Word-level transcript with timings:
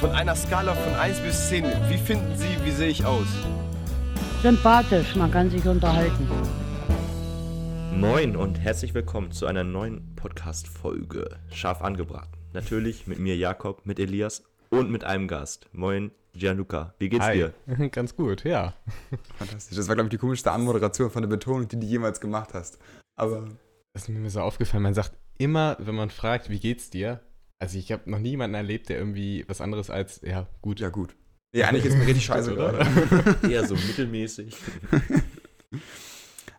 Von 0.00 0.10
einer 0.10 0.34
Skala 0.36 0.74
von 0.74 0.94
1 0.94 1.20
bis 1.20 1.48
10, 1.48 1.64
wie 1.88 1.96
finden 1.96 2.36
Sie, 2.36 2.56
wie 2.64 2.70
sehe 2.70 2.88
ich 2.88 3.04
aus? 3.04 3.26
Sympathisch, 4.42 5.16
man 5.16 5.30
kann 5.30 5.50
sich 5.50 5.66
unterhalten. 5.66 6.28
Moin 7.94 8.36
und 8.36 8.58
herzlich 8.60 8.92
willkommen 8.92 9.32
zu 9.32 9.46
einer 9.46 9.64
neuen 9.64 10.14
Podcast-Folge. 10.16 11.38
Scharf 11.50 11.80
angebraten. 11.80 12.30
Natürlich 12.52 13.06
mit 13.06 13.18
mir 13.18 13.36
Jakob, 13.36 13.86
mit 13.86 13.98
Elias 13.98 14.42
und 14.68 14.90
mit 14.90 15.04
einem 15.04 15.28
Gast. 15.28 15.66
Moin, 15.72 16.10
Gianluca. 16.34 16.94
Wie 16.98 17.08
geht's 17.08 17.24
Hi. 17.24 17.50
dir? 17.66 17.88
Ganz 17.90 18.14
gut, 18.14 18.44
ja. 18.44 18.74
Fantastisch. 19.38 19.78
Das 19.78 19.88
war, 19.88 19.94
glaube 19.94 20.08
ich, 20.08 20.10
die 20.10 20.18
komischste 20.18 20.52
Anmoderation 20.52 21.10
von 21.10 21.22
der 21.22 21.28
Betonung, 21.30 21.68
die 21.68 21.80
du 21.80 21.86
jemals 21.86 22.20
gemacht 22.20 22.52
hast. 22.52 22.78
Aber 23.16 23.46
Das 23.94 24.02
ist 24.02 24.08
mir 24.10 24.28
so 24.28 24.40
aufgefallen. 24.42 24.82
Man 24.82 24.94
sagt 24.94 25.12
immer, 25.38 25.76
wenn 25.80 25.94
man 25.94 26.10
fragt, 26.10 26.50
wie 26.50 26.60
geht's 26.60 26.90
dir? 26.90 27.20
Also 27.58 27.78
ich 27.78 27.90
habe 27.92 28.10
noch 28.10 28.18
nie 28.18 28.30
jemanden 28.30 28.54
erlebt, 28.54 28.88
der 28.88 28.98
irgendwie 28.98 29.44
was 29.48 29.60
anderes 29.60 29.88
als, 29.90 30.20
ja, 30.22 30.46
gut. 30.60 30.80
ja, 30.80 30.88
gut. 30.90 31.16
Nee, 31.54 31.62
eigentlich 31.62 31.86
ist 31.86 31.96
mir 31.96 32.06
richtig 32.06 32.24
scheiße 32.26 32.52
Oder? 32.52 32.72
gerade. 32.72 33.48
Eher 33.50 33.66
so 33.66 33.74
mittelmäßig. 33.74 34.54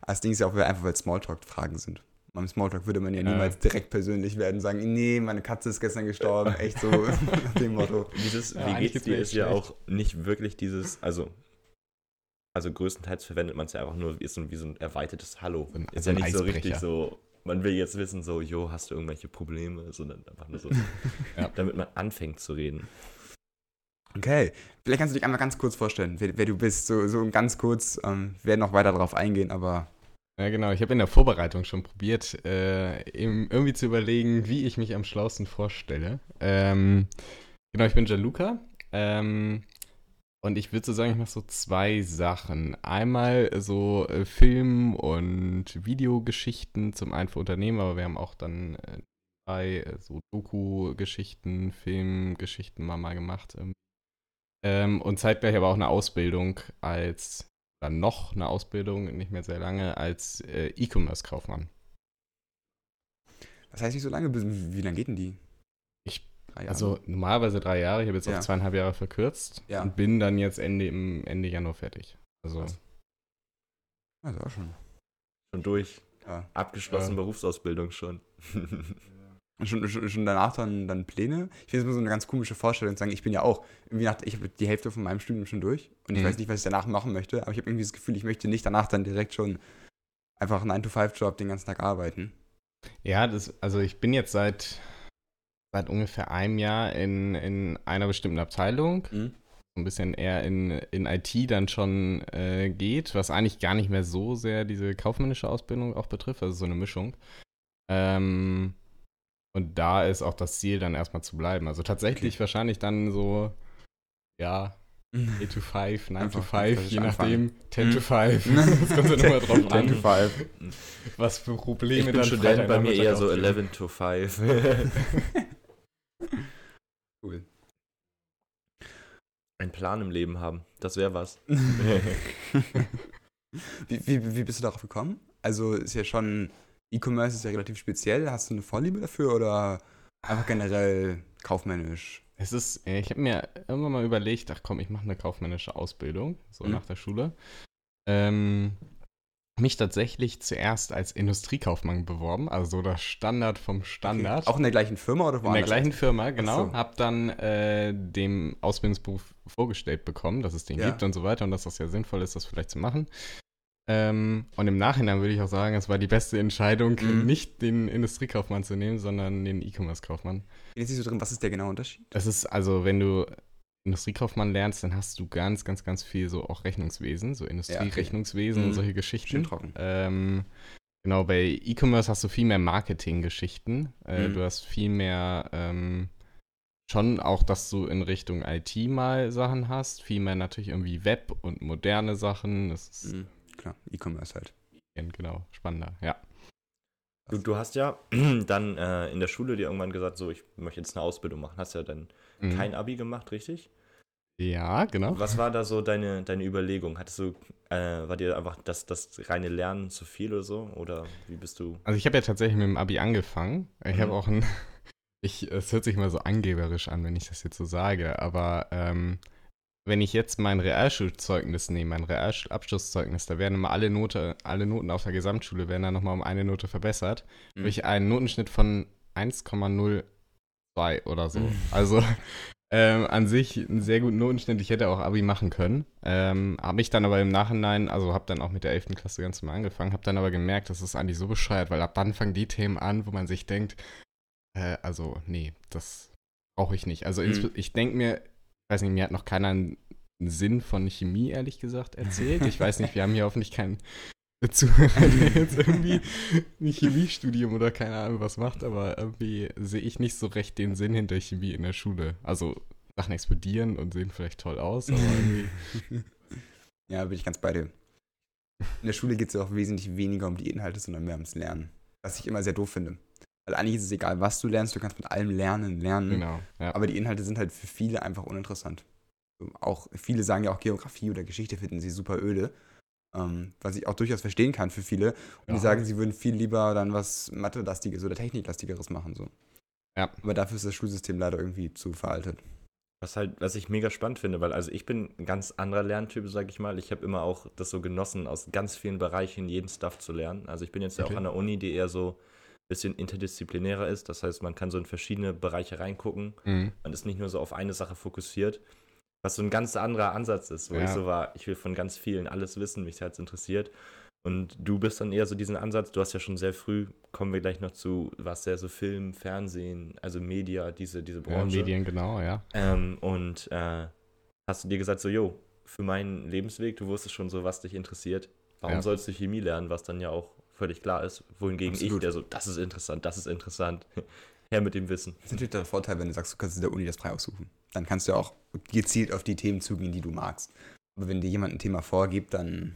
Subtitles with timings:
[0.06, 2.02] Das Ding ist ja auch einfach, weil Smalltalk-Fragen sind.
[2.34, 3.32] Beim Smalltalk würde man ja Ja.
[3.32, 6.54] niemals direkt persönlich werden und sagen, nee, meine Katze ist gestern gestorben.
[6.56, 8.10] Echt so nach dem Motto.
[8.16, 11.30] Dieses Ja, Wie geht's dir ist ja auch nicht wirklich dieses, also
[12.54, 15.68] also größtenteils verwendet man es ja einfach nur ist so wie so ein erweitertes Hallo.
[15.72, 18.72] So ein- ist ja ein nicht so richtig so, man will jetzt wissen so, jo,
[18.72, 20.70] hast du irgendwelche Probleme, sondern einfach nur so,
[21.38, 21.50] Ja.
[21.56, 22.88] damit man anfängt zu reden.
[24.16, 24.52] Okay,
[24.84, 26.88] vielleicht kannst du dich einmal ganz kurz vorstellen, wer, wer du bist.
[26.88, 28.00] So, so ganz kurz.
[28.04, 29.88] Ähm, wir werden noch weiter darauf eingehen, aber
[30.40, 30.72] Ja, genau.
[30.72, 34.96] Ich habe in der Vorbereitung schon probiert, äh, eben irgendwie zu überlegen, wie ich mich
[34.96, 36.20] am schlausten vorstelle.
[36.40, 37.08] Ähm,
[37.74, 38.60] genau, ich bin Gianluca.
[38.92, 39.64] Ähm,
[40.48, 42.76] und ich würde so sagen, ich mache so zwei Sachen.
[42.82, 48.76] Einmal so äh, Film- und Videogeschichten zum einen für Unternehmen, aber wir haben auch dann
[48.76, 49.02] äh,
[49.46, 53.56] bei äh, so Doku-Geschichten, Filmgeschichten mal, mal gemacht.
[53.60, 53.74] Ähm,
[54.66, 57.46] ähm, und zeitgleich aber auch eine Ausbildung als
[57.84, 61.70] oder noch eine Ausbildung, nicht mehr sehr lange, als E-Commerce-Kaufmann.
[63.70, 64.34] das heißt nicht so lange.
[64.34, 65.38] Wie lange geht denn die?
[66.58, 66.74] Drei Jahre?
[66.74, 68.38] Also normalerweise drei Jahre, ich habe jetzt Ja.
[68.40, 69.82] auf zweieinhalb Jahre verkürzt Ja.
[69.84, 72.18] und bin dann jetzt Ende, im Ende Januar fertig.
[72.44, 72.80] Also Krass.
[74.26, 74.74] Also auch schon.
[75.54, 76.02] Schon durch.
[76.26, 76.50] Ja.
[76.54, 77.22] Abgeschlossene Ja.
[77.22, 78.22] Berufsausbildung schon.
[79.60, 81.50] Und schon, schon, schon danach dann, dann Pläne.
[81.66, 83.64] Ich finde es immer so eine ganz komische Vorstellung zu sagen, ich bin ja auch,
[83.86, 86.28] irgendwie nach, ich habe die Hälfte von meinem Studium schon durch und ich Mhm.
[86.28, 88.48] weiß nicht, was ich danach machen möchte, aber ich habe irgendwie das Gefühl, ich möchte
[88.48, 89.60] nicht danach dann direkt schon
[90.40, 92.34] einfach einen 9-to-5-Job den ganzen Tag arbeiten.
[93.04, 94.80] ja, das, also ich bin jetzt seit,
[95.78, 99.08] seit ungefähr einem Jahr in, in einer bestimmten Abteilung.
[99.12, 99.34] Mhm.
[99.78, 104.04] ein bisschen eher in, in IT dann schon äh, geht, was eigentlich gar nicht mehr
[104.04, 107.16] so sehr diese kaufmännische Ausbildung auch betrifft, also so eine Mischung.
[107.92, 108.74] Ähm,
[109.56, 111.68] und da ist auch das Ziel, dann erstmal zu bleiben.
[111.68, 113.52] Also tatsächlich wahrscheinlich dann so,
[114.42, 114.76] ja,
[115.16, 118.02] 8 to 5, 9 to Einfach 5, klassisch je nachdem, 10 to Mhm.
[118.02, 118.50] 5.
[118.82, 120.76] das kommt dann immer drauf 9 to an, 5.
[121.18, 123.46] was für Ich Probleme bin dann Student, bei mir eher so auftreten.
[123.46, 124.42] 11 to 5.
[127.24, 127.44] Cool.
[129.60, 131.42] Ein Plan im Leben haben, das wäre was.
[133.88, 135.20] wie, wie, wie bist du darauf gekommen?
[135.42, 136.52] Also ist ja schon,
[136.94, 138.30] E-Commerce ist ja relativ speziell.
[138.30, 139.80] Hast du eine Vorliebe dafür oder
[140.22, 142.24] einfach generell kaufmännisch?
[142.36, 145.76] Es ist, äh, ich habe mir irgendwann mal überlegt, ach komm, ich mache eine kaufmännische
[145.76, 146.72] Ausbildung, so Mhm.
[146.72, 147.32] nach der Schule.
[148.08, 148.78] Ähm,
[149.60, 154.46] mich tatsächlich zuerst als Industriekaufmann beworben, also so das Standard vom Standard.
[154.48, 155.60] Auch in der gleichen Firma oder in woanders?
[155.70, 156.68] der gleichen Firma, genau.
[156.68, 156.74] so.
[156.74, 160.90] Hab dann äh, dem Ausbildungsberuf vorgestellt bekommen, dass es den Ja.
[160.90, 163.08] gibt und so weiter und dass das ja sinnvoll ist, das vielleicht zu machen.
[163.90, 167.26] Ähm, und im Nachhinein würde ich auch sagen, es war die beste Entscheidung, Mhm.
[167.26, 170.44] nicht den Industriekaufmann zu nehmen, sondern den E-Commerce-Kaufmann.
[170.76, 172.06] Jetzt nicht so drin, was ist der genaue Unterschied?
[172.10, 173.26] Das ist also, wenn du
[173.88, 178.68] Industriekaufmann lernst, dann hast du ganz, ganz, ganz viel so auch Rechnungswesen, so Industrierechnungswesen Mhm.
[178.70, 179.44] und solche Schön Geschichten.
[179.44, 179.74] trocken.
[179.78, 180.46] Ähm,
[181.04, 183.94] genau, bei E-Commerce hast du viel mehr Marketinggeschichten.
[184.06, 184.34] Äh, Mhm.
[184.34, 186.10] Du hast viel mehr ähm,
[186.92, 191.34] schon auch, dass du in Richtung IT mal Sachen hast, viel mehr natürlich irgendwie Web
[191.42, 192.70] und moderne Sachen.
[192.70, 193.28] Das ist Mhm.
[193.58, 194.54] Klar, E-Commerce halt.
[194.96, 196.16] genau spannender, ja.
[197.30, 197.98] Du, du hast ja
[198.48, 201.56] dann äh, in der Schule dir irgendwann gesagt, so, ich möchte jetzt eine Ausbildung machen.
[201.58, 202.08] Hast ja dann
[202.40, 202.52] Mhm.
[202.52, 203.70] kein Abi gemacht, richtig?
[204.40, 205.18] Ja, genau.
[205.20, 207.00] Was war da so deine, deine Überlegung?
[207.00, 207.34] Hattest du,
[207.70, 210.70] äh, war dir einfach das, das reine Lernen zu viel oder so?
[210.76, 211.80] Oder wie bist du?
[211.84, 213.68] Also ich habe ja tatsächlich mit dem Abi angefangen.
[213.84, 214.02] Ich Mhm.
[214.02, 214.44] habe auch ein,
[215.22, 218.68] ich, es hört sich mal so angeberisch an, wenn ich das jetzt so sage, aber
[218.72, 219.18] ähm,
[219.88, 224.92] wenn ich jetzt mein Realschulzeugnis nehme, mein Realschulabschlusszeugnis, da werden immer alle Note, alle Noten
[224.92, 227.26] auf der Gesamtschule werden dann nochmal um eine Note verbessert.
[227.56, 227.64] Mhm.
[227.64, 228.86] Durch einen Notenschnitt von
[229.16, 231.40] 1,02 oder so.
[231.40, 231.56] Mhm.
[231.72, 232.04] Also
[232.72, 234.60] ähm, an sich einen sehr guten Notenschnitt.
[234.60, 235.86] Ich hätte auch Abi machen können.
[236.04, 238.88] Ähm, habe ich dann aber im Nachhinein, also habe dann auch mit der 11.
[238.96, 241.94] Klasse ganz normal angefangen, habe dann aber gemerkt, das ist eigentlich so bescheuert, weil ab
[241.94, 243.76] dann fangen die Themen an, wo man sich denkt,
[244.58, 246.12] äh, also nee, das
[246.58, 247.06] brauche ich nicht.
[247.06, 247.52] Also Mhm.
[247.54, 249.78] ich denke mir, ich weiß nicht, mir hat noch keiner einen
[250.20, 252.46] Sinn von Chemie, ehrlich gesagt, erzählt.
[252.46, 253.78] Ich weiß nicht, wir haben hier hoffentlich keinen
[254.52, 256.00] Zuhörer, der jetzt irgendwie
[256.62, 260.76] ein Chemiestudium oder keine Ahnung was macht, aber irgendwie sehe ich nicht so recht den
[260.76, 262.16] Sinn hinter Chemie in der Schule.
[262.22, 262.56] Also
[262.96, 265.50] Sachen explodieren und sehen vielleicht toll aus, aber irgendwie.
[266.88, 267.70] ja, bin ich ganz bei dir.
[268.82, 271.36] In der Schule geht es ja auch wesentlich weniger um die Inhalte, sondern mehr ums
[271.36, 271.70] Lernen.
[272.04, 272.98] Was ich immer sehr doof finde.
[273.46, 276.10] Weil eigentlich ist es egal, was du lernst, du kannst mit allem lernen, lernen.
[276.10, 276.40] Genau.
[276.60, 276.76] Ja.
[276.76, 278.84] Aber die Inhalte sind halt für viele einfach uninteressant.
[279.62, 282.54] Auch viele sagen ja auch Geografie oder Geschichte finden sie super öde.
[283.16, 285.14] Ähm, was ich auch durchaus verstehen kann für viele.
[285.46, 285.54] Und Ja.
[285.56, 289.16] die sagen, sie würden viel lieber dann was Mathe-lastiges oder Techniklastigeres machen.
[289.16, 289.30] So.
[289.98, 290.12] Ja.
[290.22, 292.40] Aber dafür ist das Schulsystem leider irgendwie zu veraltet.
[293.00, 296.28] Was halt, was ich mega spannend finde, weil also ich bin ein ganz anderer Lerntyp,
[296.28, 296.80] sag ich mal.
[296.80, 300.48] Ich habe immer auch das so genossen, aus ganz vielen Bereichen jeden Stuff zu lernen.
[300.50, 301.14] Also ich bin jetzt ja Okay.
[301.14, 304.10] auch an der Uni, die eher so ein bisschen interdisziplinärer ist.
[304.10, 306.34] Das heißt, man kann so in verschiedene Bereiche reingucken.
[306.44, 306.72] Mhm.
[306.84, 308.60] Man ist nicht nur so auf eine Sache fokussiert.
[309.28, 310.86] Was so ein ganz anderer Ansatz ist, wo Ja.
[310.86, 313.72] ich so war, ich will von ganz vielen alles wissen, mich hat's interessiert.
[314.24, 317.34] Und du bist dann eher so diesen Ansatz, du hast ja schon sehr früh, kommen
[317.34, 321.58] wir gleich noch zu, warst sehr so Film, Fernsehen, also Media, diese, diese Ja, Branche.
[321.58, 322.42] Medien, genau, ja.
[322.54, 323.88] Ähm, und äh,
[324.48, 327.74] hast du dir gesagt, so, jo, für meinen Lebensweg, du wusstest schon so, was dich
[327.74, 328.30] interessiert.
[328.62, 328.82] Warum Ja.
[328.82, 331.26] sollst du Chemie lernen, was dann ja auch völlig klar ist?
[331.38, 332.04] Wohingegen ich, Absolut.
[332.04, 333.86] der so, das ist interessant, das ist interessant.
[334.50, 335.14] Her mit dem Wissen.
[335.18, 337.12] Das ist natürlich der Vorteil, wenn du sagst, du kannst in der Uni das frei
[337.12, 337.50] aussuchen.
[337.74, 338.34] Dann kannst du ja auch
[338.72, 340.54] gezielt auf die Themen zugehen, die du magst.
[340.98, 342.76] Aber wenn dir jemand ein Thema vorgibt, dann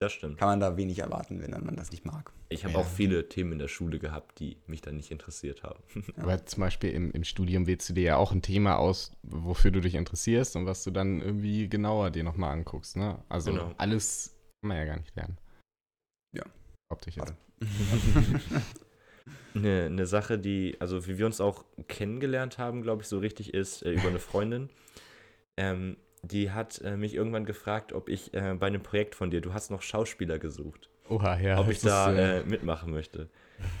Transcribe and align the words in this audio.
Das 0.00 0.12
stimmt. 0.12 0.38
kann 0.38 0.48
man 0.48 0.60
da 0.60 0.76
wenig 0.78 0.98
erwarten, 1.00 1.40
wenn 1.42 1.50
man 1.50 1.76
das 1.76 1.90
nicht 1.90 2.04
mag. 2.06 2.32
Ich 2.48 2.64
habe 2.64 2.74
Ja. 2.74 2.80
auch 2.80 2.88
viele 2.88 3.28
Themen 3.28 3.52
in 3.52 3.58
der 3.58 3.68
Schule 3.68 3.98
gehabt, 3.98 4.40
die 4.40 4.56
mich 4.66 4.80
dann 4.80 4.96
nicht 4.96 5.10
interessiert 5.10 5.62
haben. 5.62 5.80
Aber 6.16 6.44
zum 6.46 6.62
Beispiel 6.62 6.90
im, 6.90 7.12
im 7.12 7.22
Studium 7.22 7.66
wählst 7.66 7.88
du 7.90 7.92
dir 7.92 8.02
ja 8.02 8.16
auch 8.16 8.32
ein 8.32 8.42
Thema 8.42 8.76
aus, 8.78 9.12
wofür 9.22 9.70
du 9.70 9.80
dich 9.80 9.94
interessierst 9.94 10.56
und 10.56 10.64
was 10.66 10.82
du 10.84 10.90
dann 10.90 11.20
irgendwie 11.20 11.68
genauer 11.68 12.10
dir 12.10 12.24
nochmal 12.24 12.52
anguckst, 12.52 12.96
ne? 12.96 13.22
Also 13.28 13.52
Genau. 13.52 13.72
alles 13.76 14.34
kann 14.62 14.68
man 14.68 14.76
ja 14.78 14.84
gar 14.86 14.96
nicht 14.98 15.14
lernen. 15.14 15.38
Ja. 16.34 16.44
Optisch 16.88 17.16
jetzt. 17.16 17.34
Eine, 19.54 19.84
eine 19.86 20.06
Sache, 20.06 20.38
die, 20.38 20.76
also 20.80 21.06
wie 21.06 21.18
wir 21.18 21.26
uns 21.26 21.40
auch 21.40 21.64
kennengelernt 21.88 22.58
haben, 22.58 22.82
glaube 22.82 23.02
ich, 23.02 23.08
so 23.08 23.18
richtig 23.18 23.52
ist, 23.54 23.82
äh, 23.82 23.90
über 23.92 24.08
eine 24.08 24.18
Freundin. 24.20 24.70
ähm, 25.56 25.96
die 26.22 26.50
hat 26.50 26.80
äh, 26.82 26.96
mich 26.98 27.14
irgendwann 27.14 27.46
gefragt, 27.46 27.94
ob 27.94 28.10
ich 28.10 28.34
äh, 28.34 28.54
bei 28.58 28.66
einem 28.66 28.82
Projekt 28.82 29.14
von 29.14 29.30
dir, 29.30 29.40
du 29.40 29.54
hast 29.54 29.70
noch 29.70 29.80
Schauspieler 29.80 30.38
gesucht, 30.38 30.90
Oha, 31.08 31.38
ja. 31.38 31.58
ob 31.58 31.70
ich 31.70 31.80
da 31.80 32.10
ist, 32.12 32.18
äh, 32.18 32.40
äh, 32.40 32.44
mitmachen 32.44 32.90
möchte. 32.92 33.28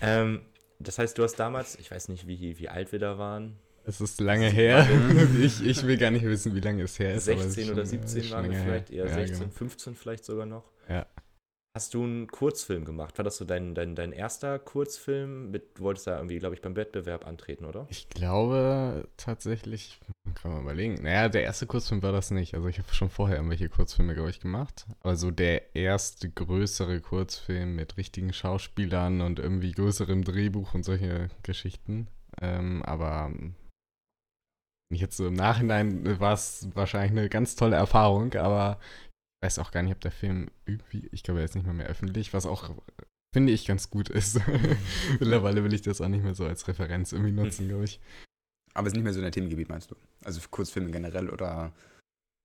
Ähm, 0.00 0.40
das 0.78 0.98
heißt, 0.98 1.18
du 1.18 1.22
hast 1.22 1.34
damals, 1.36 1.78
ich 1.78 1.90
weiß 1.90 2.08
nicht, 2.08 2.26
wie, 2.26 2.58
wie 2.58 2.68
alt 2.70 2.92
wir 2.92 2.98
da 2.98 3.18
waren, 3.18 3.58
Es 3.84 4.00
ist 4.00 4.20
lange 4.22 4.48
her. 4.48 4.86
ich, 5.42 5.62
ich 5.64 5.86
will 5.86 5.98
gar 5.98 6.10
nicht 6.10 6.24
wissen, 6.24 6.54
wie 6.54 6.60
lange 6.60 6.82
es 6.84 6.98
her 6.98 7.14
ist. 7.14 7.28
aber 7.28 7.40
es 7.40 7.46
ist 7.48 7.54
16 7.56 7.64
schon, 7.66 7.74
oder 7.74 7.82
äh, 7.82 7.86
17 7.86 8.22
schon 8.24 8.32
waren 8.32 8.50
wir 8.50 8.58
vielleicht, 8.58 8.90
eher 8.90 9.04
Ja, 9.06 9.14
16, 9.14 9.38
genau. 9.40 9.50
15 9.52 9.94
vielleicht 9.94 10.24
sogar 10.24 10.46
noch. 10.46 10.64
Ja. 10.88 11.06
Hast 11.72 11.94
du 11.94 12.02
einen 12.02 12.26
Kurzfilm 12.26 12.84
gemacht? 12.84 13.16
War 13.16 13.24
das 13.24 13.36
so 13.36 13.44
dein, 13.44 13.76
dein, 13.76 13.94
dein 13.94 14.10
erster 14.10 14.58
Kurzfilm? 14.58 15.52
Mit, 15.52 15.78
du 15.78 15.84
wolltest 15.84 16.08
da 16.08 16.16
irgendwie, 16.16 16.40
glaube 16.40 16.56
ich, 16.56 16.62
beim 16.62 16.74
Wettbewerb 16.74 17.28
antreten, 17.28 17.64
oder? 17.64 17.86
Ich 17.90 18.08
glaube 18.08 19.08
tatsächlich, 19.16 20.00
kann 20.34 20.50
man 20.50 20.62
überlegen. 20.62 20.94
Naja, 21.00 21.28
der 21.28 21.44
erste 21.44 21.68
Kurzfilm 21.68 22.02
war 22.02 22.10
das 22.10 22.32
nicht. 22.32 22.54
Also 22.54 22.66
ich 22.66 22.78
habe 22.78 22.92
schon 22.92 23.08
vorher 23.08 23.36
irgendwelche 23.36 23.68
Kurzfilme, 23.68 24.14
glaube 24.14 24.30
ich, 24.30 24.40
gemacht. 24.40 24.84
Aber 24.98 25.14
so 25.14 25.30
der 25.30 25.76
erste 25.76 26.28
größere 26.28 27.00
Kurzfilm 27.00 27.76
mit 27.76 27.96
richtigen 27.96 28.32
Schauspielern 28.32 29.20
und 29.20 29.38
irgendwie 29.38 29.70
größerem 29.70 30.24
Drehbuch 30.24 30.74
und 30.74 30.84
solche 30.84 31.28
Geschichten. 31.44 32.08
Ähm, 32.40 32.82
aber 32.82 33.30
jetzt 34.92 35.16
so 35.16 35.28
im 35.28 35.34
Nachhinein 35.34 36.18
war 36.18 36.32
es 36.32 36.68
wahrscheinlich 36.74 37.12
eine 37.12 37.28
ganz 37.28 37.54
tolle 37.54 37.76
Erfahrung, 37.76 38.34
aber 38.34 38.80
weiß 39.42 39.58
auch 39.58 39.70
gar 39.70 39.82
nicht, 39.82 39.92
ob 39.92 40.00
der 40.00 40.10
Film 40.10 40.50
irgendwie, 40.66 41.08
ich 41.12 41.22
glaube, 41.22 41.40
er 41.40 41.44
ist 41.44 41.54
nicht 41.54 41.66
mal 41.66 41.72
mehr 41.72 41.86
öffentlich, 41.86 42.32
was 42.34 42.46
auch 42.46 42.70
finde 43.32 43.52
ich 43.52 43.66
ganz 43.66 43.90
gut 43.90 44.08
ist. 44.08 44.40
Mittlerweile 45.20 45.64
will 45.64 45.72
ich 45.72 45.82
das 45.82 46.00
auch 46.00 46.08
nicht 46.08 46.24
mehr 46.24 46.34
so 46.34 46.44
als 46.44 46.66
Referenz 46.68 47.12
irgendwie 47.12 47.32
nutzen, 47.32 47.68
glaube 47.68 47.84
ich. 47.84 48.00
Aber 48.74 48.86
es 48.86 48.92
ist 48.92 48.96
nicht 48.96 49.04
mehr 49.04 49.12
so 49.12 49.20
ein 49.20 49.32
Themengebiet, 49.32 49.68
meinst 49.68 49.90
du? 49.90 49.96
Also 50.24 50.40
für 50.40 50.48
Kurzfilme 50.48 50.90
generell 50.90 51.30
oder. 51.30 51.72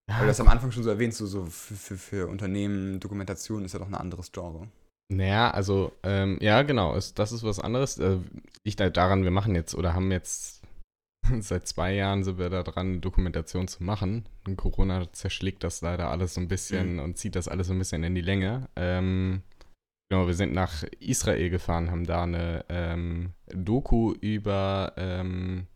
Ja, 0.10 0.18
Weil 0.18 0.22
du 0.22 0.28
das 0.28 0.40
am 0.40 0.48
Anfang 0.48 0.72
schon 0.72 0.84
so 0.84 0.90
erwähnt, 0.90 1.16
so, 1.16 1.26
so 1.26 1.46
für, 1.46 1.76
für, 1.76 1.98
für 1.98 2.28
Unternehmen, 2.28 3.00
Dokumentation 3.00 3.66
ist 3.66 3.74
ja 3.74 3.80
doch 3.80 3.88
ein 3.88 3.96
anderes 3.96 4.32
Genre. 4.32 4.68
Naja, 5.12 5.52
also, 5.52 5.92
ähm, 6.04 6.38
ja, 6.42 6.62
genau, 6.64 6.96
ist, 6.96 7.18
das 7.18 7.32
ist 7.32 7.44
was 7.44 7.60
anderes. 7.60 7.98
Äh, 7.98 8.20
liegt 8.64 8.82
halt 8.82 8.98
daran, 8.98 9.24
wir 9.24 9.32
machen 9.32 9.56
jetzt 9.56 9.76
oder 9.76 9.94
haben 9.94 10.12
jetzt 10.12 10.62
seit 11.40 11.68
zwei 11.68 11.94
Jahren 11.94 12.24
sind 12.24 12.38
wir 12.38 12.50
da 12.50 12.64
dran, 12.64 13.02
Dokumentation 13.02 13.68
zu 13.68 13.84
machen. 13.84 14.26
Und 14.48 14.58
Corona 14.58 15.12
zerschlägt 15.12 15.64
das 15.64 15.82
leider 15.82 16.10
alles 16.10 16.34
so 16.34 16.42
ein 16.42 16.48
bisschen 16.48 17.00
und 17.00 17.18
zieht 17.18 17.36
das 17.36 17.48
alles 17.48 17.68
so 17.68 17.74
ein 17.74 17.80
bisschen 17.80 18.04
in 18.04 18.16
die 18.16 18.22
Länge. 18.22 18.70
Ähm, 18.76 19.42
genau, 20.10 20.28
wir 20.28 20.34
sind 20.34 20.54
nach 20.54 20.84
Israel 21.00 21.50
gefahren, 21.50 21.92
haben 21.92 22.06
da 22.06 22.24
eine 22.24 22.66
ähm, 22.70 23.32
Doku 23.48 24.14
über 24.14 24.94
ähm, 24.98 25.68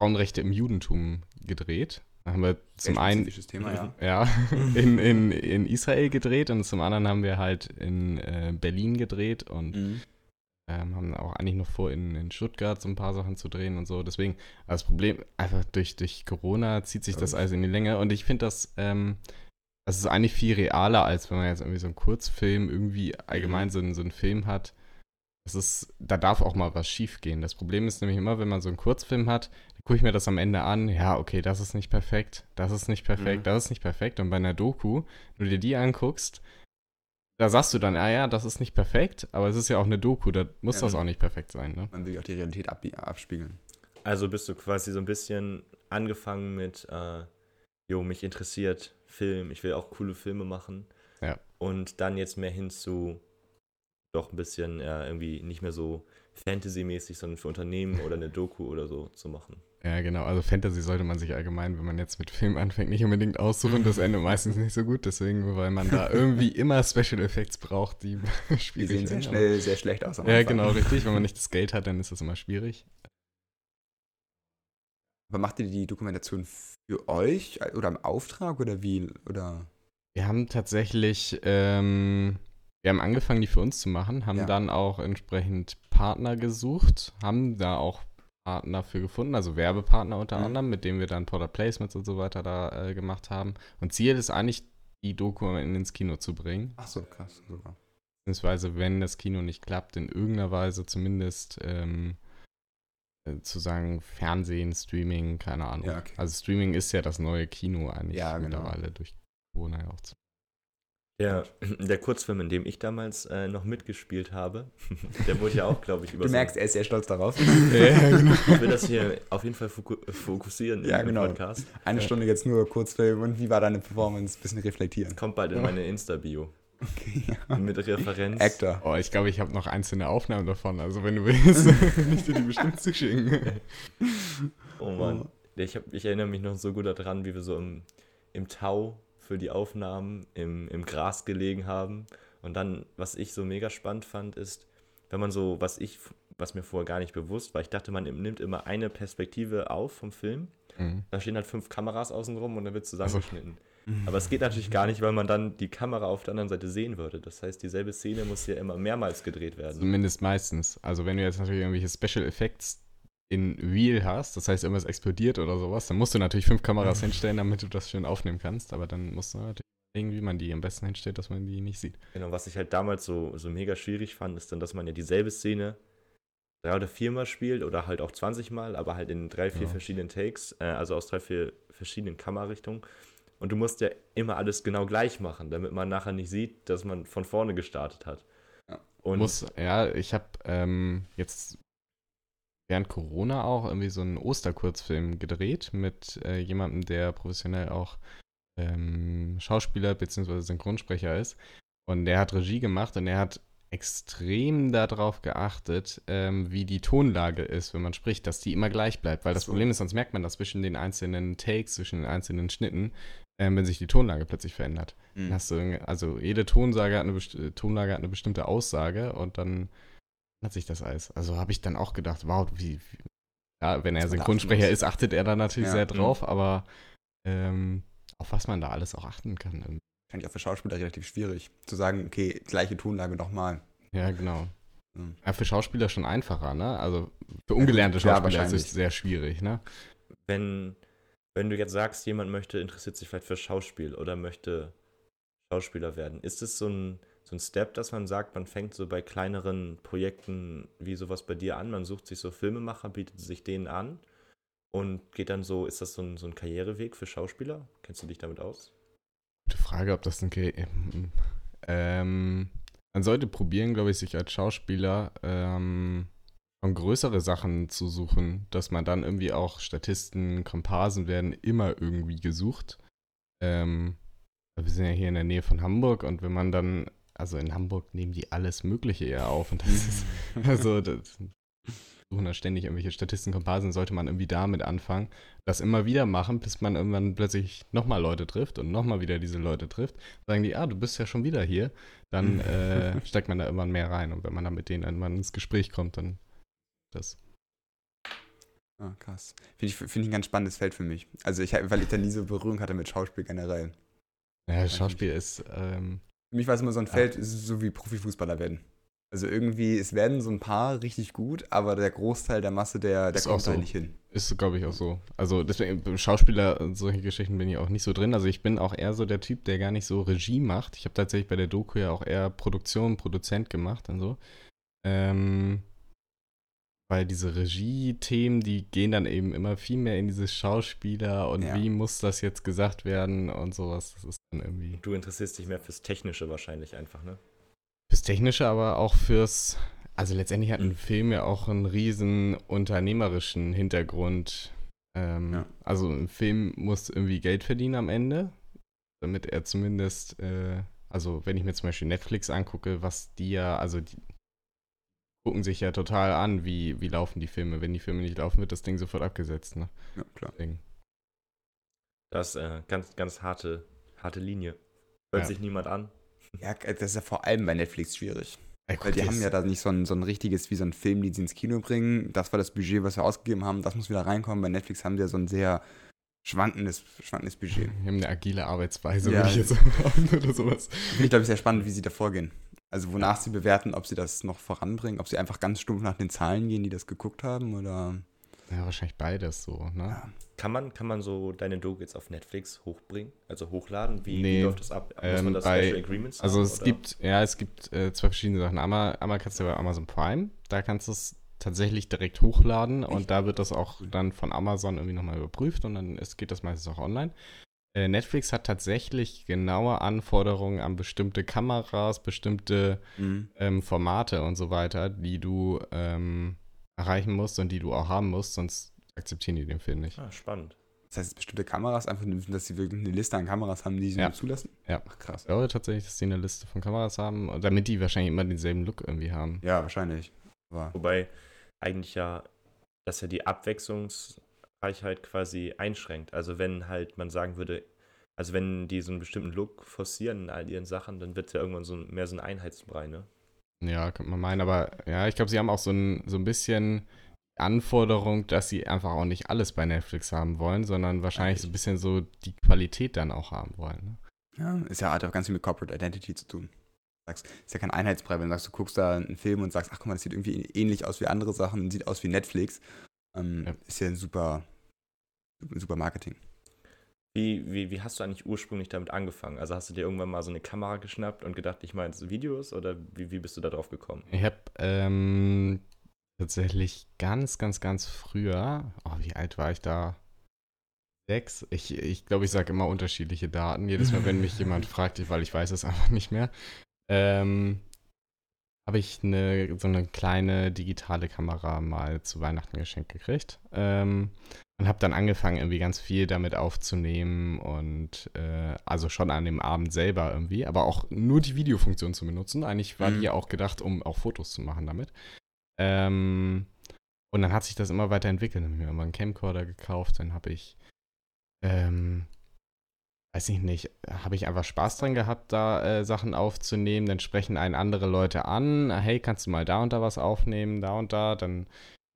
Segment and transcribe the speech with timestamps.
[0.00, 2.02] Frauenrechte im Judentum gedreht.
[2.24, 3.94] Da haben wir zum einen Thema, ja.
[4.00, 4.28] ja,
[4.74, 9.44] in, in, in Israel gedreht und zum anderen haben wir halt in äh, Berlin gedreht
[9.44, 10.00] und Mhm.
[10.68, 13.78] Ähm, haben auch eigentlich noch vor, in, in Stuttgart so ein paar Sachen zu drehen
[13.78, 14.02] und so.
[14.02, 14.36] Deswegen,
[14.66, 18.24] das Problem, einfach durch, durch Corona zieht sich das alles in die Länge und ich
[18.24, 19.16] finde das, ähm,
[19.86, 23.70] das ist eigentlich viel realer, als wenn man jetzt irgendwie so einen Kurzfilm irgendwie allgemein
[23.70, 24.74] so, einen- so einen Film hat.
[25.46, 27.40] Das ist, da darf auch mal was schief gehen.
[27.40, 30.10] Das Problem ist nämlich immer, wenn man so einen Kurzfilm hat, dann gucke ich mir
[30.10, 33.44] das am Ende an, ja, okay, das ist nicht perfekt, das ist nicht perfekt, Mhm.
[33.44, 34.18] das ist nicht perfekt.
[34.18, 35.04] Und bei einer Doku,
[35.36, 36.42] wenn du dir die anguckst,
[37.38, 39.84] da sagst du dann, ah ja, das ist nicht perfekt, aber es ist ja auch
[39.84, 40.82] eine Doku, da muss Ja.
[40.82, 41.88] das auch nicht perfekt sein, ne?
[41.92, 43.58] Man will ja auch die Realität ab, abspiegeln.
[44.04, 47.24] Also bist du quasi so ein bisschen angefangen mit, äh,
[47.88, 50.86] jo, mich interessiert Film, ich will auch coole Filme machen.
[51.20, 51.38] Ja.
[51.58, 53.20] Und dann jetzt mehr hin zu
[54.14, 56.06] doch ein bisschen äh, irgendwie nicht mehr so
[56.46, 59.62] Fantasy-mäßig, sondern für Unternehmen oder eine Doku oder so zu machen.
[59.86, 60.24] Ja, genau.
[60.24, 63.84] Also Fantasy sollte man sich allgemein, wenn man jetzt mit Film anfängt, nicht unbedingt aussuchen.
[63.84, 65.04] Das endet meistens nicht so gut.
[65.06, 68.18] Deswegen, weil man da irgendwie immer Special Effects braucht, die
[68.50, 70.16] Die schwierig sehen sehr schnell sehr schlecht aus.
[70.16, 71.04] Ja, genau, richtig.
[71.04, 72.84] Wenn man nicht das Geld hat, dann ist das immer schwierig.
[75.30, 76.44] Aber macht ihr die Dokumentation
[76.90, 79.08] für euch oder im Auftrag oder wie?
[79.28, 79.66] Oder
[80.16, 82.38] Wir haben tatsächlich, ähm,
[82.82, 84.46] wir haben angefangen, die für uns zu machen, haben Ja.
[84.46, 88.02] dann auch entsprechend Partner gesucht, haben da auch
[88.46, 90.44] Partner für gefunden, also Werbepartner unter Mhm.
[90.44, 93.54] anderem, mit denen wir dann Product Placements und so weiter da äh, gemacht haben.
[93.80, 94.62] Und Ziel ist eigentlich,
[95.04, 96.72] die Doku in- ins Kino zu bringen.
[96.76, 97.74] ach so, krass, super.
[98.24, 102.16] Beziehungsweise, wenn das Kino nicht klappt, in irgendeiner Weise zumindest ähm,
[103.28, 105.88] äh, zu sagen, Fernsehen, Streaming, keine Ahnung.
[105.88, 106.12] Ja, okay.
[106.16, 108.60] Also Streaming ist ja das neue Kino eigentlich Ja, genau.
[108.62, 109.12] mittlerweile durch
[109.54, 110.00] Corona ja auch.
[110.02, 110.14] zu-
[111.18, 111.44] Der,
[111.78, 114.66] der Kurzfilm, in dem ich damals äh, noch mitgespielt habe,
[115.26, 117.38] der wurde ja auch, glaube ich, über Du merkst, er ist sehr stolz darauf.
[117.72, 118.32] ja, genau.
[118.32, 121.26] Ich will das hier auf jeden Fall foku fokussieren Ja, im genau.
[121.26, 121.66] Podcast.
[121.86, 124.38] Eine Stunde jetzt nur Kurzfilm und wie war deine Performance?
[124.40, 125.16] Bisschen reflektieren.
[125.16, 126.50] Kommt bald in meine Insta-Bio
[126.82, 127.56] Okay, ja.
[127.56, 128.40] mit Referenz.
[128.40, 128.82] Actor.
[128.84, 130.80] Oh, ich glaube, ich habe noch einzelne Aufnahmen davon.
[130.80, 133.60] Also wenn du willst, kann ich dir die bestimmt zuschicken.
[134.78, 135.28] Oh Mann.
[135.56, 137.82] Ich, hab, ich erinnere mich noch so gut daran, wie wir so im,
[138.34, 142.06] im Tau für die Aufnahmen im, im Gras gelegen haben.
[142.42, 144.66] Und dann, was ich so mega spannend fand, ist,
[145.10, 145.98] wenn man so, was ich,
[146.38, 149.92] was mir vorher gar nicht bewusst war, ich dachte, man nimmt immer eine Perspektive auf
[149.92, 150.48] vom Film.
[150.78, 151.04] Mhm.
[151.10, 153.58] Da stehen halt fünf Kameras außenrum und dann wird zusammengeschnitten.
[154.04, 156.68] Aber es geht natürlich gar nicht, weil man dann die Kamera auf der anderen Seite
[156.68, 157.20] sehen würde.
[157.20, 159.78] Das heißt, dieselbe Szene muss ja immer mehrmals gedreht werden.
[159.78, 160.78] Zumindest meistens.
[160.82, 162.82] Also wenn du jetzt natürlich irgendwelche Special Effects
[163.28, 167.00] in Real hast, das heißt irgendwas explodiert oder sowas, dann musst du natürlich fünf Kameras
[167.00, 168.72] hinstellen, damit du das schön aufnehmen kannst.
[168.72, 169.60] Aber dann musst du natürlich
[169.94, 171.98] überlegen, wie man die am besten hinstellt, dass man die nicht sieht.
[172.12, 174.92] Genau, was ich halt damals so, so mega schwierig fand, ist dann, dass man ja
[174.92, 175.76] dieselbe Szene
[176.64, 179.68] drei oder viermal spielt oder halt auch 20 Mal, aber halt in drei, vier Ja.
[179.68, 182.82] verschiedenen Takes, äh, also aus drei, vier verschiedenen Kamerarichtungen.
[183.38, 186.84] Und du musst ja immer alles genau gleich machen, damit man nachher nicht sieht, dass
[186.84, 188.24] man von vorne gestartet hat.
[188.70, 188.80] Ja.
[189.02, 191.58] Und Muss, ja, ich habe ähm, jetzt
[192.68, 197.98] während Corona auch irgendwie so einen Osterkurzfilm gedreht mit äh, jemandem, der professionell auch
[198.58, 200.40] ähm, Schauspieler bzw.
[200.40, 201.36] Synchronsprecher ist.
[201.88, 207.42] Und der hat Regie gemacht und er hat extrem darauf geachtet, ähm, wie die Tonlage
[207.42, 209.24] ist, wenn man spricht, dass die immer gleich bleibt.
[209.24, 209.52] Weil das So.
[209.52, 212.92] Problem ist, sonst merkt man das zwischen den einzelnen Takes, zwischen den einzelnen Schnitten,
[213.38, 214.94] ähm, wenn sich die Tonlage plötzlich verändert.
[215.14, 215.32] Mhm.
[215.32, 219.68] hast du, also jede Tonsage hat eine, Tonlage hat eine bestimmte Aussage und dann
[220.44, 221.10] hat sich das alles.
[221.12, 222.98] Also habe ich dann auch gedacht, wow, wie, wie
[223.62, 225.98] ja, wenn er Synchronsprecher ist, achtet er da natürlich Ja, sehr mhm.
[225.98, 226.64] drauf, aber
[227.26, 227.82] ähm,
[228.18, 229.64] auf was man da alles auch achten kann.
[229.66, 229.78] ähm,
[230.10, 231.50] Fand ich auch für Schauspieler relativ schwierig.
[231.66, 233.60] Zu sagen, okay, gleiche Tonlage nochmal.
[233.92, 234.46] Ja, genau.
[234.94, 235.16] Mhm.
[235.24, 236.78] Ja, für Schauspieler schon einfacher, ne?
[236.78, 237.10] Also
[237.48, 238.62] für ungelernte Schauspieler ist wahrscheinlich.
[238.62, 239.60] es sehr schwierig, ne?
[240.26, 240.76] wenn,
[241.34, 244.72] wenn du jetzt sagst, jemand möchte, interessiert sich vielleicht für Schauspiel oder möchte
[245.52, 248.86] Schauspieler werden, ist es so ein, so ein Step, dass man sagt, man fängt so
[248.86, 253.42] bei kleineren Projekten wie sowas bei dir an, man sucht sich so Filmemacher, bietet sich
[253.42, 253.98] denen an
[254.72, 257.66] und geht dann so, ist das so ein, so ein Karriereweg für Schauspieler?
[257.82, 258.72] Kennst du dich damit aus?
[259.48, 260.30] Gute Frage, ob das ein.
[260.30, 260.52] Ge
[261.66, 262.50] ähm,
[262.94, 266.06] man sollte probieren, glaube ich, sich als Schauspieler ähm,
[266.64, 272.16] schon größere Sachen zu suchen, dass man dann irgendwie auch Statisten, Komparsen werden immer irgendwie
[272.16, 272.78] gesucht.
[273.42, 273.96] Ähm,
[274.58, 276.86] wir sind ja hier in der Nähe von Hamburg und wenn man dann,
[277.18, 280.06] also in Hamburg nehmen die alles Mögliche eher auf und das ist,
[280.46, 281.18] also das
[282.10, 285.08] suchen da ständig irgendwelche Statisten, Komparsen, sollte man irgendwie damit anfangen,
[285.44, 289.38] das immer wieder machen, bis man irgendwann plötzlich nochmal Leute trifft und nochmal wieder diese
[289.38, 289.96] Leute trifft.
[290.26, 291.72] Sagen die, ah, du bist ja schon wieder hier.
[292.12, 295.16] Dann äh, steigt man da irgendwann mehr rein und wenn man dann mit denen irgendwann
[295.16, 296.18] ins Gespräch kommt, dann
[296.92, 297.16] das.
[298.78, 299.34] Ah, krass.
[299.58, 301.08] Finde ich, find ich ein ganz spannendes Feld für mich.
[301.24, 303.72] Also ich, weil ich da nie so Berührung hatte mit Schauspiel generell.
[304.48, 306.00] Ja, Schauspiel ist, ähm,
[306.36, 306.86] Für mich war es immer so ein.
[306.86, 308.60] Feld, ist so wie Profifußballer werden.
[309.10, 313.12] Also irgendwie, es werden so ein paar richtig gut, aber der Großteil der Masse, der,
[313.12, 313.58] der Ist kommt da so.
[313.58, 313.94] nicht hin.
[314.10, 315.00] ist, glaube ich, auch so.
[315.16, 318.12] Also deswegen, beim Schauspieler, und solche Geschichten bin ich auch nicht so drin.
[318.12, 320.76] Also ich bin auch eher so der Typ, der gar nicht so Regie macht.
[320.76, 324.18] Ich habe tatsächlich bei der Doku ja auch eher Produktion, Produzent gemacht und so.
[324.84, 325.62] Ähm,
[326.88, 331.54] weil diese Regie-Themen, die gehen dann eben immer viel mehr in dieses Schauspieler und Ja.
[331.56, 333.94] wie muss das jetzt gesagt werden und sowas.
[333.94, 337.18] Das ist dann irgendwie Du interessierst dich mehr fürs Technische wahrscheinlich einfach, ne?
[337.90, 339.56] fürs Technische, aber auch fürs,
[339.94, 340.76] also letztendlich hat ein Mhm.
[340.76, 344.52] Film ja auch einen riesen unternehmerischen Hintergrund.
[344.96, 345.46] Ähm, Ja.
[345.64, 348.32] Also ein Film muss irgendwie Geld verdienen am Ende,
[349.00, 353.56] damit er zumindest, äh, also wenn ich mir zum Beispiel Netflix angucke, was die ja,
[353.58, 353.96] also die
[355.26, 357.60] gucken sich ja total an, wie, wie laufen die Filme.
[357.60, 359.56] Wenn die Filme nicht laufen, wird das Ding sofort abgesetzt.
[359.56, 359.68] Ne?
[359.96, 360.30] Ja, klar.
[360.38, 360.60] Deswegen.
[362.12, 363.64] Das ist äh, ganz, ganz harte,
[364.00, 364.52] harte Linie.
[365.12, 365.26] Hört Ja.
[365.26, 365.88] sich niemand an.
[366.40, 368.38] Ja, das ist ja vor allem bei Netflix schwierig.
[368.68, 370.72] Ey, Weil die haben ja da nicht so ein, so ein richtiges, wie so ein
[370.72, 372.12] Film, die sie ins Kino bringen.
[372.12, 373.62] Das war das Budget, was wir ausgegeben haben.
[373.62, 374.42] Das muss wieder reinkommen.
[374.42, 375.60] Bei Netflix haben sie ja so ein sehr
[376.24, 377.70] schwankendes, schwankendes Budget.
[377.82, 379.18] Wir haben eine agile Arbeitsweise, Ja.
[379.24, 379.48] würde ich jetzt
[379.82, 380.68] sagen, oder sowas.
[380.68, 382.30] Finde ich, glaube ich, sehr spannend, wie sie da vorgehen.
[382.70, 385.96] Also wonach sie bewerten, ob sie das noch voranbringen, ob sie einfach ganz stumpf nach
[385.96, 387.96] den Zahlen gehen, die das geguckt haben, oder.
[388.50, 389.84] Ja, wahrscheinlich beides so, ne?
[389.88, 390.08] Ja.
[390.36, 393.12] Kann man, kann man so deine Doku jetzt auf Netflix hochbringen?
[393.28, 394.04] Also hochladen?
[394.04, 394.92] Wie, Nee, wie läuft das ab?
[394.94, 396.64] Muss ähm, man das bei- Special Agreements Also haben, es oder?
[396.64, 398.58] gibt, ja, es gibt äh, zwei verschiedene Sachen.
[398.58, 403.10] Einmal, einmal kannst du bei Amazon Prime, da kannst du es tatsächlich direkt hochladen und
[403.10, 406.42] da wird das auch dann von Amazon irgendwie nochmal überprüft und dann ist, geht das
[406.42, 407.12] meistens auch online.
[407.76, 413.28] Äh, Netflix hat tatsächlich genaue Anforderungen an bestimmte Kameras, bestimmte Mhm.
[413.36, 416.36] ähm, Formate und so weiter, die du ähm,
[416.78, 419.98] erreichen musst und die du auch haben musst, sonst akzeptieren die den Film nicht.
[419.98, 420.56] Ah, spannend.
[420.88, 424.00] Das heißt, bestimmte Kameras, einfach, dass sie wirklich eine Liste an Kameras haben, die sie
[424.00, 424.10] Ja.
[424.12, 424.48] zulassen?
[424.66, 424.80] Ja.
[424.88, 425.22] Ach, krass.
[425.22, 428.64] Ich glaube tatsächlich, dass die eine Liste von Kameras haben, damit die wahrscheinlich immer denselben
[428.64, 429.40] Look irgendwie haben.
[429.44, 430.12] Ja, wahrscheinlich.
[430.50, 431.08] Aber Wobei
[431.60, 432.22] eigentlich ja,
[432.86, 433.26] dass ja die
[434.60, 436.14] Abwechslungsreichheit quasi einschränkt.
[436.14, 437.64] Also wenn halt man sagen würde,
[438.16, 441.32] also wenn die so einen bestimmten Look forcieren in all ihren Sachen, dann wird es
[441.34, 443.06] ja irgendwann so ein, mehr so ein Einheitsbrei, ne?
[443.64, 446.24] Ja, könnte man meinen, aber ja, ich glaube, sie haben auch so ein, so ein
[446.24, 446.86] bisschen
[447.38, 451.52] Anforderung, dass sie einfach auch nicht alles bei Netflix haben wollen, sondern wahrscheinlich so ein
[451.52, 453.80] bisschen so die Qualität dann auch haben wollen.
[453.82, 453.96] Ne?
[454.38, 456.48] ja, ist ja hat auch ganz viel mit Corporate Identity zu tun.
[457.06, 459.70] Sagst, ist ja kein Einheitsbrei, wenn du sagst, du guckst da einen Film und sagst,
[459.72, 462.60] ach guck mal, das sieht irgendwie ähnlich aus wie andere Sachen, sieht aus wie Netflix.
[463.16, 463.54] Ähm, Ja.
[463.66, 464.42] Ist ja ein super,
[465.54, 466.16] super Marketing.
[467.14, 469.38] Wie, wie, wie hast du eigentlich ursprünglich damit angefangen?
[469.38, 472.10] Also hast du dir irgendwann mal so eine Kamera geschnappt und gedacht, ich mache jetzt
[472.10, 474.02] Videos oder wie, wie bist du da drauf gekommen?
[474.10, 475.60] Ich habe ähm,
[476.20, 479.96] tatsächlich ganz, ganz, ganz früher, oh, wie alt war ich da?
[481.08, 481.46] Sechs.
[481.50, 483.68] Ich glaube, ich, glaub, ich sage immer unterschiedliche Daten.
[483.68, 486.30] Jedes Mal, wenn mich jemand fragt, weil ich weiß es einfach nicht mehr,
[486.90, 487.60] ähm,
[488.66, 493.38] habe ich eine, so eine kleine digitale Kamera mal zu Weihnachten geschenkt gekriegt.
[493.52, 494.10] Ähm,
[494.58, 499.40] und habe dann angefangen, irgendwie ganz viel damit aufzunehmen und äh, also schon an dem
[499.40, 502.42] Abend selber irgendwie, aber auch nur die Videofunktion zu benutzen.
[502.42, 502.94] Eigentlich war Mhm.
[502.96, 504.92] die ja auch gedacht, um auch Fotos zu machen damit.
[505.60, 506.46] Ähm,
[507.14, 508.42] und dann hat sich das immer weiterentwickelt.
[508.42, 510.56] Dann habe ich mir immer einen Camcorder gekauft, dann habe ich,
[511.44, 512.06] ähm,
[513.16, 516.86] weiß ich nicht, habe ich einfach Spaß dran gehabt, da äh, Sachen aufzunehmen.
[516.86, 520.60] Dann sprechen einen andere Leute an, hey, kannst du mal da und da was aufnehmen,
[520.60, 521.14] da und da.
[521.14, 521.46] Dann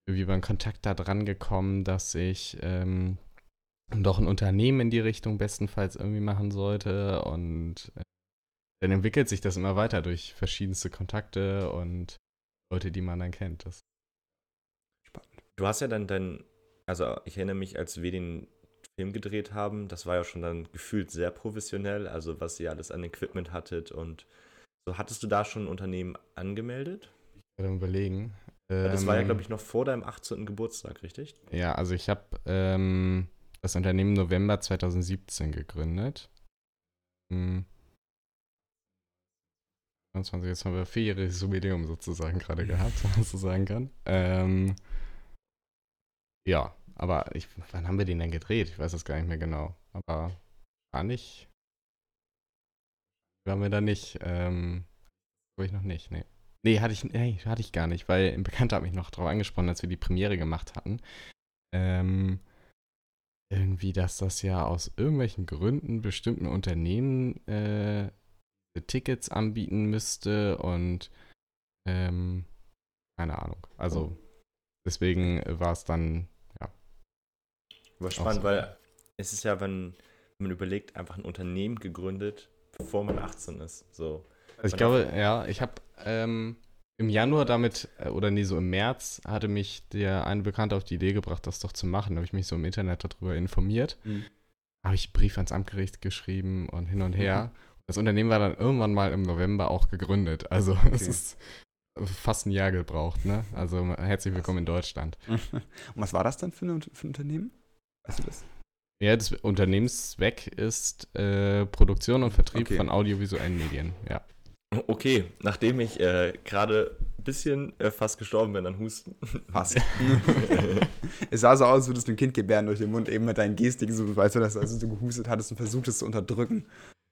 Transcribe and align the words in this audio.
irgendwie 0.07 0.23
über 0.23 0.33
einen 0.33 0.41
Kontakt 0.41 0.87
da 0.87 0.95
dran 0.95 1.27
gekommen, 1.27 1.85
dass 1.85 2.15
ich 2.15 2.57
ähm, 2.63 3.19
doch 3.95 4.19
ein 4.19 4.27
Unternehmen 4.27 4.81
in 4.81 4.91
die 4.91 5.01
Richtung 5.01 5.37
bestenfalls 5.37 5.95
irgendwie 5.95 6.21
machen 6.21 6.51
sollte. 6.51 7.23
Und 7.23 7.93
äh, 7.97 8.03
dann 8.81 8.91
entwickelt 8.91 9.29
sich 9.29 9.43
das 9.43 9.59
immer 9.59 9.77
weiter 9.77 10.01
durch 10.01 10.33
verschiedenste 10.33 10.89
Kontakte 10.89 11.71
und 11.71 12.17
Leute, 12.73 12.91
die 12.91 13.03
man 13.03 13.19
dann 13.19 13.31
kennt. 13.31 13.67
Das 13.67 13.81
Spannend. 15.07 15.43
Du 15.57 15.67
hast 15.67 15.81
ja 15.81 15.89
dann 15.89 16.07
dein, 16.07 16.43
also 16.87 17.21
ich 17.27 17.37
erinnere 17.37 17.57
mich, 17.57 17.79
als 17.79 18.01
wir 18.01 18.11
den 18.11 18.49
Film 19.01 19.15
gedreht 19.15 19.55
haben, 19.55 19.89
das 19.89 20.05
war 20.05 20.17
ja 20.17 20.25
schon 20.25 20.43
dann 20.43 20.71
gefühlt 20.73 21.11
sehr 21.11 21.31
professionell, 21.31 22.07
also 22.07 22.39
was 22.39 22.61
ihr 22.61 22.71
alles 22.71 22.91
an 22.91 23.03
Equipment 23.03 23.51
hattet 23.51 23.91
und 23.91 24.27
so. 24.87 24.99
Hattest 24.99 25.23
du 25.23 25.27
da 25.27 25.47
schon 25.47 25.65
ein 25.65 25.69
Unternehmen 25.69 26.17
angemeldet? 26.35 27.11
werde 27.57 27.75
überlegen. 27.75 28.35
Weil 28.69 28.91
Das 28.91 29.07
war 29.07 29.15
ja, 29.15 29.23
Ähm, 29.23 29.27
glaube 29.27 29.41
ich, 29.41 29.49
noch 29.49 29.59
vor 29.59 29.87
deinem 29.87 30.05
18. 30.05 30.45
Geburtstag, 30.45 31.03
richtig? 31.03 31.35
Ja, 31.51 31.75
also 31.77 31.95
ich 31.95 32.11
habe 32.11 32.25
ähm, 32.45 33.29
das 33.63 33.75
Unternehmen 33.75 34.13
November 34.13 34.61
2017 34.61 35.53
gegründet. 35.53 36.29
Hm. 37.33 37.65
22, 40.13 40.47
jetzt 40.47 40.65
haben 40.67 40.75
wir 40.75 40.85
vierjähriges 40.85 41.41
Jubiläum 41.41 41.87
sozusagen 41.87 42.39
gerade 42.39 42.67
gehabt, 42.67 42.93
wenn 43.05 43.13
man 43.13 43.25
so 43.25 43.39
sagen 43.39 43.65
kann. 43.65 43.91
Ähm, 44.05 44.77
ja, 46.47 46.75
aber 47.01 47.35
ich, 47.35 47.49
wann 47.73 47.89
haben 47.89 47.99
wir 47.99 48.05
den 48.05 48.19
denn 48.19 48.31
gedreht? 48.31 48.69
Ich 48.69 48.79
weiß 48.79 48.93
das 48.93 49.05
gar 49.05 49.17
nicht 49.17 49.29
mehr 49.29 49.39
genau. 49.39 49.75
Aber 49.93 50.31
war 50.93 51.03
nicht. 51.03 51.49
Waren 53.47 53.63
wir 53.63 53.71
da 53.71 53.81
nicht. 53.81 54.19
Ähm, 54.23 54.85
glaube 55.57 55.67
ich 55.67 55.73
noch 55.73 55.83
nicht, 55.83 56.11
nee. 56.11 56.25
Nee, 56.63 56.81
hatte 56.81 56.93
ich, 56.93 57.05
nee, 57.05 57.39
hatte 57.45 57.63
ich 57.63 57.73
gar 57.73 57.87
nicht, 57.87 58.09
weil 58.09 58.33
ein 58.33 58.43
Bekannter 58.43 58.77
hat 58.77 58.83
mich 58.83 58.93
noch 58.93 59.11
drauf 59.11 59.27
angesprochen, 59.27 59.69
als 59.69 59.81
wir 59.83 59.89
die 59.89 59.97
Premiere 59.97 60.37
gemacht 60.37 60.77
hatten. 60.77 61.01
Ähm, 61.75 62.41
irgendwie, 63.51 63.93
dass 63.93 64.19
das 64.19 64.43
ja 64.43 64.65
aus 64.65 64.93
irgendwelchen 64.97 65.47
Gründen 65.47 66.03
bestimmten 66.03 66.47
Unternehmen 66.47 67.45
äh, 67.47 68.11
Tickets 68.87 69.29
anbieten 69.29 69.87
müsste 69.87 70.59
und 70.59 71.11
ähm, 71.89 72.45
keine 73.19 73.39
Ahnung. 73.39 73.67
Also 73.77 74.17
deswegen 74.87 75.43
war 75.47 75.73
es 75.73 75.85
dann. 75.85 76.29
War 78.01 78.11
spannend, 78.11 78.43
so. 78.43 78.45
weil 78.45 78.77
es 79.17 79.33
ist 79.33 79.45
ja, 79.45 79.61
wenn 79.61 79.95
man 80.39 80.51
überlegt, 80.51 80.97
einfach 80.97 81.17
ein 81.19 81.25
Unternehmen 81.25 81.77
gegründet, 81.77 82.49
bevor 82.77 83.05
man 83.05 83.19
18 83.19 83.61
ist. 83.61 83.85
So. 83.95 84.27
Also 84.57 84.75
ich 84.75 84.77
glaube, 84.79 85.11
ja, 85.15 85.47
ich 85.47 85.61
habe 85.61 85.73
ähm, 86.05 86.57
im 86.97 87.09
Januar 87.09 87.45
damit, 87.45 87.89
äh, 87.99 88.09
oder 88.09 88.31
nee, 88.31 88.45
so 88.45 88.59
im 88.59 88.71
März, 88.71 89.21
hatte 89.27 89.49
mich 89.49 89.87
der 89.89 90.27
eine 90.27 90.43
Bekannte 90.43 90.77
auf 90.77 90.85
die 90.85 90.95
Idee 90.95 91.13
gebracht, 91.13 91.47
das 91.47 91.59
doch 91.61 91.73
zu 91.73 91.87
machen. 91.87 92.15
Da 92.15 92.19
habe 92.21 92.27
ich 92.27 92.33
mich 92.33 92.47
so 92.47 92.57
im 92.57 92.65
Internet 92.65 93.05
darüber 93.05 93.35
informiert. 93.35 93.99
Mhm. 94.05 94.25
Habe 94.85 94.95
ich 94.95 95.07
einen 95.07 95.13
Brief 95.13 95.37
ans 95.37 95.53
Amtsgericht 95.53 96.01
geschrieben 96.01 96.69
und 96.69 96.87
hin 96.87 97.03
und 97.03 97.13
her. 97.13 97.53
Das 97.87 97.99
Unternehmen 97.99 98.31
war 98.31 98.39
dann 98.39 98.55
irgendwann 98.55 98.95
mal 98.95 99.13
im 99.13 99.23
November 99.23 99.71
auch 99.71 99.89
gegründet. 99.89 100.51
Also 100.51 100.73
es 100.93 101.03
Okay. 101.03 101.11
ist 101.11 101.39
fast 101.99 102.47
ein 102.47 102.51
Jahr 102.53 102.71
gebraucht, 102.73 103.25
ne? 103.27 103.45
Also 103.55 103.85
herzlich 103.97 104.35
willkommen 104.35 104.59
in 104.59 104.67
Deutschland. 104.67 105.19
Und 105.29 105.63
was 105.97 106.13
war 106.13 106.25
das 106.25 106.37
dann 106.39 106.53
für, 106.53 106.65
eine, 106.65 106.81
für 106.81 107.07
ein 107.07 107.09
Unternehmen? 107.09 107.51
Weißt 108.07 108.19
du 108.19 108.23
das? 108.25 108.45
Ja, 109.03 109.17
das 109.17 109.33
Unternehmenszweck 109.33 110.47
ist 110.59 111.15
äh, 111.17 111.65
Produktion 111.67 112.23
und 112.23 112.33
Vertrieb 112.33 112.67
Okay. 112.67 112.77
von 112.77 112.91
audiovisuellen 112.91 113.57
Medien, 113.57 113.95
ja. 114.09 114.23
Okay, 114.87 115.25
nachdem 115.41 115.81
ich 115.81 115.99
äh, 115.99 116.35
gerade 116.45 116.97
ein 117.19 117.25
bisschen 117.25 117.79
äh, 117.81 117.91
fast 117.91 118.19
gestorben 118.19 118.53
bin 118.53 118.67
an 118.67 118.79
Husten. 118.79 119.17
Passt. 119.53 119.79
es 121.31 121.41
sah 121.41 121.57
so 121.57 121.65
aus, 121.65 121.79
als 121.79 121.87
würdest 121.89 122.09
du 122.09 122.13
ein 122.13 122.17
Kind 122.17 122.35
gebären 122.35 122.67
durch 122.67 122.79
den 122.79 122.91
Mund, 122.91 123.09
eben 123.09 123.25
mit 123.25 123.39
deinen 123.39 123.57
Gestiken, 123.57 123.95
so, 123.95 124.15
weißt 124.15 124.37
du, 124.37 124.41
dass 124.41 124.57
also 124.57 124.79
du 124.79 124.95
gehustet 124.95 125.29
hattest 125.29 125.51
und 125.51 125.57
versucht 125.57 125.89
es 125.89 125.99
zu 125.99 126.07
unterdrücken. 126.07 126.67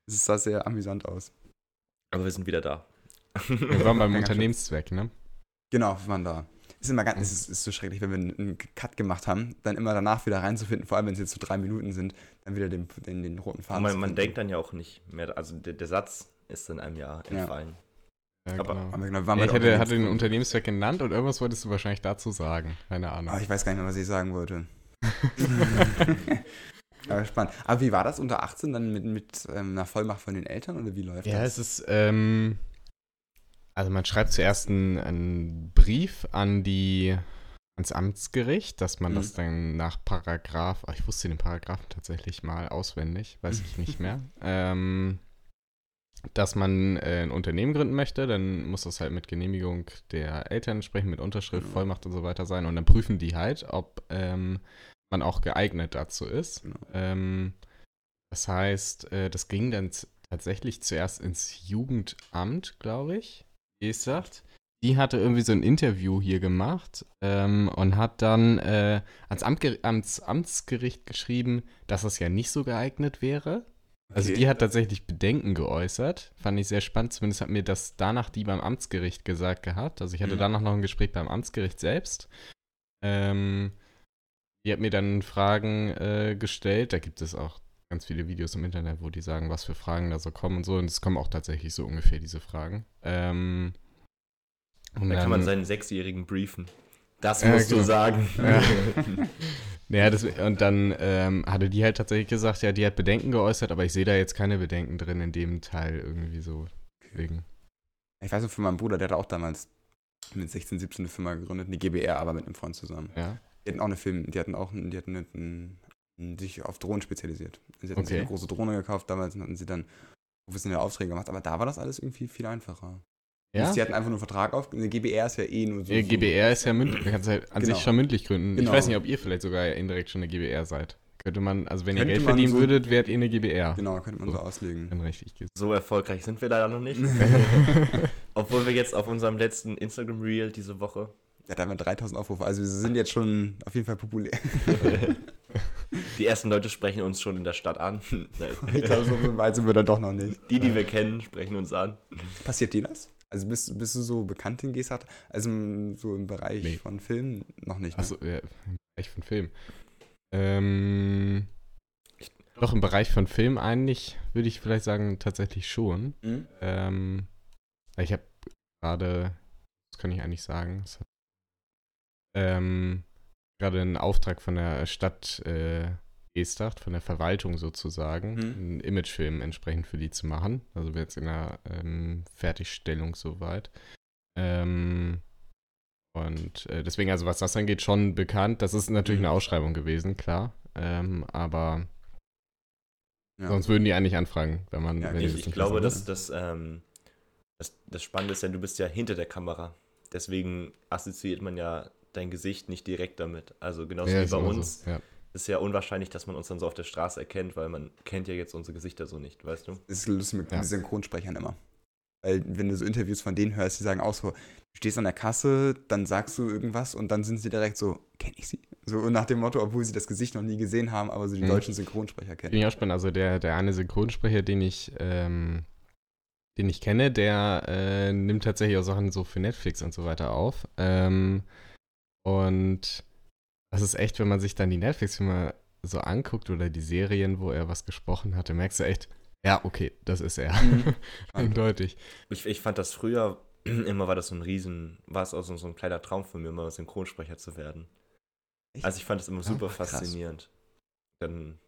Es 0.07 0.25
sah 0.25 0.39
sehr 0.39 0.67
amüsant 0.67 1.05
aus. 1.07 1.33
Aber 2.15 2.25
wir 2.25 2.31
sind 2.31 2.47
wieder 2.47 2.61
da. 2.61 2.87
Wir 3.49 3.85
waren 3.85 3.99
beim. 3.99 4.15
Unternehmenszweck, 4.15 4.93
ne? 4.93 5.11
Genau, 5.71 5.99
wir 6.01 6.09
waren 6.09 6.25
da. 6.25 6.47
Es 6.81 6.87
ist 6.87 6.91
immer 6.91 7.05
ganz, 7.05 7.21
es 7.21 7.33
ist, 7.33 7.49
ist 7.49 7.65
so 7.65 7.73
schrecklich, 7.73 8.01
wenn 8.01 8.11
wir 8.11 8.17
einen, 8.19 8.57
Cut 8.77 8.97
gemacht 8.97 9.27
haben, 9.27 9.57
dann 9.65 9.77
immer 9.77 9.95
danach 9.95 10.25
wieder 10.27 10.39
reinzufinden, 10.43 10.87
vor 10.87 10.97
allem 10.97 11.07
wenn 11.07 11.15
es 11.15 11.19
jetzt 11.19 11.33
so 11.33 11.39
drei 11.41 11.59
Minuten 11.59 11.93
sind, 11.93 12.15
dann 12.45 12.55
wieder 12.55 12.69
den, 12.69 12.87
den, 13.05 13.23
den 13.23 13.39
roten 13.41 13.63
Faden. 13.63 13.83
man, 13.83 13.93
zu 13.93 13.99
man 13.99 14.15
denkt 14.15 14.39
dann 14.39 14.49
ja 14.49 14.59
auch 14.59 14.73
nicht 14.73 15.03
mehr, 15.13 15.37
also 15.37 15.57
der, 15.59 15.73
der 15.73 15.87
Satz 15.89 16.29
ist 16.49 16.71
in 16.71 16.79
einem 16.79 16.97
Jahr 16.97 17.23
Ja. 17.31 17.39
entfallen. 17.41 17.75
Ja, 18.49 18.61
Aber- 18.61 18.75
genau. 18.75 18.89
Aber 18.93 19.05
genau, 19.07 19.27
waren 19.27 19.39
Ja, 19.41 19.45
ich 19.47 19.53
hatte, 19.53 19.95
den. 19.97 20.07
Unternehmenszweck 20.09 20.65
genannt 20.65 21.03
und 21.03 21.11
irgendwas 21.11 21.41
wolltest 21.41 21.65
du 21.65 21.71
wahrscheinlich 21.71 22.01
dazu 22.01 22.31
sagen. 22.31 22.77
Keine 22.89 23.11
Ahnung. 23.13 23.31
Aber 23.35 23.43
ich 23.43 23.51
weiß 23.51 23.65
gar 23.65 23.73
nicht 23.73 23.81
mehr, 23.81 23.89
was 23.89 23.97
ich 23.97 24.07
sagen 24.07 24.33
wollte. 24.33 24.67
Aber 27.09 27.25
spannend. 27.25 27.53
Aber 27.65 27.81
wie 27.81 27.93
war 27.93 28.05
das 28.05 28.19
unter 28.21 28.43
18 28.43 28.73
dann 28.73 28.93
mit, 28.93 29.05
mit 29.05 29.47
ähm, 29.55 29.71
einer 29.73 29.87
Vollmacht 29.87 30.21
von 30.21 30.35
den 30.35 30.47
Eltern 30.47 30.77
oder 30.81 30.95
wie 30.95 31.03
läuft 31.03 31.27
Ja, 31.27 31.41
das? 31.43 31.59
es 31.59 31.79
ist, 31.81 31.85
ähm, 31.89 32.59
also 33.79 33.93
man 33.93 34.05
schreibt 34.05 34.33
zuerst 34.33 34.69
einen, 34.69 34.99
einen 34.99 35.71
Brief 35.71 36.27
an 36.33 36.65
die, 36.65 37.17
ans 37.77 37.93
Amtsgericht, 37.93 38.81
dass 38.81 38.99
man 38.99 39.13
Mhm. 39.13 39.17
das 39.17 39.35
dann 39.35 39.77
nach 39.77 40.05
Paragraph, 40.05 40.83
ah, 40.89 40.93
ich 40.93 41.07
wusste 41.07 41.29
den 41.29 41.39
Paragraphen 41.39 41.87
tatsächlich 41.89 42.43
mal 42.43 42.69
auswendig, 42.69 43.39
weiß 43.41 43.61
ich 43.61 43.79
nicht 43.79 44.01
mehr. 44.01 44.21
ähm, 44.41 45.21
dass 46.35 46.57
man 46.57 46.97
äh, 46.97 47.23
ein 47.23 47.31
Unternehmen 47.31 47.73
gründen 47.73 47.95
möchte, 47.95 48.27
dann 48.27 48.67
muss 48.67 48.83
das 48.83 48.99
halt 49.01 49.13
mit 49.13 49.29
Genehmigung 49.29 49.89
der 50.11 50.51
Eltern 50.51 50.83
sprechen, 50.83 51.11
mit 51.11 51.21
Unterschrift, 51.21 51.63
Genau. 51.63 51.75
Vollmacht 51.75 52.05
und 52.05 52.11
so 52.11 52.25
weiter 52.25 52.47
sein. 52.47 52.67
Und 52.67 52.75
dann 52.75 52.85
prüfen 52.85 53.19
die 53.21 53.37
halt, 53.37 53.65
ob 53.69 54.03
ähm, 54.11 54.59
man 55.13 55.23
auch 55.23 55.41
geeignet 55.41 55.95
dazu 55.95 56.27
ist. 56.27 56.65
Genau. 56.65 56.81
Ähm, 56.93 57.55
das 58.33 58.49
heißt, 58.49 59.13
äh, 59.13 59.31
das 59.31 59.47
ging 59.47 59.71
dann 59.71 59.93
tatsächlich 60.29 60.83
zuerst 60.83 61.21
ins 61.21 61.69
Jugendamt, 61.69 62.81
glaube 62.81 63.17
ich, 63.17 63.45
wie 63.81 63.91
es 63.91 64.03
sagt. 64.05 64.45
Die 64.85 64.97
hatte 64.97 65.17
irgendwie 65.17 65.43
so 65.43 65.51
ein 65.53 65.65
Interview 65.65 66.21
hier 66.21 66.39
gemacht 66.39 67.05
ähm, 67.21 67.69
und 67.75 67.97
hat 67.97 68.23
dann 68.23 68.59
äh, 68.59 69.03
ans, 69.29 69.43
Amtger 69.43 69.77
ans 69.83 70.21
Amtsgericht 70.21 71.05
geschrieben, 71.05 71.65
dass 71.89 72.05
es 72.05 72.21
ja 72.21 72.29
nicht 72.29 72.51
so 72.53 72.63
geeignet 72.63 73.21
wäre. 73.21 73.67
Also 74.15 74.31
Okay. 74.31 74.39
die 74.39 74.49
hat 74.49 74.61
tatsächlich 74.61 75.07
Bedenken 75.07 75.55
geäußert. 75.55 76.33
Fand 76.37 76.59
ich 76.61 76.69
sehr 76.69 76.81
spannend. 76.81 77.13
Zumindest 77.13 77.41
hat 77.41 77.51
mir 77.51 77.65
das 77.65 77.97
danach 77.97 78.31
die 78.31 78.45
beim 78.45 78.61
Amtsgericht 78.61 79.25
gesagt 79.25 79.65
gehabt. 79.65 80.01
Also 80.01 80.15
ich 80.15 80.23
hatte 80.23 80.37
Mhm. 80.37 80.39
danach 80.39 80.61
noch 80.61 80.75
ein 80.75 80.83
Gespräch 80.83 81.13
beim 81.13 81.29
Amtsgericht 81.29 81.81
selbst. 81.81 82.29
Ähm, 83.05 83.73
die 84.65 84.73
hat 84.73 84.81
mir 84.81 84.91
dann 84.91 85.23
Fragen 85.23 85.91
äh, 85.91 86.37
gestellt. 86.39 86.93
Da 86.93 87.01
gibt 87.01 87.21
es 87.21 87.35
auch 87.35 87.61
ganz 87.91 88.05
viele 88.05 88.29
Videos 88.29 88.55
im 88.55 88.65
Internet, 88.65 89.01
wo 89.01 89.11
die 89.11 89.23
sagen, 89.23 89.49
was 89.51 89.65
für 89.65 89.75
Fragen 89.75 90.11
da 90.11 90.19
so 90.19 90.31
kommen 90.31 90.59
und 90.59 90.65
so. 90.65 90.77
Und 90.77 90.87
es 90.91 91.01
kommen 91.01 91.17
auch 91.17 91.29
tatsächlich 91.29 91.75
so 91.75 91.87
ungefähr 91.87 92.19
diese 92.19 92.41
Fragen. 92.41 92.85
Ähm, 93.03 93.73
und 95.01 95.09
Da 95.11 95.17
kann 95.17 95.31
man 95.31 95.41
dann- 95.41 95.47
seinen 95.47 95.65
Sechsjährigen 95.65 96.27
briefen. 96.27 96.67
Das 97.21 97.43
Ja, 97.43 97.51
musst 97.51 97.71
du 97.71 97.77
genau. 97.77 97.87
sagen. 97.87 98.29
Ja. 98.39 98.63
Ja, 99.91 100.11
das, 100.11 100.23
und 100.23 100.61
dann 100.61 100.95
ähm, 100.99 101.47
hatte 101.47 101.71
die 101.71 101.83
halt 101.83 101.97
tatsächlich 101.97 102.29
gesagt, 102.29 102.61
ja, 102.61 102.73
die 102.73 102.85
hat 102.85 102.95
Bedenken 102.95 103.31
geäußert, 103.31 103.73
aber 103.73 103.87
ich 103.87 103.93
sehe 103.95 104.05
da 104.05 104.15
jetzt 104.15 104.35
keine 104.35 104.59
Bedenken 104.59 104.99
drin 104.99 105.23
in 105.23 105.33
dem 105.33 105.63
Teil 105.63 105.99
irgendwie 106.01 106.41
so. 106.43 106.67
Deswegen. 107.03 107.43
Ich 108.23 108.31
weiß 108.31 108.43
noch 108.43 108.51
von 108.51 108.65
meinem 108.65 108.77
Bruder, 108.77 108.99
der 108.99 109.07
hat 109.09 109.13
auch 109.17 109.25
damals 109.25 109.71
mit 110.35 110.51
16, 110.51 110.79
17 110.79 111.05
eine 111.07 111.09
Firma 111.09 111.33
gegründet, 111.37 111.69
eine 111.69 111.79
GBR, 111.79 112.19
aber 112.19 112.35
mit 112.35 112.45
einem 112.45 112.55
Freund 112.55 112.77
zusammen. 112.77 113.09
Ja. 113.17 113.39
Die 113.65 113.71
hatten 113.71 113.81
auch 113.81 113.87
eine 113.87 113.97
Film, 113.97 114.31
die 114.31 114.39
hatten 114.39 114.55
auch, 114.55 114.73
die 114.75 114.95
hatten 114.95 115.17
einen, 115.17 115.79
sich 116.39 116.63
auf 116.65 116.79
Drohnen 116.79 117.03
spezialisiert. 117.03 117.61
Sie 117.81 117.89
hatten 117.91 118.05
sich 118.05 118.15
Okay. 118.15 118.21
eine 118.21 118.27
große 118.29 118.47
Drohne 118.47 118.77
gekauft 118.77 119.09
damals 119.11 119.35
und 119.35 119.43
hatten 119.43 119.57
sie 119.57 119.67
dann 119.67 119.85
professionelle 120.47 120.81
Aufträge 120.81 121.11
gemacht, 121.11 121.29
aber 121.29 121.41
da 121.41 121.59
war 121.59 121.67
das 121.67 121.79
alles 121.79 121.99
irgendwie 121.99 122.27
viel 122.29 122.47
einfacher. 122.47 123.01
Ja? 123.55 123.73
Die 123.73 123.81
hatten 123.81 123.93
einfach 123.95 124.11
nur 124.11 124.19
einen 124.19 124.27
Vertrag 124.27 124.53
auf, 124.53 124.73
eine 124.73 124.89
GBR 124.89 125.27
ist 125.27 125.37
ja 125.39 125.45
eh 125.45 125.67
nur 125.67 125.85
so. 125.85 125.93
Ja, 125.93 126.03
GBR 126.03 126.53
ist 126.53 126.65
ja 126.65 126.73
mündlich. 126.73 127.03
Man 127.05 127.13
kann 127.13 127.21
es 127.23 127.29
halt 127.29 127.51
an 127.53 127.63
Genau. 127.63 127.75
sich 127.75 127.83
schon 127.83 127.97
mündlich 127.97 128.25
gründen. 128.25 128.53
Ich 128.53 128.59
Genau. 128.59 128.73
weiß 128.73 128.87
nicht, 128.89 128.97
ob 128.97 129.07
ihr 129.07 129.19
vielleicht 129.19 129.43
sogar 129.43 129.67
indirekt 129.73 130.11
schon 130.11 130.23
eine 130.23 130.29
GBR 130.29 130.65
seid. 130.67 130.99
Könnte 131.19 131.41
man, 131.41 131.67
also 131.67 131.85
wenn 131.87 131.97
Könnte 131.97 132.13
ihr 132.13 132.19
Geld 132.19 132.27
verdienen 132.29 132.53
so- 132.53 132.59
würdet, 132.61 132.91
wärt 132.91 133.09
ihr 133.09 133.15
eine 133.15 133.29
GBR. 133.29 133.75
Genau, 133.75 134.01
könnte 134.01 134.21
man 134.21 134.31
so 134.31 134.37
So. 134.37 134.43
auslegen. 134.43 134.93
Richtig. 135.03 135.35
So 135.55 135.73
erfolgreich 135.73 136.25
sind 136.25 136.41
wir 136.41 136.49
leider 136.49 136.69
noch 136.69 136.81
nicht. 136.81 137.01
Obwohl 138.35 138.67
wir 138.67 138.73
jetzt 138.73 138.95
auf 138.95 139.09
unserem 139.09 139.37
letzten 139.39 139.77
Instagram-Reel 139.77 140.53
diese 140.53 140.79
Woche 140.81 141.09
Ja, 141.49 141.55
da 141.55 141.63
haben 141.63 141.71
wir 141.71 141.77
3000 141.77 142.19
Aufrufe, 142.21 142.45
also 142.45 142.61
wir 142.63 142.69
sind 142.69 142.95
jetzt 142.95 143.11
schon 143.11 143.57
auf 143.65 143.75
jeden 143.75 143.87
Fall 143.87 143.97
populär. 143.97 144.31
Die 146.19 146.27
ersten 146.27 146.51
Leute 146.51 146.69
sprechen 146.69 147.03
uns 147.03 147.21
schon 147.21 147.37
in 147.37 147.45
der 147.45 147.53
Stadt 147.53 147.79
an. 147.79 148.01
Ich 148.75 148.83
glaube, 148.85 149.05
so 149.05 149.37
weit 149.37 149.57
sind 149.57 149.67
wir 149.67 149.73
dann 149.75 149.87
doch 149.87 149.99
noch 149.99 150.13
nicht. 150.13 150.41
Die, 150.51 150.61
die 150.61 150.75
wir 150.75 150.85
kennen, 150.85 151.21
sprechen 151.21 151.57
uns 151.57 151.73
an. 151.73 151.97
Passiert 152.45 152.75
dir 152.75 152.83
das? 152.83 153.11
Also 153.31 153.47
bist, 153.47 153.77
bist 153.79 153.95
du 153.95 154.01
so 154.03 154.25
bekannt 154.25 154.65
in 154.65 154.73
Gesart? 154.73 155.05
Also 155.29 155.51
im- 155.51 155.97
so 155.97 156.15
im 156.15 156.27
Bereich 156.27 156.63
Nee. 156.65 156.77
von 156.79 156.99
Filmen 157.01 157.45
noch 157.65 157.79
nicht. 157.79 157.97
Ne? 157.97 158.03
Achso, 158.03 158.17
ja, 158.25 158.39
im 158.39 158.77
Bereich 158.97 159.11
von 159.11 159.23
Film. 159.23 159.51
Ähm, 160.35 161.47
doch, 162.61 162.73
im 162.73 162.81
Bereich 162.81 163.11
von 163.11 163.27
Film 163.27 163.57
eigentlich, 163.59 164.19
würde 164.33 164.49
ich 164.49 164.61
vielleicht 164.61 164.85
sagen, 164.85 165.19
tatsächlich 165.19 165.69
schon. 165.71 166.15
Hm? 166.23 166.47
Ähm, 166.61 167.27
ich 167.99 168.13
habe 168.13 168.23
gerade, 168.83 169.37
das 169.93 170.01
kann 170.01 170.11
ich 170.11 170.23
eigentlich 170.23 170.43
sagen, 170.43 170.83
hat, 170.99 171.07
ähm, 172.37 173.05
gerade 173.59 173.81
einen 173.81 173.97
Auftrag 173.97 174.41
von 174.41 174.55
der 174.55 174.87
Stadt 174.87 175.41
äh, 175.47 175.91
Geesthacht, 176.35 176.79
von 176.81 176.93
der 176.93 177.03
Verwaltung 177.03 177.59
sozusagen, 177.59 178.35
Mhm. 178.35 178.41
einen 178.55 178.81
Imagefilm 178.81 179.41
entsprechend 179.41 179.87
für 179.87 179.99
die 179.99 180.11
zu 180.11 180.27
machen. 180.27 180.63
Also 180.75 180.95
wir 180.95 181.03
jetzt 181.03 181.17
in 181.17 181.25
der 181.25 181.59
ähm, 181.69 182.25
Fertigstellung 182.35 183.15
soweit. 183.17 183.71
Ähm, 184.39 185.21
und 186.15 186.67
äh, 186.67 186.83
deswegen, 186.83 187.11
also 187.11 187.27
was 187.27 187.39
das 187.39 187.57
angeht, 187.57 187.83
schon 187.83 188.15
bekannt. 188.15 188.63
Das 188.63 188.75
ist 188.75 188.89
natürlich 188.91 189.21
Mhm. 189.21 189.27
eine 189.27 189.35
Ausschreibung 189.35 189.75
gewesen, 189.75 190.17
klar. 190.17 190.53
Ähm, 190.75 191.25
aber 191.33 191.87
Ja. 193.41 193.49
sonst 193.49 193.69
würden 193.69 193.85
die 193.85 193.93
eigentlich 193.93 194.17
anfragen, 194.17 194.67
wenn 194.71 194.83
man. 194.83 195.03
Ja, 195.03 195.13
wenn 195.13 195.21
Ich, 195.21 195.47
ich 195.47 195.53
glaube, 195.53 195.81
dass 195.81 196.05
das, 196.05 196.31
ähm, 196.31 196.83
das, 197.59 197.77
das 197.87 198.03
Spannende 198.03 198.33
ist 198.33 198.43
ja, 198.43 198.49
du 198.49 198.61
bist 198.61 198.79
ja 198.79 198.87
hinter 198.87 199.15
der 199.17 199.27
Kamera. 199.27 199.75
Deswegen 200.13 200.73
assoziiert 200.91 201.43
man 201.43 201.57
ja 201.57 201.91
dein 202.19 202.31
Gesicht 202.31 202.69
nicht 202.69 202.87
direkt 202.87 203.21
damit. 203.21 203.55
Also 203.61 203.87
genauso 203.87 204.13
Ja, 204.13 204.25
wie 204.25 204.31
bei 204.31 204.37
uns 204.37 204.85
So. 204.85 204.91
Ja. 204.91 205.01
ist 205.33 205.49
ja 205.49 205.59
unwahrscheinlich, 205.59 206.11
dass 206.11 206.27
man 206.27 206.37
uns 206.37 206.49
dann 206.49 206.59
so 206.59 206.67
auf 206.67 206.75
der 206.75 206.85
Straße 206.85 207.21
erkennt, 207.21 207.57
weil 207.57 207.69
man 207.69 207.91
kennt 208.05 208.29
ja 208.29 208.35
jetzt 208.35 208.55
unsere 208.55 208.75
Gesichter 208.75 209.07
so 209.07 209.19
nicht, 209.19 209.45
weißt 209.45 209.69
du? 209.69 209.73
Das 209.87 209.99
ist 209.99 210.09
lustig 210.09 210.41
mit 210.41 210.53
Ja. 210.53 210.63
Synchronsprechern 210.63 211.37
immer. 211.37 211.57
Weil 212.23 212.43
wenn 212.47 212.69
du 212.69 212.77
so 212.77 212.85
Interviews 212.85 213.21
von 213.21 213.35
denen 213.37 213.55
hörst, 213.55 213.79
die 213.79 213.85
sagen 213.85 214.01
auch 214.01 214.13
so, 214.15 214.31
du 214.33 214.37
stehst 214.75 214.99
an 214.99 215.05
der 215.05 215.13
Kasse, 215.13 215.75
dann 215.87 216.05
sagst 216.05 216.37
du 216.39 216.49
irgendwas 216.49 216.95
und 216.97 217.09
dann 217.13 217.23
sind 217.23 217.39
sie 217.39 217.49
direkt 217.49 217.77
so, 217.77 218.01
kenne 218.19 218.35
ich 218.37 218.49
sie? 218.49 218.61
So 218.87 219.09
nach 219.11 219.25
dem 219.27 219.39
Motto, 219.39 219.63
obwohl 219.63 219.85
sie 219.85 219.93
das 219.93 220.07
Gesicht 220.09 220.35
noch 220.35 220.43
nie 220.43 220.57
gesehen 220.57 220.91
haben, 220.91 221.11
aber 221.11 221.29
so 221.29 221.37
die 221.37 221.43
Mhm. 221.43 221.49
deutschen 221.49 221.75
Synchronsprecher 221.75 222.35
kennen. 222.37 222.51
Bin 222.51 222.61
ich 222.61 222.67
auch 222.67 222.73
spannend. 222.73 222.93
Also 222.93 223.11
der, 223.13 223.39
der 223.39 223.55
eine 223.55 223.73
Synchronsprecher, 223.73 224.43
den 224.43 224.61
ich, 224.63 224.93
ähm, 224.99 225.65
den 226.59 226.69
ich 226.69 226.81
kenne, 226.81 227.13
der 227.13 227.63
äh, 227.69 228.13
nimmt 228.13 228.43
tatsächlich 228.43 228.77
auch 228.79 228.83
Sachen 228.83 229.13
so 229.13 229.23
für 229.23 229.39
Netflix 229.39 229.81
und 229.83 229.95
so 229.95 230.05
weiter 230.05 230.33
auf. 230.33 230.67
Ähm, 230.77 231.45
und 232.29 233.05
das 233.71 233.83
ist 233.83 233.95
echt, 233.95 234.19
wenn 234.19 234.29
man 234.29 234.41
sich 234.41 234.55
dann 234.55 234.71
die 234.71 234.79
Netflix-Filme 234.79 235.55
so 235.83 236.01
anguckt 236.01 236.51
oder 236.51 236.69
die 236.71 236.81
Serien, 236.81 237.39
wo 237.41 237.51
er 237.51 237.69
was 237.69 237.85
gesprochen 237.85 238.37
hatte, 238.37 238.55
merkst 238.55 238.81
du 238.81 238.85
echt, 238.85 239.09
ja, 239.45 239.65
okay, 239.65 239.93
das 240.05 240.21
ist 240.21 240.39
er. 240.39 240.53
Mhm. 240.63 240.95
Eindeutig. 241.33 241.97
Ich, 242.31 242.47
ich 242.47 242.61
fand 242.61 242.79
das 242.79 242.93
früher, 242.93 243.41
immer 243.65 244.09
war 244.09 244.15
das 244.15 244.29
so 244.29 244.35
ein 244.35 244.43
Riesen, 244.43 244.99
war 245.07 245.23
es 245.23 245.35
auch 245.35 245.43
so, 245.43 245.57
so 245.57 245.67
ein 245.67 245.77
kleiner 245.77 246.03
Traum 246.03 246.25
von 246.25 246.43
mir, 246.43 246.53
mal 246.53 246.71
Synchronsprecher 246.71 247.39
zu 247.39 247.57
werden. 247.57 247.89
Also 248.83 248.99
ich 248.99 249.05
fand 249.05 249.21
das 249.21 249.29
immer 249.29 249.43
Ja, 249.43 249.45
super 249.45 249.69
krass. 249.69 249.91
faszinierend. 249.91 250.51
Dann, 251.21 251.53
ja, 251.53 251.59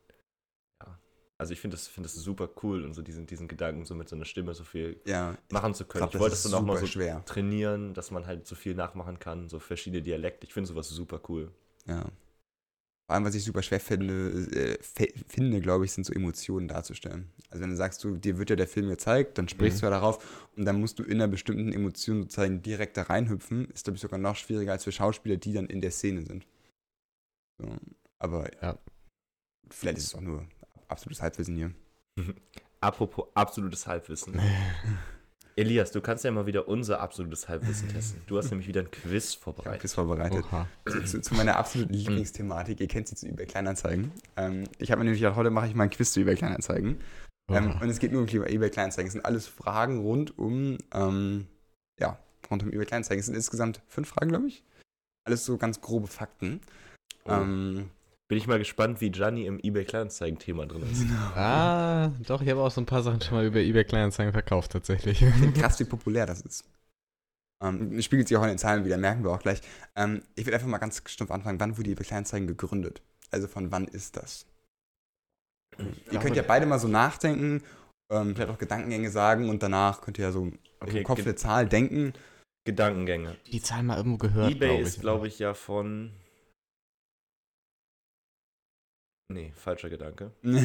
also 1.40 1.52
ich 1.52 1.60
finde 1.60 1.76
das, 1.76 1.88
find 1.88 2.04
das 2.04 2.14
super 2.14 2.48
cool 2.62 2.84
und 2.84 2.94
so 2.94 3.02
diesen, 3.02 3.26
diesen 3.26 3.48
Gedanken, 3.48 3.84
so 3.84 3.94
mit 3.94 4.08
so 4.08 4.16
einer 4.16 4.24
Stimme 4.24 4.54
so 4.54 4.64
viel 4.64 5.00
Ja, 5.06 5.36
machen 5.50 5.74
zu 5.74 5.84
können. 5.84 6.04
glaube, 6.04 6.12
Ich 6.12 6.14
das 6.14 6.20
wollte 6.20 6.34
ist 6.34 6.44
es 6.44 6.50
dann 6.50 6.54
auch 6.54 6.64
mal 6.66 6.74
super 6.74 6.86
so 6.86 6.92
schwer. 6.92 7.24
trainieren, 7.26 7.94
dass 7.94 8.10
man 8.10 8.26
halt 8.26 8.46
so 8.46 8.54
viel 8.54 8.74
nachmachen 8.74 9.18
kann, 9.18 9.48
so 9.48 9.58
verschiedene 9.58 10.02
Dialekte. 10.02 10.46
Ich 10.46 10.52
finde 10.54 10.68
sowas 10.68 10.88
super 10.88 11.20
cool. 11.28 11.50
Ja. 11.86 12.10
Vor 13.06 13.14
allem, 13.16 13.24
was 13.24 13.34
ich 13.34 13.42
super 13.44 13.62
schwer 13.62 13.80
finde, 13.80 14.78
äh, 14.78 14.78
finde, 15.26 15.60
glaube 15.60 15.84
ich, 15.84 15.92
sind 15.92 16.04
so 16.04 16.12
Emotionen 16.12 16.68
darzustellen. 16.68 17.28
Also 17.50 17.62
wenn 17.62 17.70
du 17.70 17.76
sagst, 17.76 18.04
du, 18.04 18.16
dir 18.16 18.38
wird 18.38 18.50
ja 18.50 18.56
der 18.56 18.68
Film 18.68 18.88
gezeigt, 18.88 19.36
dann 19.36 19.48
sprichst 19.48 19.78
Mhm. 19.78 19.82
du 19.82 19.86
ja 19.86 19.90
darauf 19.90 20.48
und 20.56 20.64
dann 20.64 20.80
musst 20.80 20.98
du 21.00 21.02
in 21.02 21.14
einer 21.14 21.26
bestimmten 21.26 21.72
Emotion 21.72 22.22
sozusagen 22.22 22.62
direkt 22.62 22.96
da 22.96 23.02
reinhüpfen, 23.02 23.64
ist, 23.70 23.84
glaube 23.84 23.96
ich, 23.96 24.02
sogar 24.02 24.18
noch 24.20 24.36
schwieriger 24.36 24.72
als 24.72 24.84
für 24.84 24.92
Schauspieler, 24.92 25.36
die 25.38 25.52
dann 25.52 25.66
in 25.66 25.80
der 25.80 25.90
Szene 25.90 26.22
sind. 26.22 26.46
So. 27.58 27.76
Aber 28.18 28.50
Ja. 28.62 28.78
vielleicht 29.70 29.98
ist 29.98 30.04
es 30.06 30.14
auch 30.14 30.20
nur 30.20 30.46
absolutes 30.90 31.22
Halbwissen 31.22 31.56
hier. 31.56 31.72
Apropos 32.80 33.26
absolutes 33.34 33.86
Halbwissen. 33.86 34.40
Elias, 35.56 35.92
du 35.92 36.00
kannst 36.00 36.24
ja 36.24 36.30
mal 36.30 36.46
wieder 36.46 36.68
unser 36.68 37.00
absolutes 37.00 37.48
Halbwissen 37.48 37.88
testen. 37.92 38.22
Du 38.26 38.38
hast 38.38 38.50
nämlich 38.50 38.68
wieder 38.68 38.80
ein 38.80 38.90
Quiz 38.90 39.34
vorbereitet. 39.34 39.80
Quiz 39.80 39.94
vorbereitet. 39.94 40.44
Zu, 40.86 41.04
zu, 41.04 41.20
zu 41.20 41.34
meiner 41.34 41.56
absoluten 41.56 41.92
Lieblingsthematik. 41.92 42.80
Ihr 42.80 42.88
kennt 42.88 43.08
sie 43.08 43.16
zu 43.16 43.26
eBay 43.26 43.46
Kleinanzeigen. 43.46 44.12
Ähm, 44.36 44.64
ich 44.78 44.90
habe 44.90 45.00
mir 45.00 45.04
nämlich 45.04 45.20
gedacht, 45.20 45.36
heute 45.36 45.50
mache 45.50 45.66
ich 45.66 45.74
mal 45.74 45.84
ein 45.84 45.90
Quiz 45.90 46.12
zu 46.12 46.20
eBay 46.20 46.36
Kleinanzeigen. 46.36 47.00
Ähm, 47.50 47.78
und 47.80 47.88
es 47.90 47.98
geht 47.98 48.12
nur 48.12 48.22
um 48.22 48.28
eBay 48.28 48.70
Kleinanzeigen. 48.70 49.08
Es 49.08 49.12
sind 49.12 49.24
alles 49.24 49.48
Fragen 49.48 49.98
rund 49.98 50.38
um, 50.38 50.78
ähm, 50.94 51.46
ja, 51.98 52.18
rund 52.50 52.62
um 52.62 52.70
eBay 52.70 52.86
Kleinanzeigen. 52.86 53.20
Es 53.20 53.26
sind 53.26 53.34
insgesamt 53.34 53.82
fünf 53.88 54.08
Fragen, 54.08 54.30
glaube 54.30 54.46
ich. 54.46 54.64
Alles 55.24 55.44
so 55.44 55.58
ganz 55.58 55.80
grobe 55.80 56.06
Fakten. 56.06 56.60
Oh. 57.24 57.32
Ähm, 57.32 57.90
Bin 58.30 58.38
ich 58.38 58.46
mal 58.46 58.58
gespannt, 58.58 59.00
wie 59.00 59.10
Gianni 59.10 59.44
im 59.46 59.58
eBay 59.58 59.84
Kleinanzeigen-Thema 59.84 60.64
drin 60.66 60.84
ist. 60.88 61.02
Ah, 61.34 62.12
doch, 62.28 62.40
ich 62.42 62.48
habe 62.48 62.60
auch 62.60 62.70
so 62.70 62.80
ein 62.80 62.86
paar 62.86 63.02
Sachen 63.02 63.20
schon 63.20 63.36
mal 63.36 63.44
über 63.44 63.58
eBay 63.58 63.82
Kleinanzeigen 63.82 64.32
verkauft, 64.32 64.70
tatsächlich. 64.70 65.20
ich 65.20 65.34
finde 65.34 65.60
krass, 65.60 65.80
wie 65.80 65.84
populär 65.84 66.26
das 66.26 66.40
ist. 66.42 66.64
Ähm, 67.60 68.00
spiegelt 68.00 68.28
sich 68.28 68.36
auch 68.36 68.42
in 68.44 68.50
den 68.50 68.58
Zahlen 68.58 68.84
wieder, 68.84 68.98
merken 68.98 69.24
wir 69.24 69.32
auch 69.32 69.40
gleich. 69.40 69.62
Ähm, 69.96 70.22
ich 70.36 70.46
will 70.46 70.54
einfach 70.54 70.68
mal 70.68 70.78
ganz 70.78 71.02
stumpf 71.06 71.32
anfangen. 71.32 71.58
Wann 71.58 71.76
wurde 71.76 71.90
eBay 71.90 72.04
Kleinanzeigen 72.06 72.46
gegründet? 72.46 73.02
Also 73.32 73.48
von 73.48 73.72
wann 73.72 73.88
ist 73.88 74.16
das? 74.16 74.46
Ihr 76.12 76.20
könnt 76.20 76.36
ja 76.36 76.44
beide 76.46 76.66
mal 76.66 76.78
so 76.78 76.86
nachdenken, 76.86 77.64
ähm, 78.12 78.36
vielleicht 78.36 78.50
auch 78.50 78.58
Gedankengänge 78.58 79.10
sagen 79.10 79.48
und 79.48 79.60
danach 79.64 80.02
könnt 80.02 80.18
ihr 80.18 80.26
ja 80.26 80.32
so 80.32 80.52
Okay, 80.78 80.98
im 80.98 81.04
Kopf 81.04 81.22
eine 81.22 81.34
Zahl 81.34 81.66
denken. 81.66 82.12
Gedankengänge. 82.64 83.36
Die 83.50 83.60
Zahl 83.60 83.82
mal 83.82 83.96
irgendwo 83.96 84.18
gehört, 84.18 84.52
eBay 84.52 84.76
glaub 84.76 84.86
ist, 84.86 85.00
glaube 85.00 85.26
ich, 85.26 85.40
ja 85.40 85.52
von. 85.52 86.12
Nee, 89.30 89.52
falscher 89.54 89.88
Gedanke. 89.88 90.32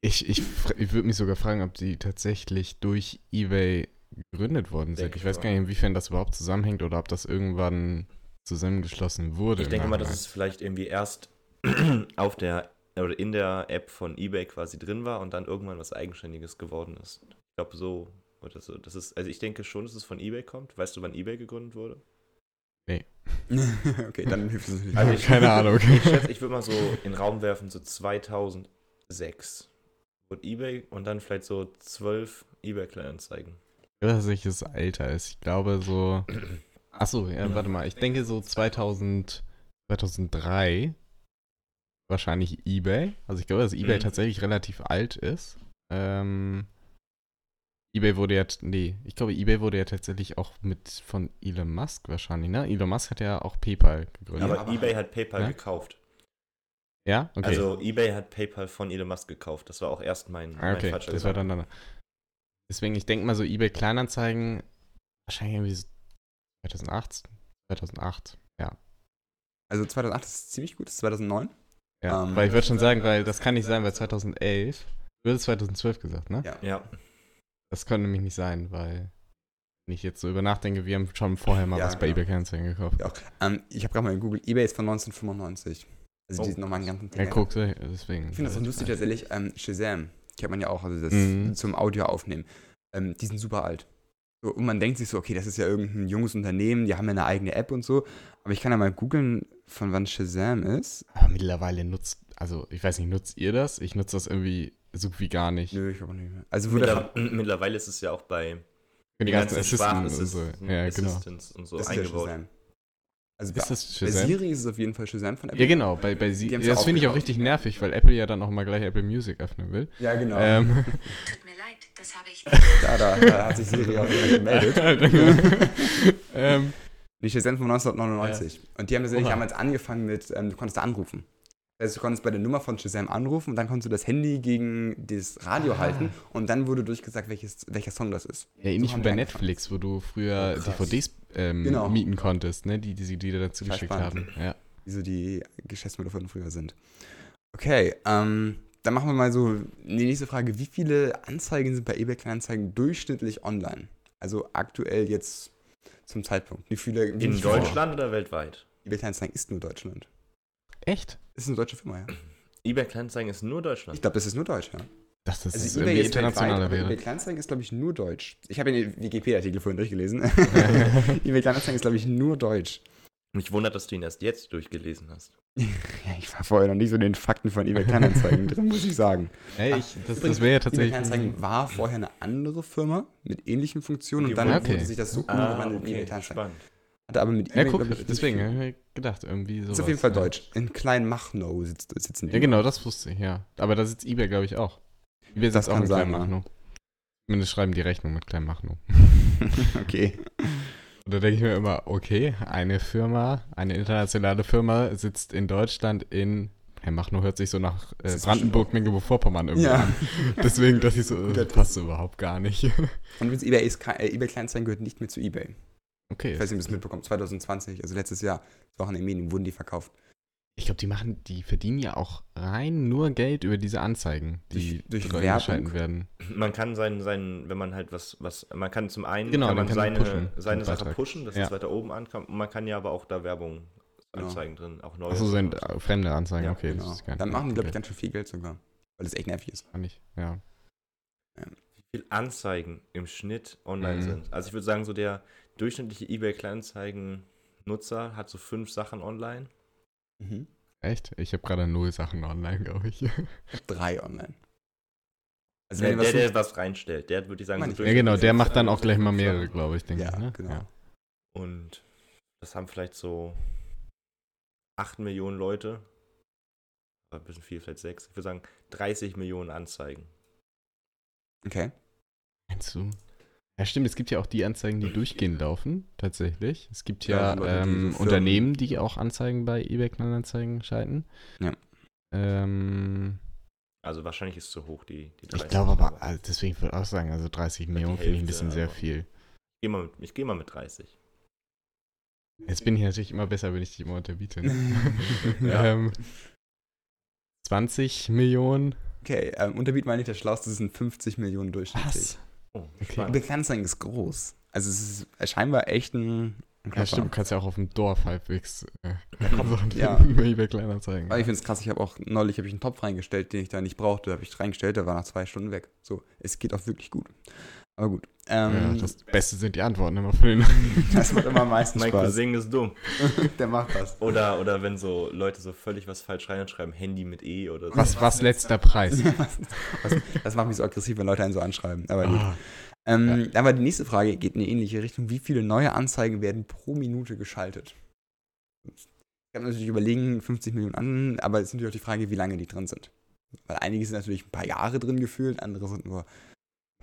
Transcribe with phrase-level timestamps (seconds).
[0.00, 0.42] Ich, ich,
[0.76, 3.88] ich würde mich sogar fragen, ob die tatsächlich durch eBay
[4.30, 5.06] gegründet worden sind.
[5.06, 8.06] Denke Ich weiß gar nicht, inwiefern das überhaupt zusammenhängt oder ob das irgendwann
[8.44, 9.62] zusammengeschlossen wurde.
[9.62, 11.30] Ich denke mal, dass es vielleicht irgendwie erst
[12.16, 15.92] auf der oder in der App von eBay quasi drin war und dann irgendwann was
[15.92, 17.20] Eigenständiges geworden ist.
[17.28, 18.78] Ich glaube so oder so.
[18.78, 20.78] Das ist, also ich denke schon, dass es von eBay kommt.
[20.78, 22.00] Weißt du, wann eBay gegründet wurde?
[24.08, 24.96] okay, dann hilft es natürlich.
[24.96, 25.20] Also nicht.
[25.20, 25.76] ich- Keine Ahnung.
[25.76, 29.70] Ich schätze, ich würde mal so in den Raum werfen, so 2006
[30.30, 33.54] wurde eBay und dann vielleicht so 12 eBay-Kleinanzeigen.
[34.00, 35.28] Ich weiß nicht, welches Alter ist.
[35.30, 36.24] Ich glaube so.
[36.92, 37.86] Achso, ja, warte mal.
[37.86, 39.42] Ich denke so 2000,
[39.90, 40.94] 2003
[42.10, 43.14] wahrscheinlich eBay.
[43.26, 44.00] Also ich glaube, dass eBay Mhm.
[44.02, 45.58] tatsächlich relativ alt ist.
[45.92, 46.66] Ähm,
[47.96, 52.08] eBay wurde ja, nee, ich glaube, eBay wurde ja tatsächlich auch mit von Elon Musk
[52.08, 52.66] wahrscheinlich, ne?
[52.68, 54.50] Elon Musk hat ja auch PayPal gegründet.
[54.50, 55.48] Aber aber- eBay hat PayPal Ja?
[55.48, 55.96] gekauft.
[57.08, 57.46] ja, okay.
[57.46, 59.68] Also eBay hat PayPal von Elon Musk gekauft.
[59.70, 61.66] Das war auch erst mein, Ah, mein okay, falscher das war dann dann.
[62.70, 64.62] Deswegen, ich denke mal so eBay Kleinanzeigen,
[65.26, 65.86] wahrscheinlich irgendwie so
[66.66, 67.22] 2008,
[67.72, 68.76] 2008, ja.
[69.72, 71.48] Also 2008 ist ziemlich gut, das ist 2009.
[72.04, 74.86] Ja, Ähm, weil ich würde schon sagen, weil das kann nicht sein, weil 2011,
[75.24, 76.42] du hast 2012 gesagt, ne?
[76.44, 76.58] Ja.
[76.62, 76.88] Ja,
[77.70, 79.10] Das könnte nämlich nicht sein, weil
[79.86, 82.12] wenn ich jetzt so über nachdenke, wir haben schon vorher mal Ja, was bei genau.
[82.16, 83.00] eBay Kleinanzeigen gekauft.
[83.00, 83.12] Ja.
[83.40, 85.86] Ähm, ich habe gerade mal in Google, eBay ist von 1995.
[86.30, 86.52] Also die Oh.
[86.52, 88.28] sind nochmal einen ganzen Ja, guck, deswegen.
[88.30, 91.54] Ich finde das so lustig tatsächlich, ähm, Shazam, kennt man ja auch, also das Mhm.
[91.54, 92.44] zum Audio aufnehmen.
[92.94, 93.86] Ähm, die sind super alt.
[94.42, 97.06] So, und man denkt sich so, okay, das ist ja irgendein junges Unternehmen, die haben
[97.06, 98.06] ja eine eigene App und so.
[98.44, 101.04] Aber ich kann ja mal googeln, von wann Shazam ist.
[101.14, 103.78] Aber mittlerweile nutzt, also ich weiß nicht, nutzt ihr das?
[103.80, 105.72] Ich nutze das irgendwie so wie gar nicht.
[105.72, 106.44] Nö, ich glaube nicht mehr.
[106.50, 108.58] Also Mittler mittlerweile ist es ja auch bei
[109.16, 110.40] Für die ganzen Assistenten und so.
[110.66, 111.08] Ja, genau.
[111.08, 112.28] Assistants und so das ist ja eingebaut.
[112.28, 112.48] Shazam.
[113.40, 114.26] Also Ist bei, das bei Shazam?
[114.26, 115.60] Siri ist es auf jeden Fall Shazam von Apple.
[115.60, 116.48] Ja, genau, bei, bei Sie.
[116.48, 119.04] Das ja finde ich auch richtig nervig, weil Apple ja dann auch mal gleich Apple
[119.04, 119.88] Music öffnen will.
[120.00, 120.38] Ja, genau.
[120.40, 122.44] Ähm, Tut mir leid, das habe ich
[122.82, 124.76] Da, da, da hat sich Siri auch wieder gemeldet.
[126.34, 126.72] ähm,
[127.22, 128.60] Die Shazam von 1999.
[128.76, 129.34] Und die haben tatsächlich Oha.
[129.34, 131.24] damals angefangen mit, ähm, du konntest da anrufen.
[131.78, 134.06] Das heißt, du konntest bei der Nummer von Shazam anrufen und dann konntest du das
[134.06, 135.78] Handy gegen das Radio Ah.
[135.78, 138.48] halten und dann wurde durchgesagt, welches, welcher Song das ist.
[138.60, 140.76] ja, ähnlich So wie bei Netflix, wo du früher Oh, krass.
[140.76, 141.88] DVDs ähm, Genau.
[141.88, 142.78] mieten konntest, ne?
[142.80, 144.36] Die, die sie dir dazu Total geschickt spannend.
[144.36, 144.42] haben.
[144.44, 144.54] Ja.
[144.84, 146.74] Wie so die Geschäftsmodelle von früher sind.
[147.54, 150.58] Okay, ähm, dann machen wir mal so die nächste Frage.
[150.58, 153.86] Wie viele Anzeigen sind bei eBay Kleinanzeigen durchschnittlich online?
[154.18, 155.52] Also aktuell jetzt
[156.06, 156.68] zum Zeitpunkt.
[156.70, 157.20] Wie viele?
[157.20, 158.66] Wie In Deutschland oder weltweit?
[158.84, 160.08] eBay Kleinanzeigen ist nur Deutschland.
[160.80, 161.18] Echt?
[161.38, 162.06] Das ist eine deutsche Firma, ja.
[162.64, 163.94] eBay Kleinanzeigen ist nur Deutschland.
[163.96, 164.80] Ich glaube, das ist nur Deutsch, ja.
[165.22, 166.96] Das, das ist Also irgendwie eBay ist weltweit, internationaler aber eBay wäre.
[167.00, 168.38] Kleinanzeigen ist, glaube ich, nur Deutsch.
[168.48, 170.22] Ich habe ja den Wikipedia-Artikel vorhin durchgelesen.
[171.24, 172.80] eBay Kleinanzeigen ist, glaube ich, nur Deutsch.
[173.36, 175.30] Mich wundert, dass du ihn erst jetzt durchgelesen hast.
[175.54, 175.64] Ja,
[176.18, 178.96] ich war vorher noch nicht so in den Fakten von eBay Kleinanzeigen drin, muss ich
[178.96, 179.30] sagen.
[179.58, 180.90] Ey, ich, das, das wäre ja eBay tatsächlich.
[180.90, 184.72] Kleinanzeigen war vorher eine andere Firma mit ähnlichen Funktionen und dann Okay.
[184.72, 186.22] wurde sich das so umgewandelt in eBay Kleinanzeigen.
[186.22, 186.56] spannend.
[187.08, 189.72] Hatte aber mit Ja, guck, ich, deswegen habe ich gedacht, irgendwie so.
[189.72, 190.50] Ist auf jeden Fall deutsch.
[190.54, 192.34] In Kleinmachnow sitzt, sitzen die.
[192.34, 193.46] Ja, genau, das wusste ich, ja.
[193.56, 194.78] Aber da sitzt eBay, glaube ich, auch.
[195.34, 196.44] eBay Das sitzt auch kann mit sein, Kleinmachnow.
[197.26, 198.76] Zumindest schreiben die Rechnung mit Kleinmachnow.
[199.80, 200.18] okay.
[201.06, 206.02] Und da denke ich mir immer, okay, eine Firma, eine internationale Firma sitzt in Deutschland
[206.10, 206.50] in.
[206.80, 209.74] Herr Machnow hört sich so nach Das äh, Brandenburg, Mecklenburg-Vorpommern irgendwie Ja.
[209.76, 209.94] an.
[210.42, 212.64] Deswegen dachte ich so, Guter das passt überhaupt gar nicht.
[212.64, 212.72] Und
[213.20, 215.56] übrigens, eBay, ist, äh, eBay Kleinanzeigen gehört nicht mehr zu eBay.
[216.10, 216.32] Okay.
[216.32, 218.42] Ich weiß nicht, ob ihr das mitbekommen 2020, also letztes Jahr,
[218.76, 219.92] das Medien, wurden die verkauft.
[220.56, 224.78] Ich glaube, die machen, die verdienen ja auch rein nur Geld über diese Anzeigen, die
[224.88, 225.34] Durch- durch Werbung?
[225.38, 226.08] geschalten werden.
[226.34, 229.56] Man kann seinen, seinen, wenn man halt was, was, man kann zum einen Genau, kann
[229.56, 230.96] man man kann seine, pushen, seine Sache Beitrag.
[230.96, 231.44] pushen, dass Ja.
[231.44, 232.28] es weiter oben ankommt.
[232.28, 233.68] Und man kann ja aber auch da Werbung
[234.12, 234.26] Genau.
[234.26, 235.10] anzeigen drin, auch neue.
[235.12, 236.72] Achso, sind äh, fremde Anzeigen, Ja, okay.
[236.72, 236.84] Genau.
[236.86, 238.54] Das ist gar Dann machen die, glaube ich, ganz schön viel Geld sogar.
[238.96, 239.70] Weil das echt nervig ist.
[239.70, 240.40] Kann ich, ja.
[241.36, 244.02] Wie viel Anzeigen im Schnitt online Mhm.
[244.02, 244.32] sind.
[244.32, 245.22] Also ich würde sagen, so der
[245.58, 249.48] durchschnittliche eBay Kleinanzeigen-Nutzer hat so fünf Sachen online.
[250.18, 250.46] Mhm.
[250.80, 251.12] Echt?
[251.18, 253.04] Ich habe gerade null Sachen online, glaube ich.
[253.66, 254.34] Drei online.
[255.70, 258.32] Also Der, der, was der was reinstellt, der würde ich sagen, so ja, genau, der
[258.32, 260.18] macht dann auch gleich mal mehrere, glaube ich, denke Ja, ich.
[260.18, 260.32] Ne?
[260.32, 260.66] genau.
[261.34, 261.84] Und
[262.40, 263.36] das haben vielleicht so
[264.78, 265.82] 8 Millionen Leute.
[267.10, 268.06] Ein bisschen viel, vielleicht 6.
[268.08, 270.06] Ich würde sagen 30 Millionen Anzeigen.
[271.44, 271.72] Okay.
[272.48, 272.90] Meinst du?
[273.58, 276.68] Ja, stimmt, es gibt ja auch die Anzeigen, die durchgehend laufen, tatsächlich.
[276.70, 280.62] Es gibt ja, Ja, Leute, die so ähm, Unternehmen, die auch Anzeigen bei eBay Kleinanzeigen
[280.62, 281.04] schalten.
[281.40, 281.52] Ja.
[282.14, 283.18] Ähm,
[283.84, 286.68] Also wahrscheinlich ist es zu hoch, die, die ich 30, glaube aber, also deswegen würde
[286.68, 288.98] ich auch sagen, also 30 Millionen finde ich ein bisschen sehr viel.
[289.00, 290.96] Ich gehe mal, mit- ich geh mal mit 30.
[292.46, 294.40] Jetzt bin ich natürlich immer besser, wenn ich dich immer unterbiete.
[295.42, 295.64] Ja.
[295.64, 295.92] ähm,
[297.48, 302.18] 20 Millionen Okay, ähm, Unterbiet meine ich, der Schlauste sind 50 Millionen durchschnittlich.
[302.58, 303.20] Oh, Okay.
[303.20, 304.34] Kleinanzeigen ist groß.
[304.52, 307.68] Also es ist scheinbar echt ein, ein Ja, stimmt, du kannst ja auch auf dem
[307.70, 308.94] Dorf halbwegs äh,
[309.46, 309.98] Sachen Ja.
[310.18, 311.10] eBay Kleinanzeigen.
[311.10, 313.42] Aber ich finde es krass, ich habe auch neulich hab ich einen Topf reingestellt, den
[313.42, 315.68] ich da nicht brauchte, habe ich reingestellt, der war nach zwei Stunden weg.
[315.82, 317.06] So, es geht auch wirklich gut.
[317.78, 318.08] Aber gut.
[318.28, 320.44] ja, Ähm, das Beste sind die Antworten immer von den.
[320.92, 322.06] das macht immer am meisten Mein Spaß.
[322.06, 322.72] Cousin ist dumm.
[323.38, 323.96] Der macht das.
[324.02, 327.76] Oder, oder wenn so Leute so völlig was falsch reinschreiben, Handy mit E oder so.
[327.76, 329.00] Was, was letzter Preis?
[329.84, 331.88] Das, das macht mich so aggressiv, wenn Leute einen so anschreiben.
[331.88, 332.18] Aber gut.
[332.18, 332.34] Ah,
[332.84, 335.08] Ähm, Aber die nächste Frage geht in eine ähnliche Richtung.
[335.08, 337.76] Wie viele neue Anzeigen werden pro Minute geschaltet?
[338.74, 338.88] Ich
[339.32, 342.36] kann natürlich überlegen, 50 Millionen an, aber es ist natürlich auch die Frage, wie lange
[342.36, 342.90] die drin sind.
[343.46, 346.04] Weil einige sind natürlich ein paar Jahre drin gefühlt, andere sind nur.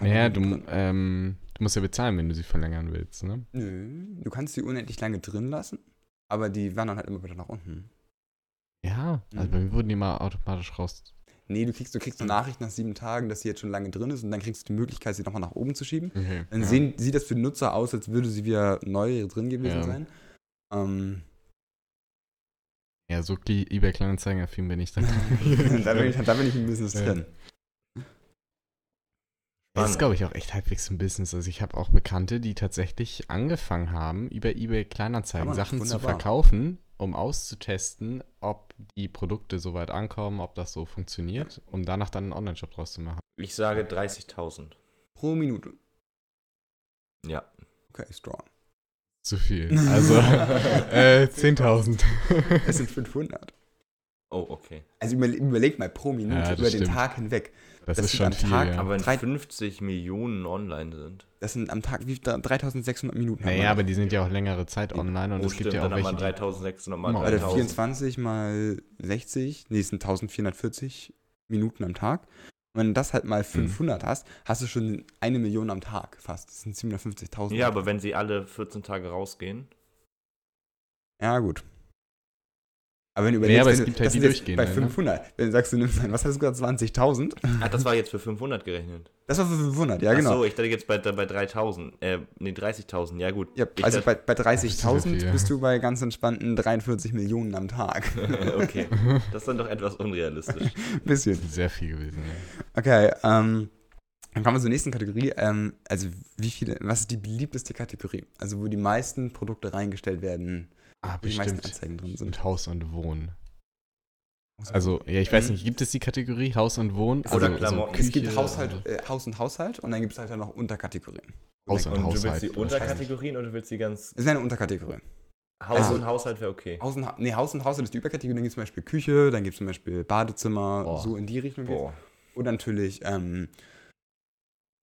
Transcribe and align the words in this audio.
Naja, 0.01 0.29
du, 0.29 0.61
ähm, 0.67 1.37
du 1.53 1.63
musst 1.63 1.75
ja 1.75 1.81
bezahlen, 1.81 2.17
wenn 2.17 2.29
du 2.29 2.35
sie 2.35 2.43
verlängern 2.43 2.91
willst, 2.91 3.23
ne? 3.23 3.45
Nö, 3.53 4.05
du 4.21 4.29
kannst 4.29 4.53
sie 4.55 4.61
unendlich 4.61 4.99
lange 4.99 5.19
drin 5.19 5.49
lassen, 5.49 5.79
aber 6.29 6.49
die 6.49 6.75
wandern 6.75 6.97
halt 6.97 7.07
immer 7.07 7.23
wieder 7.23 7.35
nach 7.35 7.49
unten. 7.49 7.89
Ja, 8.85 9.23
also 9.35 9.47
Mhm. 9.47 9.51
bei 9.51 9.59
mir 9.59 9.71
wurden 9.73 9.89
die 9.89 9.95
mal 9.95 10.17
automatisch 10.17 10.77
raus. 10.77 11.03
Nee, 11.47 11.65
du 11.65 11.73
kriegst, 11.73 11.93
du 11.93 11.99
kriegst 11.99 12.19
eine 12.21 12.27
Nachricht 12.27 12.59
nach 12.59 12.69
sieben 12.71 12.95
Tagen, 12.95 13.29
dass 13.29 13.41
sie 13.41 13.47
jetzt 13.49 13.59
schon 13.61 13.69
lange 13.69 13.89
drin 13.91 14.09
ist 14.09 14.23
und 14.23 14.31
dann 14.31 14.39
kriegst 14.41 14.63
du 14.63 14.73
die 14.73 14.79
Möglichkeit, 14.79 15.15
sie 15.15 15.21
nochmal 15.23 15.41
nach 15.41 15.51
oben 15.51 15.75
zu 15.75 15.85
schieben. 15.85 16.11
Okay. 16.15 16.45
Dann 16.49 16.61
ja. 16.61 16.67
sehen, 16.67 16.93
sieht 16.97 17.13
das 17.13 17.23
für 17.25 17.35
den 17.35 17.43
Nutzer 17.43 17.73
aus, 17.73 17.93
als 17.93 18.09
würde 18.09 18.29
sie 18.29 18.45
wieder 18.45 18.79
neu 18.83 19.27
drin 19.27 19.49
gewesen 19.49 19.77
Ja. 19.77 19.83
sein. 19.83 20.07
Ähm, 20.73 21.21
ja, 23.11 23.21
so 23.21 23.35
die 23.35 23.69
eBay 23.71 23.91
Kleinanzeigen 23.91 24.41
affin 24.41 24.67
bin 24.67 24.79
ich 24.79 24.91
dann. 24.91 25.05
da, 25.83 25.93
bin 25.93 26.07
ich, 26.09 26.15
da 26.17 26.33
bin 26.33 26.47
ich 26.47 26.55
im 26.55 26.65
Business 26.65 26.93
Ja. 26.95 27.05
drin. 27.13 27.25
Das 29.75 29.91
ist, 29.91 29.99
glaube 29.99 30.15
ich, 30.15 30.25
auch 30.25 30.33
echt 30.33 30.53
halbwegs 30.53 30.89
ein 30.89 30.97
Business. 30.97 31.33
Also 31.33 31.49
ich 31.49 31.61
habe 31.61 31.75
auch 31.77 31.89
Bekannte, 31.89 32.39
die 32.39 32.55
tatsächlich 32.55 33.29
angefangen 33.29 33.91
haben, 33.91 34.29
über 34.29 34.55
eBay 34.55 34.85
Kleinanzeigen 34.85 35.47
Aber 35.49 35.55
Sachen 35.55 35.79
zu 35.79 35.85
wunderbar. 35.85 36.11
verkaufen, 36.11 36.79
um 36.97 37.13
auszutesten, 37.13 38.23
ob 38.39 38.73
die 38.97 39.07
Produkte 39.07 39.59
so 39.59 39.73
weit 39.73 39.91
ankommen, 39.91 40.39
ob 40.39 40.55
das 40.55 40.71
so 40.73 40.85
funktioniert, 40.85 41.61
um 41.67 41.83
danach 41.85 42.09
dann 42.09 42.25
einen 42.25 42.33
Online-Shop 42.33 42.71
draus 42.71 42.93
zu 42.93 43.01
machen. 43.01 43.19
Ich 43.37 43.53
sage 43.55 43.81
30.000. 43.83 44.71
Pro 45.13 45.35
Minute. 45.35 45.73
Ja. 47.25 47.43
Okay, 47.89 48.05
strong. 48.11 48.43
Zu 49.23 49.37
viel. 49.37 49.77
Also 49.89 50.15
äh, 50.15 51.25
10.000. 51.25 52.01
Es 52.67 52.77
sind 52.77 52.89
500. 52.89 53.53
Oh, 54.35 54.45
okay. 54.49 54.83
Also 54.99 55.15
überle 55.15 55.33
überleg 55.35 55.79
mal 55.79 55.87
pro 55.89 56.11
Minute 56.11 56.35
Ja, 56.35 56.49
das 56.49 56.59
über 56.59 56.69
den 56.69 56.81
stimmt. 56.81 56.93
Tag 56.95 57.15
hinweg. 57.15 57.53
Das, 57.85 57.97
Das 57.97 58.07
ist 58.07 58.15
schon 58.17 58.25
am 58.27 58.33
viel. 58.33 58.49
Tag 58.49 58.67
ja. 58.69 58.79
Aber 58.79 58.89
wenn 58.89 59.01
Drei- 59.01 59.17
50 59.17 59.79
Millionen 59.79 60.45
online 60.45 60.95
sind. 60.95 61.27
Das 61.39 61.53
sind 61.53 61.69
am 61.69 61.81
Tag 61.83 62.05
wie 62.07 62.19
3600 62.19 63.15
Minuten. 63.17 63.43
haben 63.43 63.49
wir 63.51 63.57
Naja, 63.57 63.63
noch. 63.65 63.71
aber 63.71 63.83
die 63.83 63.93
sind 63.93 64.11
ja 64.11 64.25
auch 64.25 64.29
längere 64.29 64.65
Zeit 64.65 64.93
online 64.93 65.35
und 65.35 65.41
oh, 65.41 65.45
es 65.45 65.51
gibt 65.51 65.61
stimmt, 65.69 65.73
ja 65.75 65.79
auch 65.81 65.83
dann 65.85 65.91
welche, 65.97 66.03
man 66.03 66.15
die 66.17 66.21
3600 66.23 66.99
mal 66.99 67.13
Mal 67.13 67.19
Warte, 67.21 67.37
3000. 67.37 67.53
24 67.71 68.17
mal 68.17 68.81
60, 68.99 69.65
nee, 69.69 69.79
es 69.79 69.89
sind 69.89 70.03
1440 70.03 71.13
Minuten 71.47 71.83
am 71.83 71.93
Tag. 71.93 72.23
Und 72.73 72.79
wenn 72.79 72.87
du 72.87 72.93
das 72.93 73.13
halt 73.13 73.23
mal 73.23 73.43
500 73.43 74.03
hast, 74.03 74.27
hast 74.45 74.61
du 74.63 74.67
schon 74.67 75.05
eine 75.21 75.39
Million 75.39 75.69
am 75.69 75.79
Tag 75.79 76.17
fast. 76.19 76.49
Das 76.49 76.61
sind 76.63 76.75
750.000. 76.75 77.53
Ja, 77.53 77.67
aber 77.67 77.85
wenn 77.85 77.99
sie 77.99 78.15
alle 78.15 78.47
14 78.47 78.81
Tage 78.83 79.09
rausgehen. 79.09 79.67
Ja, 81.21 81.39
gut. 81.39 81.63
Aber 83.17 83.27
wenn 83.27 83.33
du 83.35 83.39
Nee, 83.39 83.45
überlegst, 83.45 83.61
aber 83.61 83.71
es 83.71 83.77
wenn 83.79 83.85
du- 83.85 83.91
gibt 83.91 83.99
halt 84.01 84.05
das 84.07 84.13
die 84.13 84.19
sind 84.19 84.27
jetzt 84.29 84.39
durchgehenden, 84.39 84.65
Bei 84.65 84.69
ne? 84.69 84.75
500, 84.75 85.33
wenn 85.37 85.45
du 85.45 85.51
sagst, 85.53 85.71
du 85.73 85.77
nimmst 85.77 85.99
ein, 86.01 86.11
was 86.11 86.25
hast 86.25 86.35
du 86.35 86.39
gesagt, 86.39 86.57
20.000? 86.57 87.33
Ah, 87.61 87.69
das 87.69 87.85
war 87.85 87.95
jetzt 87.95 88.09
für 88.11 88.19
500 88.19 88.65
gerechnet. 88.65 89.09
Das 89.27 89.37
war 89.37 89.45
für 89.45 89.55
500, 89.55 90.01
ja, 90.01 90.13
genau. 90.13 90.31
Ach 90.31 90.35
so, 90.35 90.43
ich 90.43 90.53
dachte 90.53 90.67
jetzt 90.69 90.85
bei, 90.85 90.97
bei 90.97 91.25
3000. 91.25 91.93
Äh, 92.01 92.19
nee, 92.39 92.51
30.000. 92.51 93.17
Ja, 93.21 93.31
gut. 93.31 93.57
Ja, 93.57 93.67
also 93.81 93.99
dachte- 94.01 94.21
bei, 94.25 94.33
bei 94.35 94.43
Das 94.43 94.63
ist 94.65 94.79
so 94.81 94.89
30.000 94.89 95.19
viel. 95.21 95.31
bist 95.31 95.49
du 95.49 95.59
bei 95.61 95.79
ganz 95.79 96.01
entspannten 96.01 96.57
43 96.57 97.13
Millionen 97.13 97.55
am 97.55 97.69
Tag. 97.69 98.11
okay. 98.57 98.87
Das 99.31 99.43
ist 99.43 99.47
dann 99.47 99.57
doch 99.59 99.69
etwas 99.69 99.95
unrealistisch. 99.95 100.73
Bisschen. 101.05 101.35
sehr 101.49 101.69
viel 101.69 101.95
gewesen. 101.95 102.19
Ja. 102.27 102.63
Okay, 102.75 103.11
ähm, 103.23 103.69
dann 104.33 104.43
kommen 104.43 104.57
wir 104.57 104.61
zur 104.61 104.69
nächsten 104.69 104.91
Kategorie. 104.91 105.31
Ähm, 105.37 105.71
also, 105.87 106.09
wie 106.35 106.49
viele, 106.51 106.75
was 106.81 106.99
ist 107.01 107.11
die 107.11 107.17
beliebteste 107.17 107.73
Kategorie? 107.73 108.25
Also, 108.39 108.59
wo 108.59 108.67
die 108.67 108.75
meisten 108.75 109.31
Produkte 109.31 109.73
reingestellt 109.73 110.21
werden, 110.21 110.67
Ah, 111.07 111.19
wo 111.21 111.27
die 111.27 111.35
meisten 111.37 111.55
bestimmt. 111.57 111.65
Anzeigen 111.75 111.97
drin 111.97 112.17
sind. 112.17 112.27
Mit 112.27 112.43
Haus 112.43 112.67
und 112.67 112.91
Wohnen. 112.93 113.31
Also, 114.71 115.01
ja, 115.05 115.19
ich 115.19 115.31
weiß 115.33 115.49
nicht, 115.49 115.65
gibt 115.65 115.81
es 115.81 115.91
die 115.91 115.99
Kategorie 115.99 116.53
Haus 116.55 116.77
und 116.77 116.95
Wohnen? 116.95 117.21
Oder 117.25 117.47
also, 117.47 117.57
Klamotten. 117.57 117.95
es 117.99 118.09
gibt 118.11 118.25
Küche 118.27 118.37
Haushalt, 118.37 118.73
und- 118.73 118.85
äh, 118.85 119.01
Haus 119.07 119.27
und 119.27 119.37
Haushalt 119.37 119.79
und 119.79 119.91
dann 119.91 119.99
gibt 119.99 120.13
es 120.13 120.19
halt 120.19 120.29
dann 120.29 120.39
noch 120.39 120.55
Unterkategorien. 120.55 121.33
Haus 121.69 121.85
und 121.87 121.93
Und 121.93 122.01
du 122.03 122.07
willst 122.13 122.25
Haushalt. 122.25 122.41
die. 122.43 122.49
Unterkategorien 122.51 123.35
oder 123.37 123.51
willst 123.51 123.69
du 123.71 123.75
die 123.75 123.79
ganz. 123.79 124.13
Es 124.15 124.23
ist 124.23 124.27
eine 124.27 124.39
Unterkategorie. 124.39 124.99
Haus 125.63 125.77
Also- 125.77 125.95
und 125.95 126.05
Haushalt 126.05 126.39
wäre 126.39 126.51
okay. 126.51 126.79
Haus 126.81 126.95
und, 126.95 127.05
nee, 127.19 127.33
Haus 127.33 127.53
und 127.53 127.65
Haushalt 127.65 127.83
ist 127.85 127.93
die 127.93 127.97
Überkategorie, 127.97 128.33
dann 128.35 128.43
gibt 128.43 128.51
es 128.51 128.53
zum 128.55 128.61
Beispiel 128.63 128.83
Küche, 128.83 129.29
dann 129.31 129.43
gibt 129.43 129.55
es 129.55 129.57
zum 129.57 129.67
Beispiel 129.67 130.03
Badezimmer, 130.05 130.83
Boah. 130.85 131.01
so 131.01 131.17
in 131.17 131.25
die 131.27 131.39
Richtung. 131.39 131.65
Boah. 131.65 131.93
Und 132.35 132.45
natürlich 132.45 133.01
ähm, 133.03 133.49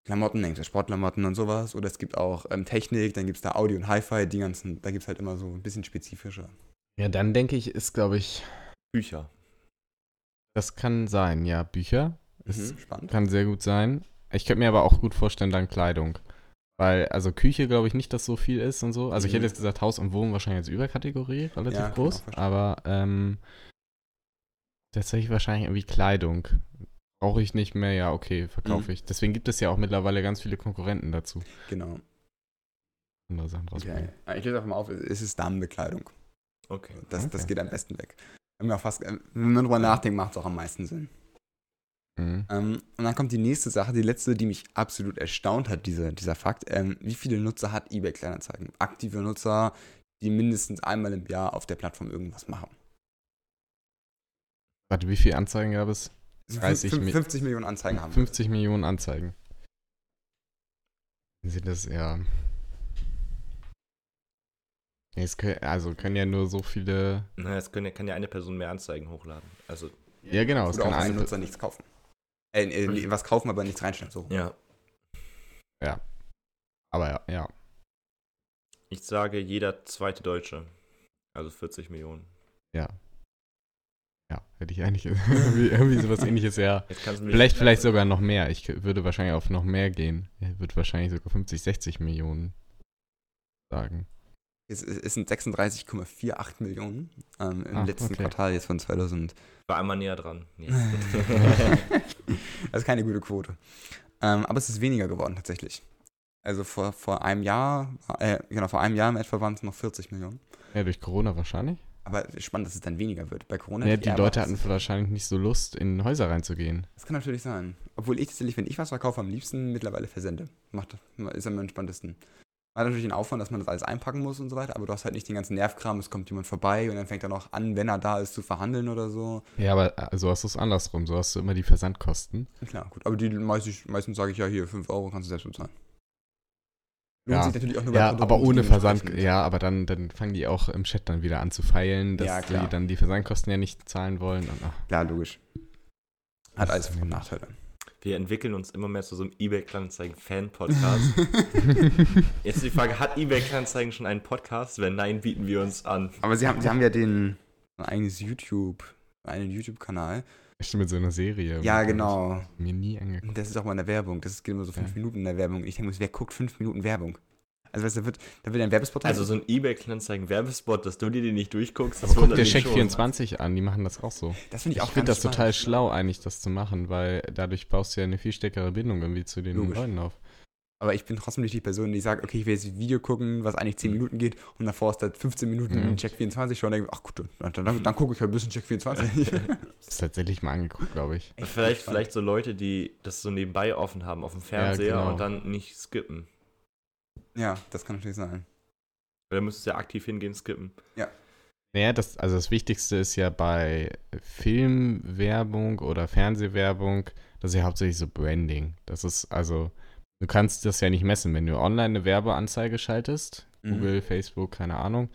Klamotten, 0.06 0.42
denkst 0.42 0.58
du, 0.60 0.64
Sportklamotten 0.64 1.26
und 1.26 1.36
sowas. 1.36 1.76
Oder 1.76 1.88
es 1.88 1.98
gibt 2.00 2.18
auch 2.18 2.46
ähm, 2.50 2.66
Technik, 2.66 3.14
dann 3.14 3.26
gibt 3.28 3.38
es 3.38 3.42
da 3.42 3.52
Audio 3.52 3.78
und 3.78 3.88
Hi-Fi, 3.88 4.28
die 4.28 4.40
ganzen, 4.40 4.82
da 4.82 4.92
gibt 4.92 5.04
es 5.04 5.08
halt 5.08 5.20
immer 5.20 5.38
so 5.38 5.48
ein 5.54 5.62
bisschen 5.62 5.84
spezifischer. 5.84 6.50
Ja, 7.00 7.08
dann 7.08 7.34
denke 7.34 7.56
ich, 7.56 7.70
ist, 7.74 7.94
glaube 7.94 8.18
ich, 8.18 8.44
Bücher. 8.94 9.30
das 10.56 10.76
kann 10.76 11.08
sein, 11.08 11.46
ja, 11.46 11.64
Bücher. 11.64 12.18
Das 12.46 12.58
Mhm, 12.58 12.78
spannend. 12.80 13.12
kann 13.12 13.30
sehr 13.30 13.46
gut 13.46 13.62
sein. 13.62 14.04
Ich 14.34 14.46
könnte 14.46 14.60
mir 14.60 14.68
aber 14.70 14.84
auch 14.84 15.00
gut 15.00 15.14
vorstellen, 15.14 15.52
dann 15.52 15.68
Kleidung. 15.70 16.18
Weil, 16.80 17.08
also 17.10 17.32
Küche 17.32 17.68
glaube 17.68 17.88
ich 17.88 17.94
nicht, 17.94 18.12
dass 18.12 18.26
so 18.26 18.36
viel 18.36 18.60
ist 18.60 18.82
und 18.82 18.94
so. 18.94 19.12
Also 19.12 19.28
ich 19.28 19.34
Mhm. 19.34 19.36
hätte 19.38 19.46
jetzt 19.48 19.58
gesagt, 19.58 19.82
Haus 19.82 20.00
und 20.00 20.14
Wohnen 20.14 20.32
wahrscheinlich 20.34 20.58
als 20.60 20.68
Überkategorie, 20.68 21.52
relativ 21.56 21.80
Ja, 21.80 21.90
ich 21.90 21.94
groß. 21.96 22.24
Aber 22.36 22.78
ähm, 22.86 23.38
tatsächlich 24.94 25.30
wahrscheinlich 25.30 25.66
irgendwie 25.66 25.84
Kleidung. 25.84 26.48
Brauche 27.22 27.42
ich 27.42 27.54
nicht 27.54 27.76
mehr, 27.76 27.94
ja, 27.94 28.12
okay, 28.12 28.48
verkaufe 28.48 28.86
Mhm. 28.86 28.92
ich. 28.92 29.04
Deswegen 29.04 29.32
gibt 29.34 29.48
es 29.48 29.60
ja 29.60 29.70
auch 29.70 29.78
mittlerweile 29.78 30.24
ganz 30.24 30.42
viele 30.42 30.58
Konkurrenten 30.58 31.12
dazu. 31.12 31.44
Genau. 31.70 32.00
Andere 33.30 33.48
Sachen 33.48 33.68
Okay. 33.68 33.76
rausbringen. 33.90 34.12
Ja, 34.28 34.36
Ich 34.36 34.44
lese 34.44 34.56
einfach 34.58 34.68
mal 34.70 34.76
auf, 34.76 34.90
es 34.90 35.22
ist 35.22 35.38
Damenbekleidung. 35.38 36.10
Okay. 36.68 36.96
Das, 37.10 37.30
das 37.30 37.42
Okay. 37.44 37.50
geht 37.50 37.60
am 37.60 37.70
besten 37.70 37.98
weg. 38.00 38.16
Wenn 38.60 38.68
man, 38.68 38.80
fast, 38.80 39.02
wenn 39.02 39.22
man 39.34 39.64
drüber 39.64 39.80
nachdenkt, 39.80 40.18
macht 40.18 40.32
es 40.32 40.38
auch 40.38 40.46
am 40.46 40.56
meisten 40.56 40.86
Sinn. 40.88 41.10
Mhm. 42.20 42.46
Ähm, 42.50 42.82
und 42.98 43.04
dann 43.04 43.16
kommt 43.16 43.32
die 43.32 43.38
nächste 43.38 43.70
Sache, 43.70 43.94
die 43.94 44.02
letzte, 44.02 44.34
die 44.36 44.46
mich 44.46 44.64
absolut 44.74 45.18
erstaunt 45.18 45.70
hat, 45.70 45.86
diese, 45.86 46.14
dieser 46.14 46.36
Fakt. 46.36 46.66
Ähm, 46.68 46.98
wie 47.02 47.14
viele 47.16 47.40
Nutzer 47.40 47.72
hat 47.72 47.92
eBay 47.92 48.12
Kleinanzeigen? 48.14 48.72
Aktive 48.80 49.22
Nutzer, 49.22 49.74
die 50.24 50.30
mindestens 50.32 50.82
einmal 50.84 51.14
im 51.14 51.26
Jahr 51.28 51.54
auf 51.54 51.66
der 51.68 51.76
Plattform 51.76 52.10
irgendwas 52.12 52.48
machen. 52.48 52.70
Warte, 54.90 55.08
wie 55.08 55.16
viele 55.18 55.38
Anzeigen 55.38 55.72
gab 55.72 55.88
es? 55.88 56.12
30 56.60 56.92
Fünf- 56.92 57.06
Mi- 57.06 57.12
50 57.12 57.42
Millionen 57.42 57.66
Anzeigen 57.66 58.00
haben. 58.02 58.12
50 58.12 58.50
Millionen 58.50 58.84
Anzeigen. 58.84 59.34
Sind 61.44 61.68
das 61.68 61.86
ja. 61.86 62.20
Es 65.16 65.36
können, 65.36 65.60
also 65.60 65.94
können 65.94 66.16
ja 66.16 66.26
nur 66.26 66.48
so 66.48 66.62
viele. 66.64 67.26
Na, 67.36 67.58
es 67.58 67.72
können, 67.72 67.88
ja- 67.88 67.92
kann 67.92 68.08
ja 68.08 68.16
eine 68.16 68.28
Person 68.28 68.58
mehr 68.58 68.70
Anzeigen 68.70 69.10
hochladen. 69.10 69.50
Also, 69.68 69.90
Ja, 70.24 70.44
genau. 70.46 70.70
Es 70.70 70.78
kann 70.78 70.94
auch 70.94 70.98
ein 70.98 71.16
Nutzer 71.16 71.38
nichts 71.38 71.58
kaufen. 71.60 71.84
Äh, 72.56 72.64
äh, 72.66 73.10
was 73.10 73.24
kaufen, 73.24 73.50
aber 73.50 73.64
nichts 73.64 73.82
reinstellen. 73.82 74.12
So. 74.12 74.28
ja. 74.30 74.56
aber 76.94 77.10
ja, 77.10 77.24
ja. 77.30 77.50
Ich 78.90 79.04
sage 79.04 79.40
jeder 79.40 79.86
zweite 79.86 80.22
Deutsche. 80.22 80.66
Also 81.34 81.50
40 81.50 81.90
Millionen. 81.90 82.26
Ja. 82.76 82.90
Hätte 84.62 84.76
ich 84.76 84.84
eigentlich 84.84 85.06
irgendwie, 85.08 85.70
irgendwie 85.70 86.00
sowas 86.00 86.22
ähnliches, 86.22 86.56
ja. 86.56 86.86
Vielleicht, 86.88 87.58
vielleicht 87.58 87.82
sogar 87.82 88.06
noch 88.06 88.20
mehr. 88.20 88.52
Ich 88.52 88.68
würde 88.84 89.04
wahrscheinlich 89.04 89.34
auf 89.34 89.50
noch 89.50 89.64
mehr 89.64 89.90
gehen. 89.90 90.30
Ich 90.40 90.60
würde 90.60 90.76
wahrscheinlich 90.76 91.12
sogar 91.12 91.32
50, 91.32 91.64
60 91.64 92.00
Millionen 92.00 92.54
sagen. 93.72 94.06
Es, 94.68 94.84
es 94.84 95.00
es 95.00 95.16
sind 95.16 95.32
36,48 95.32 96.36
Millionen 96.60 97.10
ähm, 97.40 97.66
im 97.66 97.76
Ah, 97.76 97.86
letzten 97.86 98.14
okay. 98.14 98.18
Quartal 98.18 98.54
jetzt 98.54 98.68
von 98.68 98.78
2000. 98.78 99.34
War 99.68 99.80
einmal 99.80 99.98
näher 99.98 100.16
dran. 100.16 100.46
Nee. 100.58 100.68
das 102.72 102.82
ist 102.82 102.86
keine 102.86 103.04
gute 103.04 103.20
Quote. 103.20 103.58
Ähm, 104.22 104.46
aber 104.46 104.60
es 104.60 104.70
ist 104.70 104.80
weniger 104.80 105.08
geworden 105.08 105.36
tatsächlich. 105.36 105.82
Also 106.44 106.64
vor, 106.64 106.94
vor 106.94 107.26
einem 107.26 107.42
Jahr, 107.42 107.92
äh, 108.20 108.38
genau, 108.50 108.68
vor 108.68 108.82
einem 108.82 108.96
Jahr 108.96 109.10
in 109.10 109.18
etwa 109.18 109.42
waren 109.42 109.56
es 109.56 109.64
noch 109.64 109.74
40 109.74 110.12
Millionen. 110.12 110.40
Ja, 110.76 110.84
durch 110.84 111.02
Corona 111.02 111.36
wahrscheinlich. 111.36 111.80
Aber 112.04 112.26
spannend, 112.38 112.68
dass 112.68 112.76
es 112.76 112.82
dann 112.82 112.98
weniger 112.98 113.30
wird. 113.30 113.48
Bei 113.48 113.58
Corona. 113.58 113.86
Ja, 113.86 113.98
die 113.98 114.10
eher 114.10 114.18
Leute 114.18 114.42
hatten 114.42 114.60
wahrscheinlich 114.66 115.10
nicht 115.12 115.26
so 115.26 115.38
Lust, 115.38 115.76
in 115.76 116.04
Häuser 116.04 116.30
reinzugehen. 116.30 116.88
Das 116.96 117.06
kann 117.06 117.16
natürlich 117.16 117.44
sein. 117.44 117.76
Obwohl 117.96 118.20
ich 118.20 118.28
tatsächlich, 118.28 118.58
wenn 118.58 118.68
ich 118.68 118.78
was 118.78 118.90
verkaufe, 118.90 119.22
am 119.22 119.30
liebsten 119.30 119.72
mittlerweile 119.72 120.08
versende. 120.08 120.50
Macht, 120.72 120.98
ist 121.34 121.48
am 121.48 121.60
entspanntesten. 121.60 122.16
Hat 122.74 122.86
natürlich 122.86 123.04
den 123.04 123.12
Aufwand, 123.12 123.42
dass 123.42 123.52
man 123.52 123.60
das 123.60 123.68
alles 123.68 123.84
einpacken 123.84 124.22
muss 124.22 124.40
und 124.40 124.50
so 124.50 124.56
weiter, 124.56 124.78
aber 124.78 124.86
du 124.86 124.94
hast 124.94 125.04
halt 125.04 125.14
nicht 125.14 125.28
den 125.28 125.36
ganzen 125.36 125.56
Nervkram, 125.56 126.00
es 126.00 126.10
kommt 126.10 126.30
jemand 126.30 126.48
vorbei 126.48 126.90
und 126.90 126.96
dann 126.96 127.06
fängt 127.06 127.22
er 127.22 127.28
noch 127.28 127.52
an, 127.52 127.76
wenn 127.76 127.90
er 127.90 127.98
da 127.98 128.20
ist, 128.20 128.34
zu 128.34 128.42
verhandeln 128.42 128.88
oder 128.88 129.10
so. 129.10 129.44
Ja, 129.58 129.74
aber 129.74 129.98
äh, 129.98 130.18
so 130.18 130.30
hast 130.30 130.44
du 130.44 130.48
es 130.48 130.56
andersrum. 130.56 131.06
So 131.06 131.18
hast 131.18 131.36
du 131.36 131.42
immer 131.42 131.54
die 131.54 131.64
Versandkosten. 131.64 132.48
Klar, 132.66 132.88
gut. 132.90 133.06
Aber 133.06 133.18
die 133.18 133.30
meistens, 133.30 133.86
meistens 133.88 134.16
sage 134.16 134.32
ich 134.32 134.38
ja 134.38 134.46
hier, 134.46 134.70
5 134.70 134.90
Euro 134.90 135.10
kannst 135.10 135.28
du 135.28 135.30
selbst 135.30 135.44
bezahlen. 135.44 135.70
Lohnt 137.26 137.38
Ja. 137.38 137.44
sich 137.44 137.54
natürlich 137.54 137.78
auch 137.78 137.84
nur 137.84 137.94
Ja, 137.94 138.10
Produkten, 138.10 138.24
aber 138.24 138.40
ohne 138.42 138.64
Versand. 138.64 139.04
Ja, 139.18 139.42
aber 139.44 139.60
dann, 139.60 139.86
dann 139.86 140.10
fangen 140.10 140.34
die 140.34 140.48
auch 140.48 140.70
im 140.70 140.84
Chat 140.86 141.08
dann 141.08 141.22
wieder 141.22 141.40
an 141.40 141.52
zu 141.52 141.62
feilen, 141.62 142.18
dass 142.18 142.28
Ja, 142.28 142.42
die 142.42 142.68
dann 142.70 142.88
die 142.88 142.96
Versandkosten 142.96 143.52
ja 143.52 143.58
nicht 143.58 143.88
zahlen 143.88 144.20
wollen. 144.20 144.44
Und, 144.44 144.58
ach, 144.66 144.88
Klar, 144.88 145.04
logisch. 145.06 145.40
Hat 146.56 146.70
alles 146.72 146.88
Vor- 146.88 147.02
und 147.04 147.10
Nachteile. 147.10 147.48
Wir 148.04 148.16
entwickeln 148.16 148.56
uns 148.56 148.72
immer 148.72 148.88
mehr 148.88 149.04
zu 149.04 149.16
so 149.16 149.22
einem 149.24 149.34
eBay-Kleinanzeigen-Fan-Podcast. 149.38 151.14
Jetzt 152.44 152.56
ist 152.58 152.66
die 152.66 152.70
Frage, 152.72 152.98
hat 153.00 153.16
eBay-Kleinanzeigen 153.18 153.92
schon 153.92 154.08
einen 154.08 154.22
Podcast? 154.22 154.80
Wenn 154.80 154.96
nein, 154.96 155.22
bieten 155.22 155.46
wir 155.46 155.62
uns 155.62 155.86
an. 155.86 156.10
Aber 156.22 156.36
sie 156.36 156.48
haben, 156.48 156.60
sie 156.62 156.70
haben 156.70 156.82
ja 156.82 156.90
den 156.90 157.38
ein 157.78 157.86
eigenes 157.86 158.20
YouTube, 158.20 158.84
einen 159.24 159.52
YouTube-Kanal. 159.52 160.24
Echt 160.62 160.74
mit 160.76 160.90
so 160.90 160.96
einer 160.96 161.12
Serie. 161.12 161.60
Ja, 161.62 161.82
ich 161.82 161.88
genau. 161.90 162.42
Mir 162.58 162.74
nie 162.74 163.00
angeguckt. 163.00 163.38
Das 163.38 163.50
ist 163.50 163.58
auch 163.58 163.66
mal 163.66 163.72
in 163.72 163.78
der 163.78 163.88
Werbung. 163.88 164.22
Das 164.22 164.32
ist 164.32 164.48
immer 164.48 164.64
so 164.64 164.72
fünf 164.72 164.90
Ja. 164.90 164.96
Minuten 164.96 165.18
in 165.20 165.26
der 165.26 165.38
Werbung. 165.38 165.66
Ich 165.66 165.76
denke 165.76 165.92
mir, 165.92 166.00
wer 166.00 166.08
guckt 166.08 166.34
fünf 166.34 166.60
Minuten 166.60 166.84
Werbung? 166.84 167.18
Also, 167.74 167.86
weißt 167.86 167.96
du, 167.96 168.00
da 168.02 168.06
wird, 168.08 168.18
da 168.44 168.54
wird 168.54 168.64
ein 168.64 168.72
Werbespot 168.72 169.06
Also 169.06 169.24
so 169.24 169.34
ein 169.34 169.44
eBay-Kleinanzeigen-Werbespot, 169.48 170.86
dass 170.86 170.98
du 170.98 171.10
dir 171.10 171.22
den 171.22 171.36
nicht 171.36 171.54
durchguckst, 171.54 172.04
das 172.04 172.12
Aber 172.12 172.22
guck 172.28 172.30
dir 172.36 172.42
mich 172.42 172.52
Check 172.52 172.64
schon. 172.64 172.74
24 172.74 173.40
an, 173.40 173.56
die 173.56 173.62
machen 173.62 173.84
das 173.86 174.04
auch 174.04 174.12
so. 174.12 174.36
Das 174.50 174.64
finde 174.64 174.74
ich 174.74 174.78
Ich, 174.78 174.82
auch 174.84 174.92
finde 174.92 175.08
ganz 175.08 175.22
das 175.22 175.32
total 175.32 175.54
spannend. 175.54 175.56
schlau, 175.56 175.90
eigentlich, 175.90 176.20
das 176.20 176.42
zu 176.42 176.50
machen, 176.50 176.90
weil 176.90 177.22
dadurch 177.34 177.70
baust 177.70 177.96
du 177.96 178.02
ja 178.02 178.06
eine 178.06 178.18
viel 178.18 178.34
stärkere 178.34 178.72
Bindung 178.74 179.02
irgendwie 179.02 179.24
zu 179.24 179.42
den 179.42 179.56
Logisch. 179.56 179.78
Leuten 179.78 180.00
auf. 180.00 180.20
Aber 180.82 180.96
ich 180.96 181.06
bin 181.06 181.16
trotzdem 181.16 181.44
nicht 181.44 181.54
die 181.54 181.62
Person, 181.62 181.92
die 181.92 182.02
sagt, 182.02 182.24
okay, 182.24 182.40
ich 182.40 182.48
will 182.48 182.56
jetzt 182.56 182.66
ein 182.66 182.80
Video 182.80 183.00
gucken, 183.00 183.44
was 183.44 183.54
eigentlich 183.54 183.78
10 183.78 183.92
Minuten 183.92 184.18
geht 184.18 184.36
und 184.58 184.66
davor 184.66 184.90
ist 184.90 184.98
das 184.98 185.12
15 185.16 185.48
Minuten 185.48 185.76
Mhm. 185.76 185.90
in 185.90 185.98
Check 185.98 186.14
24 186.14 186.58
schon 186.58 186.68
und 186.68 186.72
denke, 186.72 186.90
ach 186.92 187.04
gut, 187.04 187.24
dann, 187.38 187.54
dann, 187.54 187.84
dann 187.84 187.96
gucke 187.96 188.14
ich 188.16 188.20
halt 188.20 188.32
ein 188.32 188.34
bisschen 188.34 188.50
Check 188.50 188.66
24. 188.66 189.30
Das 189.30 189.42
ist 189.88 190.00
tatsächlich 190.00 190.42
mal 190.42 190.54
angeguckt, 190.54 190.92
glaube 190.94 191.18
ich. 191.18 191.34
Echt 191.36 191.50
Vielleicht, 191.50 191.84
vielleicht 191.84 192.12
so 192.12 192.20
Leute, 192.20 192.56
die 192.56 192.96
das 193.04 193.22
so 193.22 193.30
nebenbei 193.30 193.76
offen 193.76 194.08
haben 194.08 194.24
auf 194.24 194.32
dem 194.32 194.42
Fernseher 194.42 194.96
genau. 194.96 195.12
und 195.12 195.20
dann 195.20 195.52
nicht 195.52 195.78
skippen. 195.78 196.28
Ja, 197.36 197.60
das 197.70 197.86
kann 197.86 197.98
natürlich 197.98 198.18
sein. 198.18 198.48
Weil 199.30 199.38
da 199.38 199.42
müsstest 199.42 199.68
du 199.68 199.70
ja 199.70 199.78
aktiv 199.78 200.04
hingehen, 200.06 200.34
skippen. 200.34 200.72
Naja, 201.74 201.94
das, 201.94 202.18
also 202.18 202.36
das 202.36 202.50
Wichtigste 202.50 202.98
ist 202.98 203.16
ja 203.16 203.30
bei 203.30 203.92
Filmwerbung 204.22 205.80
oder 205.80 206.08
Fernsehwerbung, 206.08 207.10
das 207.40 207.52
ist 207.52 207.56
ja 207.56 207.64
hauptsächlich 207.64 207.98
so 207.98 208.08
Branding. 208.08 208.74
Das 208.86 209.04
ist 209.04 209.26
also, 209.32 209.72
du 210.22 210.28
kannst 210.28 210.66
das 210.66 210.80
ja 210.80 210.90
nicht 210.90 211.04
messen, 211.04 211.34
wenn 211.34 211.46
du 211.48 211.58
online 211.58 211.84
eine 211.84 212.06
Werbeanzeige 212.06 212.78
schaltest, 212.78 213.48
Mhm. 213.64 213.72
Google, 213.74 214.02
Facebook, 214.02 214.52
keine 214.52 214.78
Ahnung, 214.78 215.10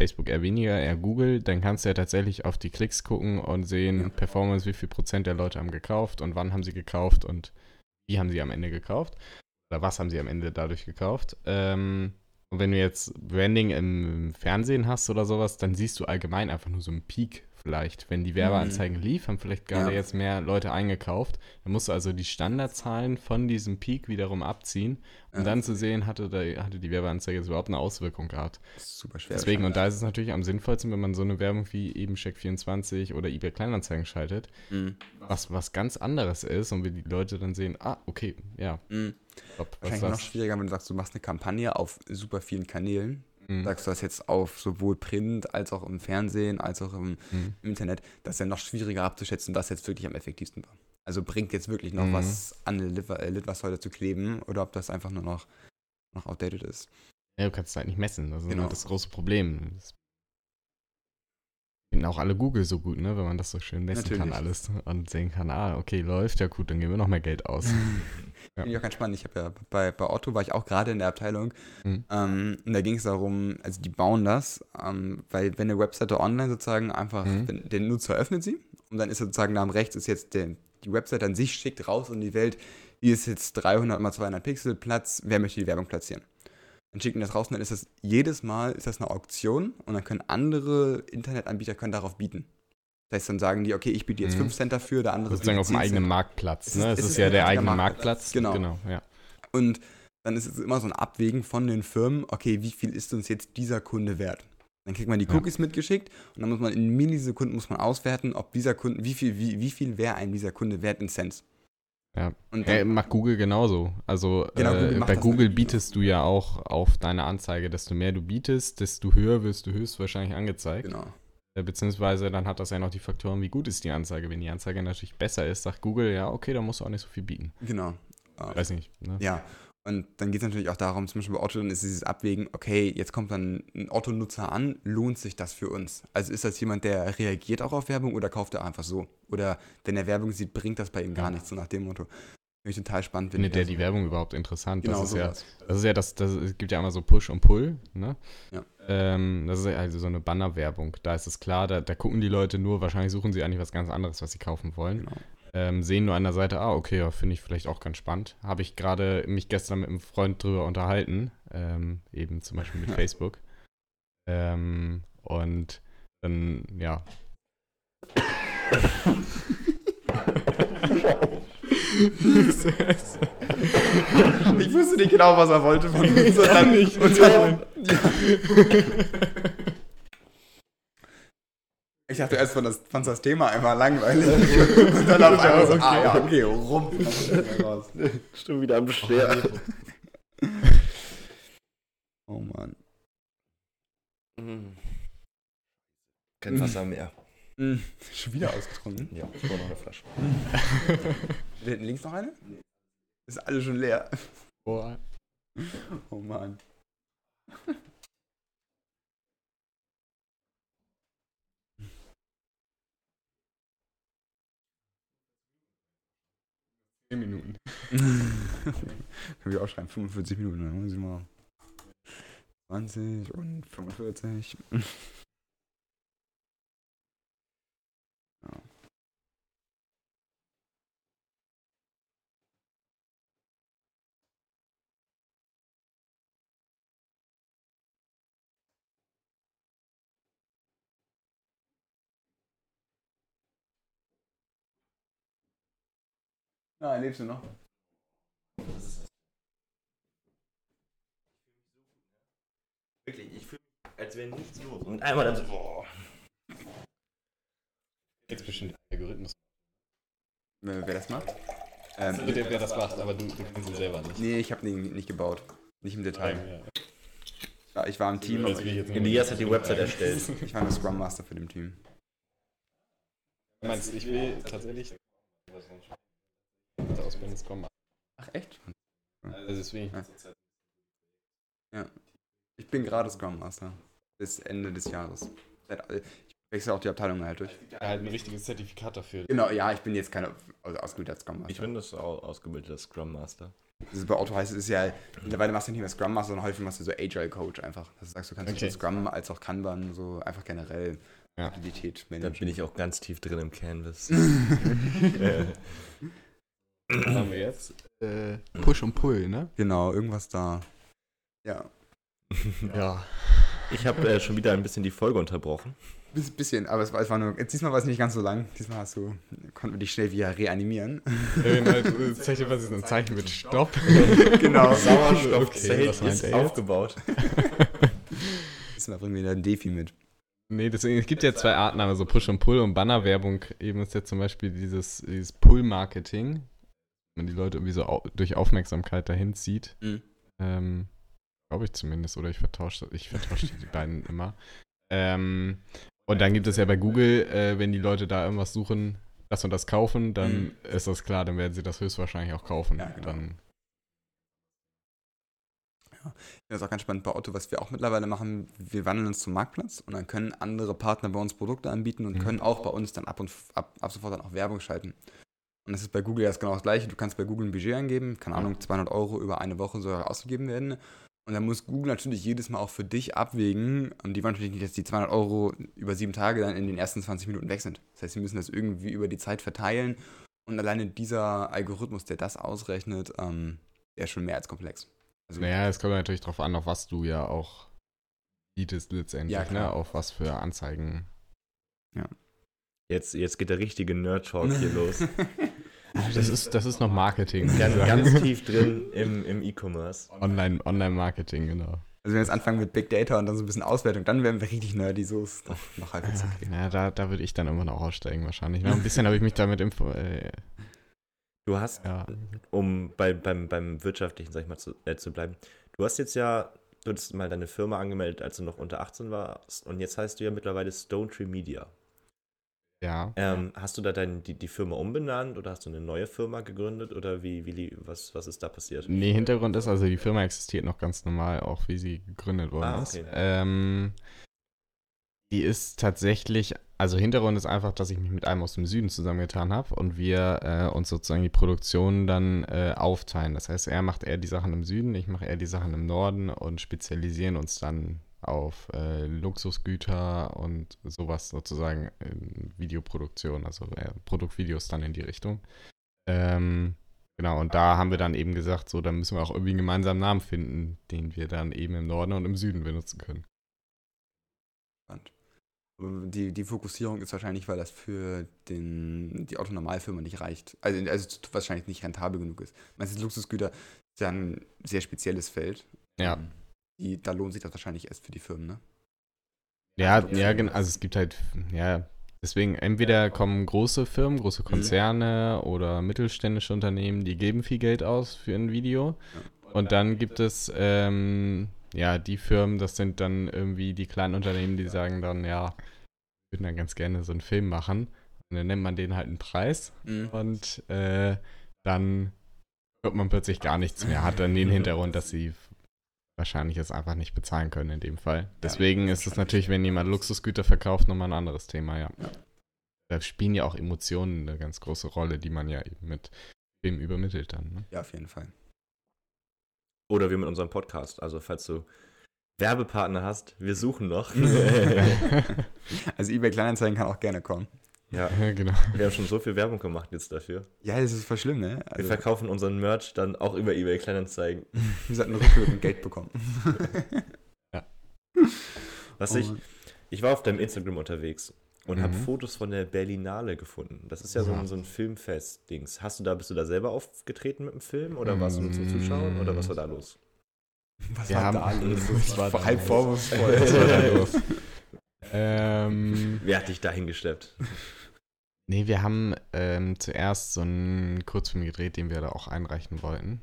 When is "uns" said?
103.12-103.26, 135.68-136.02, 176.00-176.38, 359.06-359.20, 361.18-361.32, 362.70-362.92, 440.76-440.90, 447.36-447.58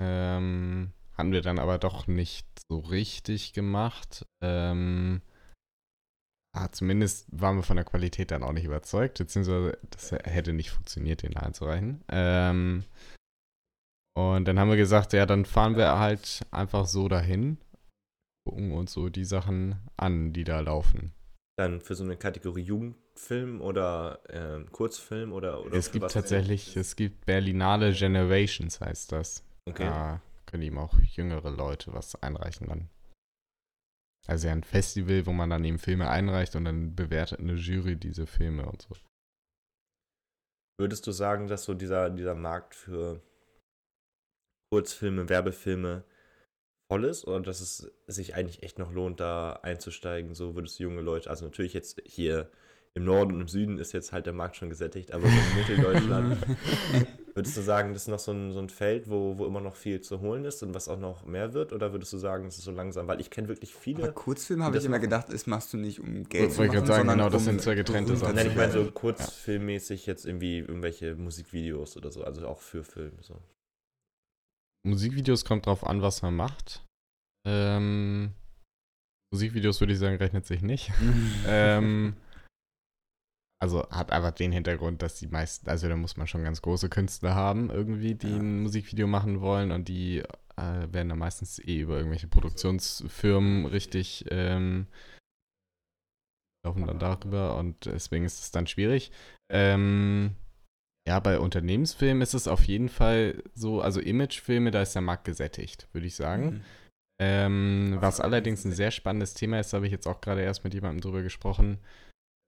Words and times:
Ähm, 0.00 0.92
hatten 1.16 1.32
wir 1.32 1.42
dann 1.42 1.58
aber 1.58 1.78
doch 1.78 2.06
nicht 2.06 2.46
so 2.68 2.78
richtig 2.78 3.52
gemacht. 3.52 4.26
Ähm, 4.42 5.22
ah, 6.54 6.70
zumindest 6.72 7.26
waren 7.30 7.56
wir 7.56 7.62
von 7.62 7.76
der 7.76 7.84
Qualität 7.84 8.30
dann 8.30 8.42
auch 8.42 8.52
nicht 8.52 8.64
überzeugt, 8.64 9.18
beziehungsweise 9.18 9.78
das 9.90 10.12
hätte 10.12 10.52
nicht 10.52 10.70
funktioniert, 10.70 11.22
den 11.22 11.36
einzureichen. 11.36 12.02
Ähm, 12.08 12.84
und 14.16 14.46
dann 14.46 14.58
haben 14.58 14.70
wir 14.70 14.76
gesagt, 14.76 15.12
ja, 15.12 15.26
dann 15.26 15.44
fahren 15.44 15.76
wir 15.76 15.98
halt 15.98 16.42
einfach 16.50 16.86
so 16.86 17.08
dahin, 17.08 17.58
gucken 18.46 18.72
uns 18.72 18.92
so 18.92 19.08
die 19.08 19.24
Sachen 19.24 19.76
an, 19.96 20.32
die 20.32 20.44
da 20.44 20.60
laufen. 20.60 21.12
Dann 21.56 21.80
für 21.80 21.94
so 21.94 22.04
eine 22.04 22.16
Kategorie 22.16 22.64
Jugendfilm 23.14 23.60
oder 23.60 24.20
ähm, 24.28 24.70
Kurzfilm 24.72 25.32
oder, 25.32 25.64
oder 25.64 25.76
es 25.76 25.92
gibt 25.92 26.10
tatsächlich, 26.10 26.76
es 26.76 26.96
gibt 26.96 27.24
Berlinale 27.26 27.92
Generations, 27.92 28.80
heißt 28.80 29.12
das. 29.12 29.44
Okay. 29.66 29.84
Da 29.84 30.20
können 30.46 30.62
eben 30.62 30.78
auch 30.78 30.98
jüngere 31.00 31.50
Leute 31.50 31.92
was 31.92 32.20
einreichen 32.22 32.68
dann. 32.68 32.90
Also 34.26 34.46
ja, 34.46 34.52
ein 34.52 34.64
Festival, 34.64 35.26
wo 35.26 35.32
man 35.32 35.50
dann 35.50 35.64
eben 35.64 35.78
Filme 35.78 36.08
einreicht 36.08 36.56
und 36.56 36.64
dann 36.64 36.94
bewertet 36.94 37.40
eine 37.40 37.54
Jury 37.54 37.96
diese 37.96 38.26
Filme 38.26 38.66
und 38.66 38.82
so. 38.82 38.96
Würdest 40.78 41.06
du 41.06 41.12
sagen, 41.12 41.46
dass 41.46 41.64
so 41.64 41.74
dieser, 41.74 42.10
dieser 42.10 42.34
Markt 42.34 42.74
für 42.74 43.22
Kurzfilme, 44.72 45.28
Werbefilme 45.28 46.04
voll 46.90 47.04
ist 47.04 47.26
oder 47.26 47.40
dass 47.40 47.60
es 47.60 47.92
sich 48.06 48.34
eigentlich 48.34 48.62
echt 48.62 48.78
noch 48.78 48.90
lohnt, 48.90 49.20
da 49.20 49.60
einzusteigen? 49.62 50.34
So 50.34 50.56
würdest 50.56 50.78
du 50.78 50.84
junge 50.84 51.02
Leute, 51.02 51.30
also 51.30 51.44
natürlich 51.44 51.74
jetzt 51.74 52.00
hier 52.06 52.50
im 52.96 53.04
Norden 53.04 53.34
und 53.34 53.40
im 53.40 53.48
Süden 53.48 53.78
ist 53.78 53.92
jetzt 53.92 54.12
halt 54.12 54.26
der 54.26 54.32
Markt 54.32 54.56
schon 54.56 54.68
gesättigt, 54.68 55.12
aber 55.12 55.26
so 55.26 55.28
in 55.28 55.58
Mitteldeutschland 55.58 56.38
würdest 57.34 57.56
du 57.56 57.60
sagen, 57.60 57.92
das 57.92 58.02
ist 58.02 58.08
noch 58.08 58.20
so 58.20 58.30
ein, 58.30 58.52
so 58.52 58.60
ein 58.60 58.68
Feld, 58.68 59.10
wo, 59.10 59.36
wo 59.36 59.46
immer 59.46 59.60
noch 59.60 59.74
viel 59.74 60.00
zu 60.00 60.20
holen 60.20 60.44
ist 60.44 60.62
und 60.62 60.74
was 60.74 60.88
auch 60.88 60.98
noch 60.98 61.26
mehr 61.26 61.52
wird? 61.52 61.72
Oder 61.72 61.92
würdest 61.92 62.12
du 62.12 62.18
sagen, 62.18 62.46
es 62.46 62.56
ist 62.56 62.64
so 62.64 62.70
langsam? 62.70 63.08
Weil 63.08 63.20
ich 63.20 63.30
kenne 63.30 63.48
wirklich 63.48 63.72
Aber 63.72 63.82
viele. 63.82 64.12
Kurzfilm 64.12 64.62
habe 64.62 64.78
ich 64.78 64.84
immer 64.84 65.00
gedacht, 65.00 65.26
das 65.32 65.48
machst 65.48 65.72
du 65.72 65.76
nicht 65.76 65.98
um 65.98 66.28
Geld 66.28 66.52
zu 66.52 66.58
Wollte 66.58 66.74
ich 66.76 66.80
machen, 66.80 66.86
gerade 66.86 66.86
sagen, 66.86 67.08
sondern 67.08 67.18
genau, 67.18 67.30
das 67.30 67.42
um 67.42 67.44
sind 67.46 67.62
zwei 67.62 67.74
getrennte 67.74 68.16
Sachen. 68.16 68.36
Nein, 68.36 68.46
ich 68.46 68.56
meine 68.56 68.72
so 68.72 68.88
kurzfilmmäßig 68.88 70.06
jetzt 70.06 70.24
irgendwie 70.24 70.58
irgendwelche 70.58 71.16
Musikvideos 71.16 71.96
oder 71.96 72.12
so, 72.12 72.22
also 72.22 72.46
auch 72.46 72.60
für 72.60 72.84
Film. 72.84 73.12
So. 73.20 73.34
Musikvideos 74.86 75.44
kommt 75.44 75.66
drauf 75.66 75.84
an, 75.84 76.00
was 76.00 76.22
man 76.22 76.36
macht. 76.36 76.84
Ähm, 77.44 78.34
Musikvideos 79.32 79.80
würde 79.80 79.94
ich 79.94 79.98
sagen, 79.98 80.16
rechnet 80.16 80.46
sich 80.46 80.62
nicht. 80.62 80.92
ähm, 81.48 82.14
also 83.64 83.88
hat 83.88 84.12
einfach 84.12 84.32
den 84.32 84.52
Hintergrund, 84.52 85.00
dass 85.00 85.18
die 85.18 85.26
meisten, 85.26 85.70
also 85.70 85.88
da 85.88 85.96
muss 85.96 86.18
man 86.18 86.26
schon 86.26 86.44
ganz 86.44 86.60
große 86.60 86.90
Künstler 86.90 87.34
haben, 87.34 87.70
irgendwie, 87.70 88.14
die 88.14 88.28
Ja. 88.28 88.36
ein 88.36 88.62
Musikvideo 88.62 89.06
machen 89.06 89.40
wollen 89.40 89.72
und 89.72 89.88
die 89.88 90.18
äh, 90.18 90.92
werden 90.92 91.08
dann 91.08 91.18
meistens 91.18 91.58
eh 91.58 91.80
über 91.80 91.96
irgendwelche 91.96 92.28
Produktionsfirmen 92.28 93.64
richtig 93.64 94.26
ähm, 94.30 94.86
laufen 96.66 96.86
dann 96.86 96.98
darüber 96.98 97.56
und 97.56 97.86
deswegen 97.86 98.26
ist 98.26 98.40
es 98.40 98.50
dann 98.50 98.66
schwierig. 98.66 99.10
Ähm, 99.50 100.36
ja, 101.08 101.20
bei 101.20 101.38
Unternehmensfilmen 101.38 102.22
ist 102.22 102.34
es 102.34 102.46
auf 102.48 102.64
jeden 102.64 102.90
Fall 102.90 103.42
so, 103.54 103.80
also 103.80 104.00
Imagefilme, 104.00 104.70
da 104.70 104.82
ist 104.82 104.94
der 104.94 105.02
Markt 105.02 105.24
gesättigt, 105.24 105.88
würde 105.92 106.06
ich 106.06 106.16
sagen. 106.16 106.44
Mhm. 106.44 106.60
Ähm, 107.18 107.96
was 108.00 108.20
allerdings 108.20 108.64
ein 108.64 108.72
sehr 108.72 108.90
spannendes 108.90 109.32
Thema 109.34 109.60
ist, 109.60 109.72
da 109.72 109.76
habe 109.76 109.86
ich 109.86 109.92
jetzt 109.92 110.06
auch 110.06 110.20
gerade 110.20 110.42
erst 110.42 110.64
mit 110.64 110.74
jemandem 110.74 111.00
drüber 111.00 111.22
gesprochen, 111.22 111.78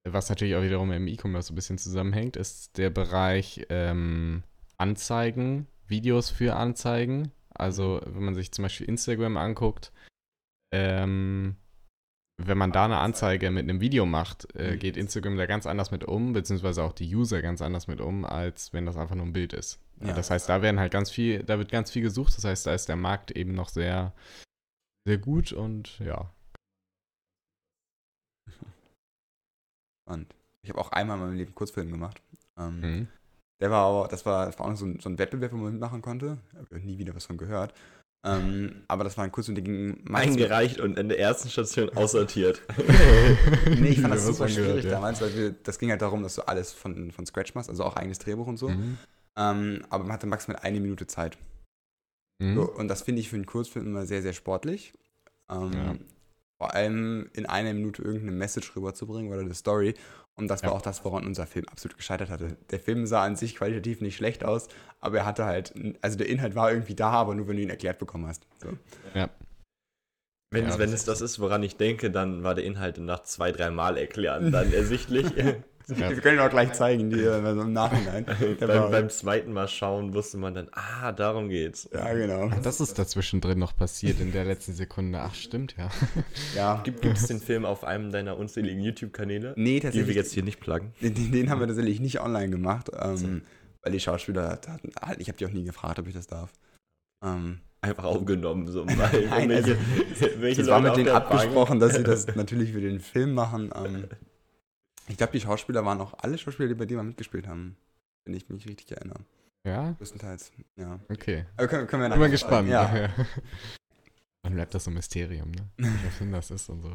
was 0.06 0.28
natürlich 0.28 0.54
auch 0.54 0.62
wiederum 0.62 0.92
im 0.92 1.08
E-Commerce 1.08 1.48
so 1.48 1.52
ein 1.52 1.56
bisschen 1.56 1.78
zusammenhängt, 1.78 2.36
ist 2.36 2.78
der 2.78 2.90
Bereich 2.90 3.66
ähm, 3.68 4.42
Anzeigen, 4.78 5.66
Videos 5.86 6.30
für 6.30 6.56
Anzeigen. 6.56 7.32
Also 7.50 8.00
wenn 8.04 8.24
man 8.24 8.34
sich 8.34 8.52
zum 8.52 8.62
Beispiel 8.64 8.88
Instagram 8.88 9.36
anguckt, 9.36 9.92
ähm, 10.72 11.56
wenn 12.38 12.58
man 12.58 12.70
da 12.72 12.84
eine 12.84 12.98
Anzeige 12.98 13.50
mit 13.50 13.62
einem 13.62 13.80
Video 13.80 14.04
macht, 14.04 14.54
äh, 14.54 14.72
Mhm. 14.72 14.78
geht 14.78 14.96
Instagram 14.98 15.36
da 15.38 15.46
ganz 15.46 15.66
anders 15.66 15.90
mit 15.90 16.04
um, 16.04 16.34
beziehungsweise 16.34 16.82
auch 16.82 16.92
die 16.92 17.14
User 17.14 17.40
ganz 17.40 17.62
anders 17.62 17.86
mit 17.86 18.00
um, 18.00 18.26
als 18.26 18.74
wenn 18.74 18.84
das 18.84 18.96
einfach 18.98 19.14
nur 19.14 19.24
ein 19.24 19.32
Bild 19.32 19.54
ist. 19.54 19.80
Ja. 20.04 20.12
Das 20.12 20.30
heißt, 20.30 20.48
da 20.48 20.60
werden 20.60 20.78
halt 20.78 20.92
ganz 20.92 21.10
viel, 21.10 21.42
da 21.42 21.56
wird 21.58 21.70
ganz 21.70 21.90
viel 21.90 22.02
gesucht, 22.02 22.36
das 22.36 22.44
heißt, 22.44 22.66
da 22.66 22.74
ist 22.74 22.88
der 22.90 22.96
Markt 22.96 23.30
eben 23.30 23.54
noch 23.54 23.70
sehr, 23.70 24.12
sehr 25.06 25.16
gut 25.16 25.52
und 25.52 25.98
ja. 26.00 26.30
Spannend. 30.06 30.34
Ich 30.62 30.70
habe 30.70 30.80
auch 30.80 30.92
einmal 30.92 31.16
in 31.18 31.24
meinem 31.24 31.36
Leben 31.36 31.54
Kurzfilm 31.54 31.90
gemacht. 31.90 32.22
Ähm, 32.58 32.80
Mhm. 32.80 33.08
Der 33.60 33.70
war 33.70 33.86
aber, 33.86 34.08
das 34.08 34.26
war, 34.26 34.46
das 34.46 34.58
war 34.58 34.66
auch 34.66 34.70
noch 34.70 34.76
so 34.76 34.84
ein, 34.84 35.00
so 35.00 35.08
ein 35.08 35.18
Wettbewerb, 35.18 35.50
wo 35.52 35.56
man 35.56 35.72
mitmachen 35.72 36.02
konnte. 36.02 36.38
Habe 36.54 36.78
nie 36.80 36.98
wieder 36.98 37.14
was 37.14 37.24
von 37.24 37.38
gehört. 37.38 37.72
Ähm, 38.24 38.82
aber 38.86 39.02
das 39.04 39.16
war 39.16 39.24
ein 39.24 39.32
Kurzfilm, 39.32 39.54
der 39.54 39.64
ging 39.64 40.00
meistens- 40.04 40.34
Eingereicht 40.36 40.78
und 40.80 40.98
in 40.98 41.08
der 41.08 41.18
ersten 41.18 41.48
Station 41.48 41.88
aussortiert. 41.96 42.60
Nee, 43.78 43.88
ich 43.90 44.00
fand 44.00 44.12
das 44.14 44.26
super 44.26 44.48
schwierig 44.48 44.84
ja. 44.84 44.90
damals, 44.92 45.20
weil 45.22 45.34
wir, 45.34 45.50
das 45.52 45.78
ging 45.78 45.90
halt 45.90 46.02
darum, 46.02 46.22
dass 46.22 46.34
du 46.34 46.42
alles 46.46 46.72
von, 46.72 47.10
von 47.12 47.24
Scratch 47.26 47.54
machst, 47.54 47.70
also 47.70 47.84
auch 47.84 47.96
eigenes 47.96 48.18
Drehbuch 48.18 48.46
und 48.46 48.56
so. 48.58 48.68
Mhm. 48.68 48.98
Ähm, 49.36 49.84
aber 49.90 50.04
man 50.04 50.12
hatte 50.12 50.26
maximal 50.26 50.60
eine 50.62 50.80
Minute 50.80 51.06
Zeit. 51.06 51.38
Mhm. 52.38 52.56
So, 52.56 52.62
und 52.72 52.88
das 52.88 53.02
finde 53.02 53.20
ich 53.20 53.30
für 53.30 53.36
einen 53.36 53.46
Kurzfilm 53.46 53.86
immer 53.86 54.04
sehr, 54.06 54.20
sehr 54.22 54.32
sportlich. 54.34 54.92
Ähm, 55.50 55.72
Ja. 55.72 55.94
Vor 56.58 56.72
allem 56.74 57.28
in 57.34 57.44
einer 57.46 57.74
Minute 57.74 58.02
irgendeine 58.02 58.32
Message 58.32 58.74
rüberzubringen 58.74 59.30
oder 59.30 59.40
eine 59.42 59.54
Story. 59.54 59.94
Und 60.36 60.48
das 60.48 60.62
war 60.62 60.70
Ja. 60.70 60.76
auch 60.76 60.82
das, 60.82 61.04
woran 61.04 61.26
unser 61.26 61.46
Film 61.46 61.66
absolut 61.68 61.96
gescheitert 61.96 62.30
hatte. 62.30 62.56
Der 62.70 62.80
Film 62.80 63.06
sah 63.06 63.24
an 63.24 63.36
sich 63.36 63.56
qualitativ 63.56 64.00
nicht 64.00 64.16
schlecht 64.16 64.44
aus, 64.44 64.68
aber 65.00 65.18
er 65.18 65.26
hatte 65.26 65.44
halt, 65.44 65.74
also 66.02 66.16
der 66.18 66.28
Inhalt 66.28 66.54
war 66.54 66.70
irgendwie 66.72 66.94
da, 66.94 67.10
aber 67.10 67.34
nur 67.34 67.48
wenn 67.48 67.56
du 67.56 67.62
ihn 67.62 67.70
erklärt 67.70 67.98
bekommen 67.98 68.26
hast. 68.26 68.46
So. 68.62 68.68
Ja. 69.14 69.28
Wenn, 70.50 70.64
Ja, 70.64 70.70
es, 70.70 70.78
wenn 70.78 70.90
das 70.90 71.00
es 71.00 71.06
das 71.06 71.20
ist, 71.20 71.40
woran 71.40 71.62
ich 71.62 71.76
denke, 71.76 72.10
dann 72.10 72.42
war 72.42 72.54
der 72.54 72.64
Inhalt 72.64 72.98
nach 72.98 73.22
zwei, 73.22 73.52
drei 73.52 73.70
Mal 73.70 73.96
erklären 73.98 74.52
dann 74.52 74.72
ersichtlich. 74.72 75.26
Ja. 75.88 76.10
Wir 76.10 76.20
können 76.20 76.38
ihn 76.38 76.44
auch 76.44 76.50
gleich 76.50 76.72
zeigen, 76.72 77.10
die 77.10 77.20
äh, 77.20 77.54
so 77.54 77.60
im 77.60 77.72
Nachhinein. 77.72 78.26
War- 78.60 78.66
beim, 78.66 78.90
beim 78.90 79.08
zweiten 79.10 79.52
Mal 79.52 79.68
schauen 79.68 80.14
wusste 80.14 80.36
man 80.36 80.52
dann, 80.52 80.68
ah, 80.72 81.12
darum 81.12 81.48
geht's. 81.48 81.88
ja, 81.92 82.12
genau. 82.12 82.50
Ach, 82.52 82.60
das 82.60 82.80
ist 82.80 82.98
dazwischen 82.98 83.40
drin 83.40 83.60
noch 83.60 83.76
passiert 83.76 84.18
in 84.20 84.32
der 84.32 84.44
letzten 84.44 84.72
Sekunde. 84.74 85.20
Ach, 85.20 85.34
stimmt, 85.34 85.76
ja. 85.78 85.88
Ja. 86.56 86.80
Gibt, 86.82 87.02
gibt 87.02 87.16
es 87.18 87.26
den 87.28 87.38
Film 87.40 87.64
auf 87.64 87.84
einem 87.84 88.10
deiner 88.10 88.36
unzähligen 88.36 88.80
YouTube-Kanäle? 88.82 89.54
Nee, 89.56 89.64
Die 89.64 89.72
wir 89.74 89.80
tatsächlich. 89.82 90.16
jetzt 90.16 90.32
hier 90.32 90.42
nicht 90.42 90.58
pluggen. 90.58 90.92
Den, 91.00 91.14
den, 91.14 91.30
den 91.30 91.50
haben 91.50 91.60
wir 91.60 91.68
tatsächlich 91.68 92.00
nicht 92.00 92.20
online 92.20 92.50
gemacht, 92.50 92.90
ähm, 93.00 93.42
weil 93.82 93.92
die 93.92 94.00
Schauspieler 94.00 94.48
hatten, 94.50 94.90
halt, 95.00 95.20
ich 95.20 95.28
habe 95.28 95.38
die 95.38 95.46
auch 95.46 95.50
nie 95.52 95.62
gefragt, 95.64 96.00
ob 96.00 96.08
ich 96.08 96.14
das 96.14 96.26
darf. 96.26 96.50
Ähm, 97.24 97.60
Einfach 97.82 98.04
aufgenommen, 98.04 98.66
so 98.66 98.84
weil 98.88 99.26
Nein, 99.30 99.52
also, 99.52 99.70
irgendwelche- 99.70 100.40
welche 100.40 100.62
das 100.62 100.70
war 100.70 100.80
Leute 100.80 101.02
mit 101.02 101.08
auf 101.10 101.20
denen 101.20 101.36
abgesprochen, 101.38 101.78
dass 101.78 101.94
sie 101.94 102.02
das 102.02 102.26
natürlich 102.34 102.72
für 102.72 102.80
den 102.80 102.98
Film 102.98 103.34
machen. 103.34 103.70
Ähm, 103.72 104.04
ich 105.08 105.16
glaube, 105.16 105.32
die 105.32 105.40
Schauspieler 105.40 105.84
waren 105.84 106.00
auch 106.00 106.14
alle 106.18 106.38
Schauspieler, 106.38 106.68
die 106.68 106.74
bei 106.74 106.86
dir 106.86 106.96
mal 106.96 107.04
mitgespielt 107.04 107.46
haben, 107.46 107.76
wenn 108.24 108.34
ich 108.34 108.48
mich 108.48 108.66
richtig 108.68 108.90
erinnere. 108.92 109.20
Ja, 109.64 109.92
Größtenteils, 109.92 110.52
ja. 110.76 111.00
okay. 111.08 111.44
Aber 111.56 111.66
können, 111.66 111.86
können 111.86 112.02
wir 112.02 112.08
Bin 112.08 112.18
mal 112.18 112.26
nachher 112.26 112.30
gespannt. 112.30 112.68
sagen. 112.68 112.96
Ja. 112.96 113.08
Dann 114.42 114.54
bleibt 114.54 114.74
das 114.74 114.84
so 114.84 114.90
ein 114.90 114.94
Mysterium, 114.94 115.50
ne? 115.50 115.68
Welcher 115.76 116.10
Film 116.12 116.32
das 116.32 116.50
ist 116.52 116.68
und 116.68 116.82
so. 116.82 116.92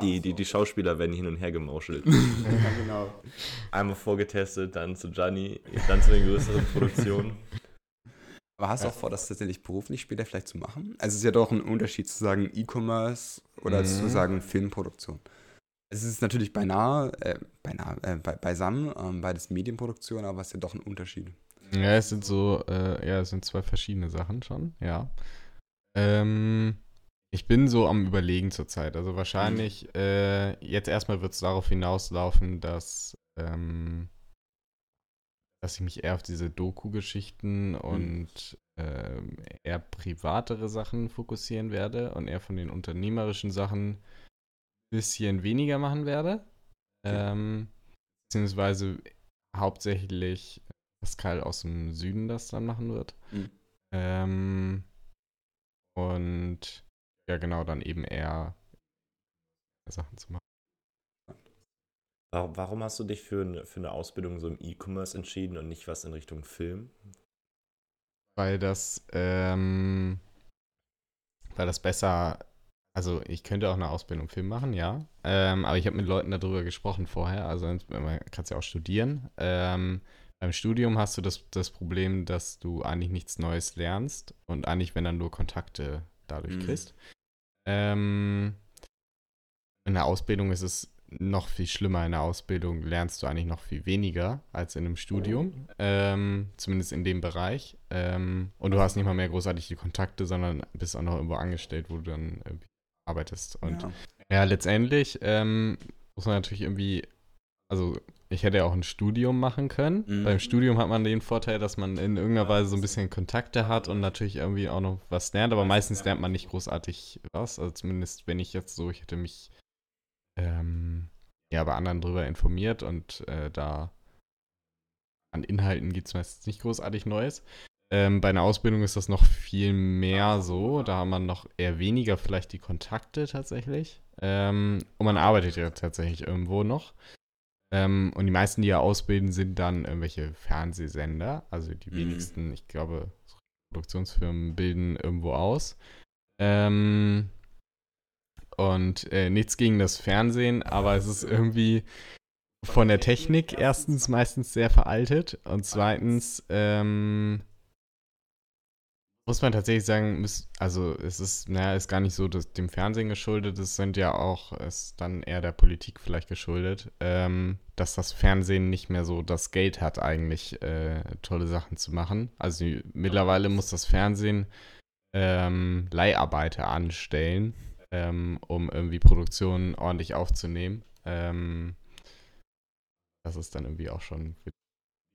Die, 0.00 0.20
die, 0.20 0.32
die 0.32 0.44
Schauspieler 0.44 0.98
werden 0.98 1.14
hin 1.14 1.26
und 1.26 1.36
her 1.36 1.52
gemauschelt. 1.52 2.04
Ja, 2.06 2.70
genau. 2.78 3.22
Einmal 3.70 3.94
vorgetestet, 3.96 4.74
dann 4.76 4.96
zu 4.96 5.10
Gianni, 5.10 5.60
dann 5.88 6.00
zu 6.02 6.12
den 6.12 6.26
größeren 6.26 6.64
Produktionen. 6.66 7.36
Aber 8.58 8.68
hast 8.68 8.84
du 8.84 8.88
auch 8.88 8.94
vor, 8.94 9.10
das 9.10 9.26
tatsächlich 9.28 9.62
beruflich 9.62 10.00
später 10.02 10.24
vielleicht 10.24 10.48
zu 10.48 10.58
machen? 10.58 10.94
Also 10.98 11.14
es 11.14 11.18
ist 11.18 11.24
ja 11.24 11.30
doch 11.30 11.50
ein 11.50 11.60
Unterschied 11.60 12.08
zu 12.08 12.18
sagen 12.22 12.50
E-Commerce 12.52 13.42
oder 13.62 13.80
Mhm. 13.80 13.86
zu 13.86 14.08
sagen 14.08 14.40
Filmproduktion. 14.40 15.18
Es 15.90 16.04
ist 16.04 16.22
natürlich 16.22 16.52
beinahe, 16.52 17.12
äh, 17.20 17.38
beinahe, 17.62 17.98
äh, 18.02 18.16
be 18.16 18.38
beisammen, 18.40 18.92
ähm, 18.96 19.20
beides 19.20 19.50
Medienproduktion, 19.50 20.24
aber 20.24 20.40
es 20.40 20.48
ist 20.48 20.54
ja 20.54 20.60
doch 20.60 20.74
ein 20.74 20.80
Unterschied. 20.80 21.30
Ja, 21.72 21.96
es 21.96 22.08
sind 22.08 22.24
so, 22.24 22.62
äh, 22.68 23.06
ja, 23.06 23.20
es 23.20 23.30
sind 23.30 23.44
zwei 23.44 23.62
verschiedene 23.62 24.08
Sachen 24.10 24.42
schon, 24.42 24.74
ja. 24.80 25.10
Ähm, 25.96 26.76
ich 27.30 27.46
bin 27.46 27.68
so 27.68 27.86
am 27.88 28.06
Überlegen 28.06 28.50
zurzeit. 28.50 28.96
Also 28.96 29.16
wahrscheinlich, 29.16 29.94
äh, 29.94 30.52
jetzt 30.64 30.88
erstmal 30.88 31.22
wird 31.22 31.32
es 31.32 31.40
darauf 31.40 31.68
hinauslaufen, 31.68 32.60
dass, 32.60 33.14
ähm, 33.38 34.08
dass 35.62 35.76
ich 35.76 35.80
mich 35.80 36.02
eher 36.02 36.14
auf 36.14 36.22
diese 36.22 36.50
Doku-Geschichten 36.50 37.76
und 37.76 38.58
ähm, 38.78 39.36
eher 39.62 39.78
privatere 39.78 40.68
Sachen 40.68 41.08
fokussieren 41.08 41.70
werde 41.70 42.14
und 42.14 42.26
eher 42.26 42.40
von 42.40 42.56
den 42.56 42.68
unternehmerischen 42.68 43.52
Sachen 43.52 43.90
ein 43.90 44.02
bisschen 44.90 45.42
weniger 45.42 45.78
machen 45.78 46.04
werde. 46.04 46.44
Ähm, 47.06 47.68
beziehungsweise 48.28 49.02
hauptsächlich 49.56 50.62
Pascal 51.02 51.40
aus 51.40 51.62
dem 51.62 51.92
Süden 51.92 52.28
das 52.28 52.48
dann 52.48 52.66
machen 52.66 52.92
wird. 52.92 53.14
Mhm. 53.30 53.50
Ähm, 53.94 54.84
und 55.96 56.84
ja, 57.28 57.36
genau, 57.36 57.64
dann 57.64 57.82
eben 57.82 58.04
eher 58.04 58.56
Sachen 59.88 60.16
zu 60.16 60.32
machen. 60.32 60.42
Warum, 62.32 62.56
warum 62.56 62.82
hast 62.82 62.98
du 62.98 63.04
dich 63.04 63.20
für 63.20 63.42
eine, 63.42 63.66
für 63.66 63.80
eine 63.80 63.92
Ausbildung 63.92 64.40
so 64.40 64.48
im 64.48 64.56
E-Commerce 64.58 65.16
entschieden 65.16 65.58
und 65.58 65.68
nicht 65.68 65.86
was 65.86 66.04
in 66.04 66.12
Richtung 66.12 66.44
Film? 66.44 66.90
Weil 68.36 68.58
das, 68.58 69.04
ähm, 69.12 70.18
weil 71.54 71.66
das 71.66 71.80
besser, 71.80 72.38
also 72.96 73.20
ich 73.26 73.44
könnte 73.44 73.68
auch 73.68 73.74
eine 73.74 73.90
Ausbildung 73.90 74.30
Film 74.30 74.48
machen, 74.48 74.72
ja. 74.72 75.06
Ähm, 75.24 75.66
aber 75.66 75.76
ich 75.76 75.86
habe 75.86 75.96
mit 75.96 76.06
Leuten 76.06 76.30
darüber 76.30 76.62
gesprochen 76.62 77.06
vorher, 77.06 77.46
also 77.46 77.66
man 77.66 78.20
kann 78.30 78.44
es 78.44 78.50
ja 78.50 78.56
auch 78.56 78.62
studieren. 78.62 79.28
Ähm, 79.36 80.00
beim 80.40 80.52
Studium 80.52 80.96
hast 80.96 81.18
du 81.18 81.20
das, 81.20 81.48
das 81.50 81.70
Problem, 81.70 82.24
dass 82.24 82.58
du 82.58 82.82
eigentlich 82.82 83.10
nichts 83.10 83.38
Neues 83.38 83.76
lernst 83.76 84.34
und 84.46 84.66
eigentlich, 84.66 84.94
wenn 84.94 85.04
dann 85.04 85.18
nur 85.18 85.30
Kontakte 85.30 86.02
dadurch 86.26 86.56
Mhm. 86.56 86.60
kriegst. 86.60 86.94
Ähm, 87.68 88.56
in 89.86 89.94
der 89.94 90.06
Ausbildung 90.06 90.50
ist 90.50 90.62
es 90.62 90.91
noch 91.18 91.48
viel 91.48 91.66
schlimmer. 91.66 92.04
In 92.04 92.12
der 92.12 92.22
Ausbildung 92.22 92.82
lernst 92.82 93.22
du 93.22 93.26
eigentlich 93.26 93.46
noch 93.46 93.60
viel 93.60 93.86
weniger 93.86 94.42
als 94.52 94.76
in 94.76 94.84
einem 94.84 94.96
Studium, 94.96 95.66
ähm, 95.78 96.48
zumindest 96.56 96.92
in 96.92 97.04
dem 97.04 97.20
Bereich. 97.20 97.76
Ähm, 97.90 98.52
und 98.58 98.72
du 98.72 98.78
hast 98.78 98.96
nicht 98.96 99.04
mal 99.04 99.14
mehr 99.14 99.28
großartig 99.28 99.68
die 99.68 99.76
Kontakte, 99.76 100.26
sondern 100.26 100.62
bist 100.72 100.96
auch 100.96 101.02
noch 101.02 101.14
irgendwo 101.14 101.34
angestellt, 101.34 101.86
wo 101.88 101.96
du 101.96 102.10
dann 102.10 102.40
arbeitest. 103.06 103.56
Und 103.62 103.82
ja. 103.82 103.92
ja, 104.30 104.44
letztendlich 104.44 105.18
ähm, 105.22 105.78
muss 106.14 106.26
man 106.26 106.36
natürlich 106.36 106.62
irgendwie, 106.62 107.02
also 107.68 107.96
ich 108.28 108.42
hätte 108.42 108.58
ja 108.58 108.64
auch 108.64 108.72
ein 108.72 108.82
Studium 108.82 109.38
machen 109.38 109.68
können. 109.68 110.04
Mhm. 110.06 110.24
Beim 110.24 110.38
Studium 110.38 110.78
hat 110.78 110.88
man 110.88 111.04
den 111.04 111.20
Vorteil, 111.20 111.58
dass 111.58 111.76
man 111.76 111.98
in 111.98 112.16
irgendeiner 112.16 112.48
Weise 112.48 112.70
so 112.70 112.76
ein 112.76 112.80
bisschen 112.80 113.10
Kontakte 113.10 113.68
hat 113.68 113.88
und 113.88 114.00
natürlich 114.00 114.36
irgendwie 114.36 114.68
auch 114.68 114.80
noch 114.80 115.00
was 115.10 115.32
lernt, 115.32 115.52
aber 115.52 115.64
meistens 115.64 116.04
lernt 116.04 116.20
man 116.20 116.32
nicht 116.32 116.48
großartig 116.48 117.20
was. 117.32 117.58
Also 117.58 117.70
zumindest 117.72 118.26
wenn 118.26 118.38
ich 118.38 118.52
jetzt 118.52 118.74
so, 118.74 118.90
ich 118.90 119.02
hätte 119.02 119.16
mich 119.16 119.50
ähm, 120.38 121.08
ja 121.52 121.64
bei 121.64 121.74
anderen 121.74 122.00
drüber 122.00 122.26
informiert 122.26 122.82
und 122.82 123.26
äh, 123.28 123.50
da 123.50 123.92
an 125.34 125.44
Inhalten 125.44 125.92
gibt 125.92 126.08
es 126.08 126.14
meistens 126.14 126.46
nicht 126.46 126.60
großartig 126.60 127.06
Neues. 127.06 127.42
Ähm, 127.92 128.20
bei 128.20 128.30
einer 128.30 128.42
Ausbildung 128.42 128.82
ist 128.82 128.96
das 128.96 129.08
noch 129.08 129.22
viel 129.24 129.72
mehr 129.72 130.40
so. 130.40 130.82
Da 130.82 130.98
hat 131.00 131.06
man 131.06 131.26
noch 131.26 131.46
eher 131.58 131.78
weniger 131.78 132.16
vielleicht 132.16 132.52
die 132.52 132.58
Kontakte 132.58 133.26
tatsächlich. 133.26 134.00
Ähm, 134.20 134.78
und 134.98 135.04
man 135.04 135.18
arbeitet 135.18 135.56
ja 135.56 135.70
tatsächlich 135.70 136.26
irgendwo 136.26 136.64
noch. 136.64 136.94
Ähm, 137.74 138.12
und 138.14 138.26
die 138.26 138.32
meisten, 138.32 138.62
die 138.62 138.68
ja 138.68 138.78
ausbilden, 138.78 139.32
sind 139.32 139.58
dann 139.58 139.84
irgendwelche 139.84 140.34
Fernsehsender. 140.34 141.46
Also 141.50 141.74
die 141.74 141.90
Mhm. 141.90 141.96
wenigsten, 141.96 142.52
ich 142.52 142.66
glaube, 142.68 143.10
Produktionsfirmen 143.72 144.54
bilden 144.54 144.96
irgendwo 144.96 145.32
aus. 145.32 145.78
Ähm, 146.40 147.30
und 148.56 149.10
äh, 149.12 149.30
nichts 149.30 149.56
gegen 149.56 149.78
das 149.78 149.96
Fernsehen, 149.96 150.62
aber 150.62 150.96
es 150.96 151.06
ist 151.06 151.24
irgendwie 151.24 151.84
von 152.64 152.88
der 152.88 153.00
Technik 153.00 153.58
erstens 153.58 154.08
meistens 154.08 154.52
sehr 154.52 154.70
veraltet 154.70 155.38
und 155.44 155.64
zweitens 155.64 156.44
ähm, 156.48 157.42
muss 159.26 159.40
man 159.40 159.52
tatsächlich 159.52 159.84
sagen, 159.84 160.26
also 160.58 160.96
es 160.98 161.20
ist, 161.20 161.48
naja, 161.48 161.74
ist 161.74 161.88
gar 161.88 162.00
nicht 162.00 162.14
so 162.14 162.26
dass 162.26 162.52
dem 162.52 162.68
Fernsehen 162.68 163.08
geschuldet, 163.08 163.58
es 163.58 163.76
sind 163.76 163.96
ja 163.96 164.14
auch, 164.14 164.52
ist 164.52 165.00
dann 165.00 165.22
eher 165.22 165.40
der 165.40 165.52
Politik 165.52 166.00
vielleicht 166.00 166.28
geschuldet, 166.28 166.90
ähm, 167.00 167.58
dass 167.76 167.94
das 167.94 168.12
Fernsehen 168.12 168.68
nicht 168.68 168.90
mehr 168.90 169.04
so 169.04 169.22
das 169.22 169.52
Geld 169.52 169.80
hat, 169.80 170.00
eigentlich 170.00 170.60
äh, 170.62 171.02
tolle 171.22 171.46
Sachen 171.46 171.76
zu 171.76 171.92
machen. 171.92 172.30
Also 172.38 172.64
mittlerweile 172.94 173.48
muss 173.48 173.70
das 173.70 173.84
Fernsehen 173.84 174.46
ähm, 175.14 175.88
Leiharbeiter 175.92 176.66
anstellen, 176.68 177.54
ähm, 177.92 178.38
um 178.48 178.70
irgendwie 178.70 178.98
Produktionen 178.98 179.74
ordentlich 179.76 180.14
aufzunehmen. 180.14 180.82
Ähm, 181.04 181.76
das 183.24 183.36
ist 183.36 183.54
dann 183.54 183.64
irgendwie 183.64 183.90
auch 183.90 184.00
schon 184.00 184.34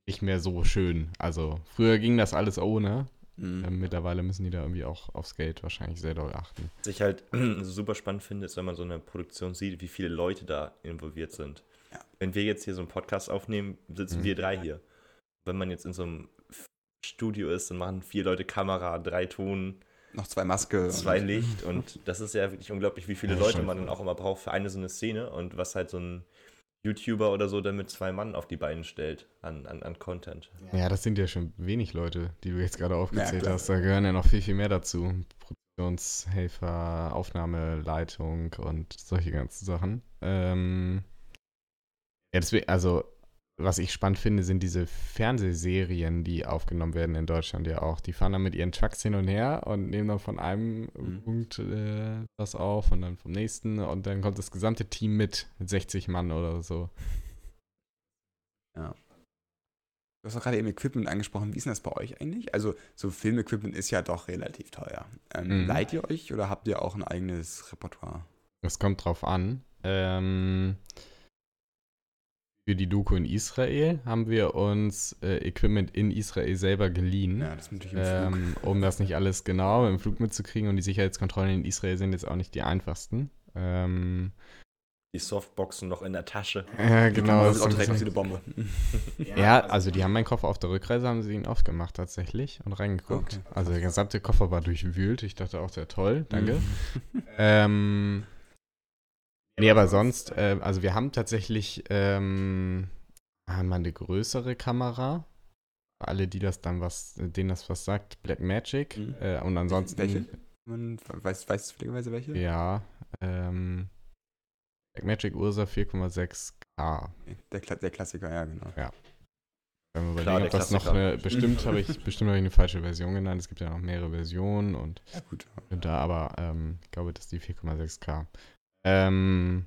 nicht 0.07 0.21
mehr 0.21 0.39
so 0.39 0.63
schön. 0.63 1.09
Also 1.19 1.59
früher 1.75 1.97
ging 1.99 2.17
das 2.17 2.33
alles 2.33 2.57
ohne. 2.57 3.07
Mhm. 3.35 3.65
Ähm, 3.65 3.79
mittlerweile 3.79 4.23
müssen 4.23 4.45
die 4.45 4.49
da 4.49 4.61
irgendwie 4.61 4.85
auch 4.85 5.13
aufs 5.13 5.35
Geld 5.35 5.61
wahrscheinlich 5.63 5.99
sehr 5.99 6.13
doll 6.13 6.33
achten. 6.33 6.71
Was 6.79 6.87
ich 6.87 7.01
halt 7.01 7.23
super 7.61 7.93
spannend 7.95 8.23
finde, 8.23 8.45
ist, 8.45 8.55
wenn 8.57 8.65
man 8.65 8.75
so 8.75 8.83
eine 8.83 8.99
Produktion 8.99 9.53
sieht, 9.53 9.81
wie 9.81 9.87
viele 9.87 10.07
Leute 10.07 10.45
da 10.45 10.73
involviert 10.83 11.33
sind. 11.33 11.63
Ja. 11.91 11.99
Wenn 12.19 12.35
wir 12.35 12.43
jetzt 12.43 12.63
hier 12.63 12.73
so 12.73 12.81
einen 12.81 12.89
Podcast 12.89 13.29
aufnehmen, 13.29 13.77
sitzen 13.93 14.19
Mhm. 14.19 14.23
wir 14.23 14.35
drei 14.35 14.57
hier. 14.59 14.79
Wenn 15.45 15.57
man 15.57 15.69
jetzt 15.69 15.85
in 15.85 15.93
so 15.93 16.03
einem 16.03 16.29
Studio 17.05 17.49
ist, 17.49 17.69
dann 17.69 17.77
machen 17.77 18.01
vier 18.01 18.23
Leute 18.23 18.43
Kamera, 18.45 18.97
drei 18.99 19.25
Ton, 19.25 19.79
Noch 20.17 20.27
zwei 20.27 20.43
Maske. 20.43 20.89
zwei 20.89 21.21
und- 21.21 21.27
Licht 21.27 21.63
und 21.63 21.99
das 22.05 22.19
ist 22.19 22.33
ja 22.33 22.51
wirklich 22.51 22.71
unglaublich, 22.71 23.07
wie 23.07 23.15
viele 23.15 23.35
Ja, 23.35 23.39
Leute 23.39 23.61
man 23.61 23.77
dann 23.77 23.87
auch 23.89 23.99
immer 24.01 24.15
braucht 24.15 24.41
für 24.41 24.51
eine 24.51 24.69
so 24.69 24.77
eine 24.79 24.89
Szene 24.89 25.29
und 25.29 25.55
was 25.55 25.75
halt 25.75 25.89
so 25.89 25.99
ein 25.99 26.25
YouTuber 26.83 27.31
oder 27.31 27.49
so 27.49 27.61
dann 27.61 27.75
mit 27.77 27.89
zwei 27.89 28.11
Mann 28.11 28.33
auf 28.35 28.47
die 28.47 28.57
Beine 28.57 28.83
stellt 28.83 29.27
an, 29.41 29.65
an, 29.67 29.83
an 29.83 29.99
Content. 29.99 30.51
Ja, 30.73 30.89
das 30.89 31.03
sind 31.03 31.17
ja 31.17 31.27
schon 31.27 31.53
wenig 31.57 31.93
Leute, 31.93 32.31
die 32.43 32.49
du 32.51 32.57
jetzt 32.57 32.77
gerade 32.77 32.95
aufgezählt 32.95 33.43
klar. 33.43 33.53
hast. 33.53 33.67
Da 33.69 33.79
gehören 33.79 34.05
ja 34.05 34.11
noch 34.11 34.25
viel, 34.25 34.41
viel 34.41 34.53
mehr 34.55 34.69
dazu. 34.69 35.13
Produktionshelfer, 35.77 37.11
Aufnahmeleitung 37.13 38.53
und 38.57 38.93
solche 38.93 39.31
ganzen 39.31 39.65
Sachen. 39.65 40.01
Ähm, 40.21 41.03
ja, 42.33 42.39
deswegen, 42.39 42.67
also, 42.69 43.03
was 43.59 43.79
ich 43.79 43.91
spannend 43.91 44.19
finde, 44.19 44.43
sind 44.43 44.61
diese 44.61 44.85
Fernsehserien, 44.85 46.23
die 46.23 46.45
aufgenommen 46.45 46.93
werden 46.93 47.15
in 47.15 47.25
Deutschland 47.25 47.65
ja 47.65 47.81
auch. 47.81 47.99
Die 47.99 48.13
fahren 48.13 48.33
dann 48.33 48.43
mit 48.43 48.53
ihren 48.53 48.71
Trucks 48.71 49.01
hin 49.01 49.15
und 49.15 49.27
her 49.27 49.63
und 49.65 49.89
nehmen 49.89 50.07
dann 50.07 50.19
von 50.19 50.37
einem 50.39 50.89
Mhm. 50.95 51.21
Punkt 51.23 51.59
äh, 51.59 52.23
was 52.37 52.53
auf 52.55 52.91
und 52.91 53.01
dann 53.01 53.17
vom 53.17 53.31
nächsten 53.31 53.79
und 53.79 54.05
dann 54.05 54.21
kommt 54.21 54.37
das 54.37 54.51
gesamte 54.51 54.85
Team 54.85 55.17
mit, 55.17 55.47
mit 55.57 55.69
60 55.69 56.07
Mann 56.07 56.31
oder 56.31 56.61
so. 56.61 56.89
Du 58.75 60.29
hast 60.29 60.35
auch 60.37 60.43
gerade 60.43 60.57
eben 60.57 60.67
Equipment 60.67 61.07
angesprochen. 61.07 61.53
Wie 61.53 61.57
ist 61.57 61.65
denn 61.65 61.71
das 61.71 61.79
bei 61.79 61.91
euch 61.93 62.19
eigentlich? 62.21 62.53
Also, 62.53 62.75
so 62.95 63.09
Filmequipment 63.09 63.75
ist 63.75 63.91
ja 63.91 64.01
doch 64.01 64.27
relativ 64.27 64.71
teuer. 64.71 65.05
Ähm, 65.33 65.61
Mhm. 65.63 65.67
Leiht 65.67 65.93
ihr 65.93 66.03
euch 66.09 66.33
oder 66.33 66.49
habt 66.49 66.67
ihr 66.67 66.81
auch 66.81 66.95
ein 66.95 67.03
eigenes 67.03 67.71
Repertoire? 67.71 68.25
Es 68.61 68.77
kommt 68.77 69.03
drauf 69.05 69.23
an. 69.23 69.63
Ähm, 69.83 70.75
für 72.67 72.75
die 72.75 72.87
Doku 72.87 73.15
in 73.15 73.23
Israel 73.23 73.99
haben 74.03 74.27
wir 74.29 74.53
uns 74.53 75.15
äh, 75.23 75.37
Equipment 75.47 75.91
in 75.95 76.11
Israel 76.11 76.53
selber 76.57 76.89
geliehen, 76.89 77.39
Ja, 77.39 77.55
das 77.55 77.67
ist 77.67 77.71
natürlich 77.71 77.93
im 77.93 78.03
Flug. 78.03 78.35
ähm, 78.41 78.55
um 78.61 78.81
das 78.81 78.99
nicht 78.99 79.15
alles 79.15 79.45
genau 79.45 79.87
im 79.87 79.99
Flug 79.99 80.19
mitzukriegen. 80.19 80.67
Und 80.69 80.75
die 80.75 80.81
Sicherheitskontrollen 80.81 81.61
in 81.61 81.63
Israel 81.65 81.97
sind 81.97 82.11
jetzt 82.11 82.27
auch 82.27 82.35
nicht 82.35 82.53
die 82.55 82.63
einfachsten. 82.63 83.29
Ähm, 83.55 84.33
Die 85.15 85.19
Softboxen 85.19 85.87
noch 85.87 86.01
in 86.01 86.11
der 86.11 86.25
Tasche. 86.25 86.65
ja, 86.77 87.07
genau. 87.07 87.45
das 87.45 87.47
das 87.47 87.55
ist 87.55 87.61
auch 87.61 87.67
ist 87.69 87.77
direkt 87.77 87.89
ein 87.89 87.99
wie 88.01 88.03
bisschen- 88.03 88.31
eine 88.57 88.65
Bombe. 89.21 89.33
ja, 89.37 89.61
also 89.61 89.89
die 89.89 90.03
haben 90.03 90.11
meinen 90.11 90.25
Koffer 90.25 90.49
auf 90.49 90.59
der 90.59 90.69
Rückreise, 90.69 91.07
haben 91.07 91.23
sie 91.23 91.35
ihn 91.35 91.45
aufgemacht 91.47 91.95
tatsächlich 91.95 92.59
und 92.65 92.73
reingeguckt. 92.73 93.39
Okay. 93.45 93.55
Also 93.55 93.71
der 93.71 93.79
gesamte 93.79 94.19
Koffer 94.19 94.51
war 94.51 94.59
durchwühlt. 94.59 95.23
Ich 95.23 95.35
dachte 95.35 95.61
auch, 95.61 95.69
sehr 95.69 95.87
toll, 95.87 96.25
danke. 96.27 96.55
Mhm. 97.13 97.23
Ähm, 97.37 98.23
nee, 99.59 99.69
aber 99.69 99.87
sonst, 99.87 100.31
äh, 100.31 100.57
also 100.61 100.81
wir 100.81 100.93
haben 100.93 101.11
tatsächlich 101.11 101.83
ähm, 101.89 102.89
haben 103.49 103.69
wir 103.69 103.75
eine 103.75 103.91
größere 103.93 104.55
Kamera. 104.55 105.25
Für 106.01 106.09
Alle, 106.09 106.27
die 106.27 106.39
das 106.39 106.61
dann 106.61 106.79
was, 106.79 107.15
denen 107.17 107.49
das 107.49 107.69
was 107.69 107.85
sagt, 107.85 108.21
Black 108.21 108.39
Magic. 108.39 108.97
Mhm. 108.97 109.15
Äh, 109.19 109.41
und 109.41 109.57
ansonsten. 109.57 109.97
Welche? 109.97 110.25
Man 110.65 110.99
weiß, 111.07 111.47
weiß 111.47 111.67
zufälligerweise 111.67 112.11
welche? 112.11 112.37
Ja. 112.37 112.83
Ähm, 113.21 113.89
Blackmagic 114.97 115.35
Ursa 115.35 115.63
4,6K. 115.63 117.09
Der, 117.51 117.59
Kla 117.61 117.75
der 117.75 117.91
Klassiker, 117.91 118.31
ja, 118.31 118.45
genau. 118.45 118.65
Wenn 119.93 120.15
wir 120.15 120.21
Klar, 120.21 120.39
überlegen, 120.39 120.45
ob 120.45 120.49
der 120.51 120.59
das 120.59 120.71
noch 120.71 120.87
eine, 120.87 121.17
bestimmt 121.17 121.65
habe 121.65 121.79
ich, 121.79 122.03
bestimmt 122.03 122.29
habe 122.29 122.37
ich 122.37 122.41
eine 122.43 122.51
falsche 122.51 122.81
Version 122.81 123.13
genannt. 123.13 123.41
Es 123.41 123.47
gibt 123.47 123.61
ja 123.61 123.69
noch 123.69 123.77
mehrere 123.77 124.09
Versionen 124.09 124.75
und 124.75 125.01
Ja, 125.13 125.19
gut. 125.29 125.47
da, 125.69 125.97
aber 125.99 126.33
ähm, 126.37 126.79
ich 126.83 126.91
glaube, 126.91 127.13
das 127.13 127.25
ist 127.25 127.31
die 127.31 127.39
4,6K. 127.39 128.25
Ähm, 128.87 129.65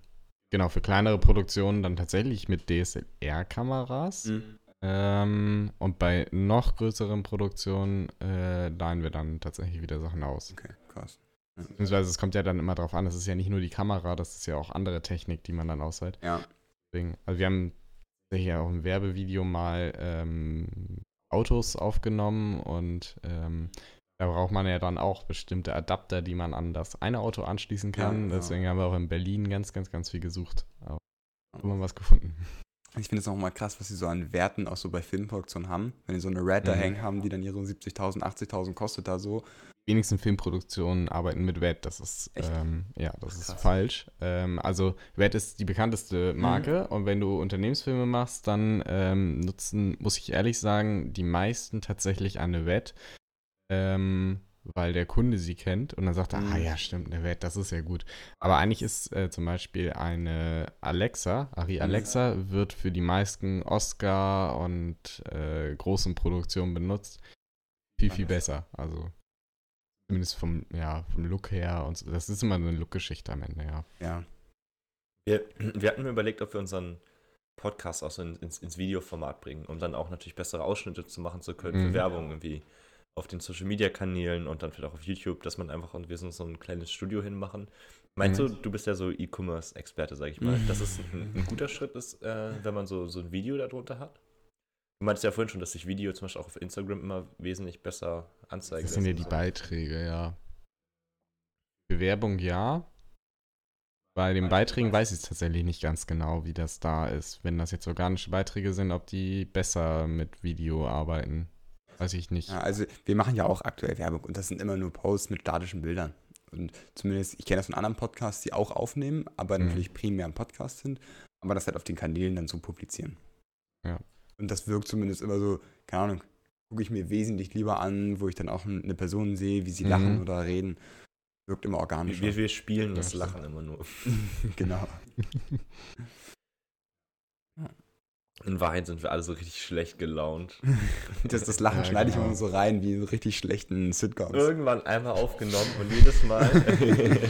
genau, 0.51 0.69
für 0.69 0.81
kleinere 0.81 1.19
Produktionen 1.19 1.83
dann 1.83 1.97
tatsächlich 1.97 2.49
mit 2.49 2.69
DSLR-Kameras. 2.69 4.27
Mhm. 4.27 4.59
Ähm, 4.83 5.73
und 5.79 5.99
bei 5.99 6.27
noch 6.31 6.77
größeren 6.77 7.23
Produktionen 7.23 8.09
äh, 8.23 8.69
leihen 8.69 9.03
wir 9.03 9.11
dann 9.11 9.41
tatsächlich 9.41 9.83
wieder 9.83 10.01
Sachen 10.01 10.23
aus. 10.23 10.53
Okay, 10.53 10.73
krass. 10.89 11.19
Beziehungsweise 11.57 12.09
es 12.09 12.17
kommt 12.17 12.35
ja 12.35 12.43
dann 12.43 12.59
immer 12.59 12.75
drauf 12.75 12.95
an, 12.95 13.07
es 13.07 13.15
ist 13.15 13.27
ja 13.27 13.35
nicht 13.35 13.51
nur 13.51 13.61
die 13.61 13.69
Kamera, 13.69 14.17
das 14.17 14.37
ist 14.37 14.47
ja 14.47 14.57
auch 14.57 14.71
andere 14.71 15.03
Technik, 15.03 15.45
die 15.45 15.53
man 15.53 15.69
dann 15.69 15.83
ausleiht. 15.83 16.19
Ja. 16.23 16.41
Deswegen, 16.87 17.19
also 17.27 17.39
wir 17.39 17.47
haben 17.47 17.73
tatsächlich 18.31 18.55
auch 18.55 18.71
im 18.71 18.85
Werbevideo 18.85 19.45
mal 19.45 19.93
ähm, 19.99 21.03
Autos 21.29 21.77
aufgenommen 21.77 22.61
und 22.61 23.21
ähm, 23.23 23.69
da 24.21 24.27
braucht 24.27 24.53
man 24.53 24.67
ja 24.67 24.79
dann 24.79 24.99
auch 24.99 25.23
bestimmte 25.23 25.75
Adapter, 25.75 26.21
die 26.21 26.35
man 26.35 26.53
an 26.53 26.75
das 26.75 27.01
eine 27.01 27.21
Auto 27.21 27.43
anschließen 27.43 27.91
kann. 27.91 28.25
Ja, 28.29 28.35
ja. 28.35 28.37
Deswegen 28.37 28.67
haben 28.67 28.77
wir 28.77 28.85
auch 28.85 28.95
in 28.95 29.09
Berlin 29.09 29.49
ganz, 29.49 29.73
ganz, 29.73 29.91
ganz 29.91 30.11
viel 30.11 30.21
gesucht. 30.21 30.67
Aber 30.85 30.99
haben 31.57 31.69
wir 31.71 31.81
was 31.81 31.95
gefunden. 31.95 32.37
Ich 32.99 33.09
finde 33.09 33.21
es 33.21 33.29
auch 33.29 33.37
mal 33.37 33.51
krass, 33.51 33.81
was 33.81 33.89
sie 33.89 33.97
so 33.97 34.09
an 34.09 34.31
Werten 34.35 34.69
auch 34.69 34.77
so 34.77 34.91
bei 34.91 35.01
Filmproduktionen 35.01 35.71
haben. 35.71 35.95
Wenn 36.07 36.17
die 36.17 36.21
so 36.21 36.29
eine 36.29 36.41
Red 36.41 36.69
da 36.69 36.75
Mhm. 36.75 36.81
hängen 36.81 37.03
haben, 37.03 37.23
die 37.23 37.31
dann 37.31 37.43
ihre 37.43 37.59
70.000, 37.65 38.23
80.000 38.23 38.75
kostet 38.75 39.09
da 39.09 39.19
so. 39.19 39.43
Die 39.89 39.93
wenigsten 39.95 40.19
Filmproduktionen 40.19 41.09
arbeiten 41.09 41.43
mit 41.45 41.63
WED. 41.63 41.87
Das 41.87 41.99
ist, 42.01 42.31
ähm, 42.37 42.87
ja, 42.99 43.15
das 43.21 43.37
ist 43.37 43.47
Krass. 43.47 43.63
falsch. 43.63 44.11
Ähm, 44.21 44.59
also 44.59 44.97
WED 45.17 45.35
ist 45.35 45.61
die 45.61 45.65
bekannteste 45.65 46.35
Marke 46.35 46.89
und 46.89 47.07
wenn 47.07 47.21
du 47.21 47.41
Unternehmensfilme 47.41 48.05
machst, 48.05 48.47
dann 48.47 48.83
ähm, 48.87 49.41
nutzen, 49.41 49.97
muss 49.99 50.19
ich 50.19 50.31
ehrlich 50.33 50.59
sagen, 50.59 51.15
die 51.15 51.23
meisten 51.23 51.81
tatsächlich 51.81 52.39
eine 52.39 52.67
WED, 52.67 52.95
ähm, 53.71 54.41
weil 54.75 54.93
der 54.93 55.07
Kunde 55.07 55.39
sie 55.39 55.55
kennt 55.55 55.95
und 55.95 56.05
dann 56.05 56.13
sagt 56.15 56.35
er, 56.35 56.41
Mhm. 56.43 56.53
ah 56.53 56.59
ja, 56.59 56.77
stimmt, 56.77 57.13
eine 57.13 57.25
WED, 57.25 57.43
das 57.43 57.57
ist 57.57 57.71
ja 57.71 57.81
gut. 57.81 58.05
Aber 58.41 58.59
eigentlich 58.59 58.83
ist 58.83 59.11
äh, 59.17 59.31
zum 59.31 59.47
Beispiel 59.47 59.93
eine 59.95 60.71
Alexa, 60.83 61.49
Ari 61.53 61.77
Mhm. 61.77 61.83
Alexa, 61.83 62.35
wird 62.51 62.75
für 62.75 62.93
die 62.93 63.01
meisten 63.01 63.63
Oscar 63.63 64.59
und 64.59 65.23
äh, 65.33 65.75
großen 65.75 66.15
Produktionen 66.15 66.75
benutzt. 66.75 67.21
Viel, 67.99 68.11
viel 68.11 68.27
besser. 68.27 68.67
Also 68.73 69.11
zumindest 70.09 70.37
vom, 70.37 70.67
ja, 70.75 71.05
vom 71.15 71.25
Look 71.25 71.51
her 71.53 71.85
und 71.87 71.97
so. 71.97 72.11
Das 72.11 72.29
ist 72.29 72.43
immer 72.43 72.57
eine 72.57 72.73
Look-Geschichte 72.73 73.33
am 73.33 73.43
Ende, 73.43 73.65
ja. 73.65 73.85
Ja. 74.01 74.25
Wir, 75.27 75.45
wir 75.59 75.89
hatten 75.91 76.03
mir 76.03 76.11
überlegt, 76.11 76.43
ob 76.43 76.53
wir 76.53 76.61
unseren 76.61 76.99
Podcast 77.57 78.03
auch 78.03 78.11
so 78.11 78.23
in, 78.23 78.37
ins, 78.37 78.59
ins 78.59 78.79
Videoformat 78.79 79.41
bringen, 79.41 79.67
um 79.67 79.79
dann 79.79 79.95
auch 79.95 80.11
natürlich 80.11 80.35
bessere 80.35 80.65
Ausschnitte 80.65 81.07
zu 81.07 81.21
machen 81.21 81.41
zu 81.43 81.55
können 81.55 81.79
Mhm. 81.81 81.87
für 81.89 81.95
Werbung 81.95 82.31
irgendwie 82.31 82.63
auf 83.21 83.29
den 83.29 83.39
Social 83.41 83.67
Media 83.67 83.89
Kanälen 83.89 84.49
und 84.49 84.63
dann 84.63 84.73
vielleicht 84.73 84.91
auch 84.91 84.95
auf 84.95 85.03
YouTube, 85.05 85.43
dass 85.45 85.59
man 85.59 85.71
einfach 85.71 85.95
und 85.95 86.09
wir 86.09 86.17
so 86.19 86.31
so 86.31 86.45
ein 86.45 86.59
kleines 86.59 86.91
Studio 86.91 87.23
hinmachen. 87.23 87.69
Meinst 88.19 88.41
Mhm. 88.41 88.49
du, 88.49 88.55
du 88.57 88.71
bist 88.71 88.87
ja 88.87 88.95
so 88.95 89.11
E-Commerce-Experte, 89.11 90.17
sag 90.17 90.31
ich 90.31 90.41
mal, 90.41 90.59
dass 90.67 90.81
es 90.81 90.99
ein, 90.99 91.33
ein 91.35 91.45
guter 91.47 91.69
Schritt 91.69 91.93
ist, 91.95 92.23
äh, 92.23 92.65
wenn 92.65 92.75
man 92.75 92.87
so, 92.87 93.07
so 93.07 93.21
ein 93.21 93.31
Video 93.31 93.57
darunter 93.57 93.99
hat? 93.99 94.21
Du 95.01 95.07
meintest 95.07 95.25
ja 95.25 95.31
vorhin 95.31 95.49
schon, 95.49 95.61
dass 95.61 95.73
sich 95.73 95.87
Video 95.87 96.13
zum 96.13 96.27
Beispiel 96.27 96.43
auch 96.43 96.47
auf 96.47 96.61
Instagram 96.61 97.01
immer 97.01 97.29
wesentlich 97.39 97.83
besser 97.83 98.31
anzeigen 98.49 98.87
Das 98.87 98.95
sind 98.95 99.07
ja 99.07 99.13
die 99.13 99.23
Beiträge, 99.23 100.05
ja. 100.05 100.37
Bewerbung 101.89 102.39
ja. 102.39 102.87
Bei 104.17 104.33
den 104.35 104.49
Beiträgen 104.49 104.93
weiß 104.93 105.13
ich 105.13 105.19
es 105.19 105.23
tatsächlich 105.23 105.65
nicht 105.65 105.81
ganz 105.81 106.07
genau, 106.07 106.45
wie 106.45 106.53
das 106.53 106.81
da 106.81 107.07
ist. 107.07 107.43
Wenn 107.45 107.59
das 107.59 107.71
jetzt 107.71 107.87
organische 107.87 108.31
Beiträge 108.31 108.73
sind, 108.73 108.91
ob 108.91 109.07
die 109.07 109.45
besser 109.45 110.07
mit 110.09 110.43
Video 110.43 110.87
arbeiten. 110.87 111.49
Weiß 112.01 112.15
ich 112.15 112.31
nicht. 112.31 112.49
ja. 112.49 112.61
Also 112.61 112.85
wir 113.05 113.15
machen 113.15 113.37
ja 113.37 113.45
auch 113.45 113.61
aktuell 113.63 113.99
Werbung 113.99 114.25
und 114.25 114.37
das 114.37 114.49
sind 114.49 114.61
immer 114.61 114.77
nur 114.77 114.93
Posts 114.93 115.31
mit 115.31 115.43
statischen 115.43 115.83
Bildern. 115.83 116.15
Und 116.51 116.73
zumindest, 116.97 117.37
ich 117.39 117.45
kenne 117.45 117.59
das 117.59 117.67
von 117.67 117.75
anderen 117.77 117.95
Podcasts, 117.95 118.43
die 118.43 118.53
auch 118.53 118.73
aufnehmen, 118.73 119.25
aber 119.37 119.59
Mhm. 119.59 119.67
natürlich 119.67 119.93
primär 119.93 120.27
ein 120.27 120.33
Podcast 120.35 120.79
sind, 120.81 120.99
aber 121.41 121.55
das 121.55 121.67
halt 121.67 121.77
auf 121.77 121.85
den 121.85 121.97
Kanälen 121.97 122.35
dann 122.37 122.49
so 122.49 122.59
publizieren. 122.59 123.17
Ja. 123.87 124.01
Und 124.39 124.51
das 124.51 124.67
wirkt 124.67 124.89
zumindest 124.89 125.23
immer 125.23 125.39
so, 125.39 125.61
keine 125.87 126.03
Ahnung, 126.05 126.25
gucke 126.71 126.83
ich 126.83 126.91
mir 126.91 127.11
wesentlich 127.11 127.53
lieber 127.55 127.81
an, 127.81 128.21
wo 128.21 128.29
ich 128.29 128.35
dann 128.35 128.49
auch 128.49 128.65
eine 128.65 128.95
Person 128.95 129.37
sehe, 129.37 129.67
wie 129.67 129.71
sie 129.71 129.85
Mhm. 129.85 129.91
lachen 129.91 130.21
oder 130.23 130.45
reden. 130.45 130.77
Wirkt 131.47 131.65
immer 131.65 131.79
Wir, 131.79 131.83
organischer. 131.83 132.23
wir, 132.23 132.37
wir 132.37 132.49
spielen 132.49 132.95
das 132.95 133.13
Ja, 133.13 133.21
Lachen 133.21 133.45
immer 133.45 133.63
nur. 133.63 133.85
genau. 134.57 134.87
In 138.45 138.59
Wahrheit 138.59 138.87
sind 138.87 139.03
wir 139.03 139.13
alle 139.13 139.23
so 139.23 139.33
richtig 139.33 139.63
schlecht 139.63 139.99
gelaunt. 139.99 140.61
Das, 141.25 141.45
das 141.45 141.61
Lachen 141.61 141.81
Ja, 141.81 141.85
schneide 141.85 142.09
ich 142.09 142.17
genau. 142.17 142.29
immer 142.29 142.37
so 142.37 142.47
rein, 142.47 142.83
wie 142.83 142.95
in 142.95 143.05
richtig 143.05 143.37
schlechten 143.37 143.93
Sitcoms. 143.93 144.33
Irgendwann 144.35 144.87
einmal 144.87 145.13
aufgenommen 145.13 145.71
und 145.79 145.93
jedes 145.93 146.23
Mal 146.25 146.49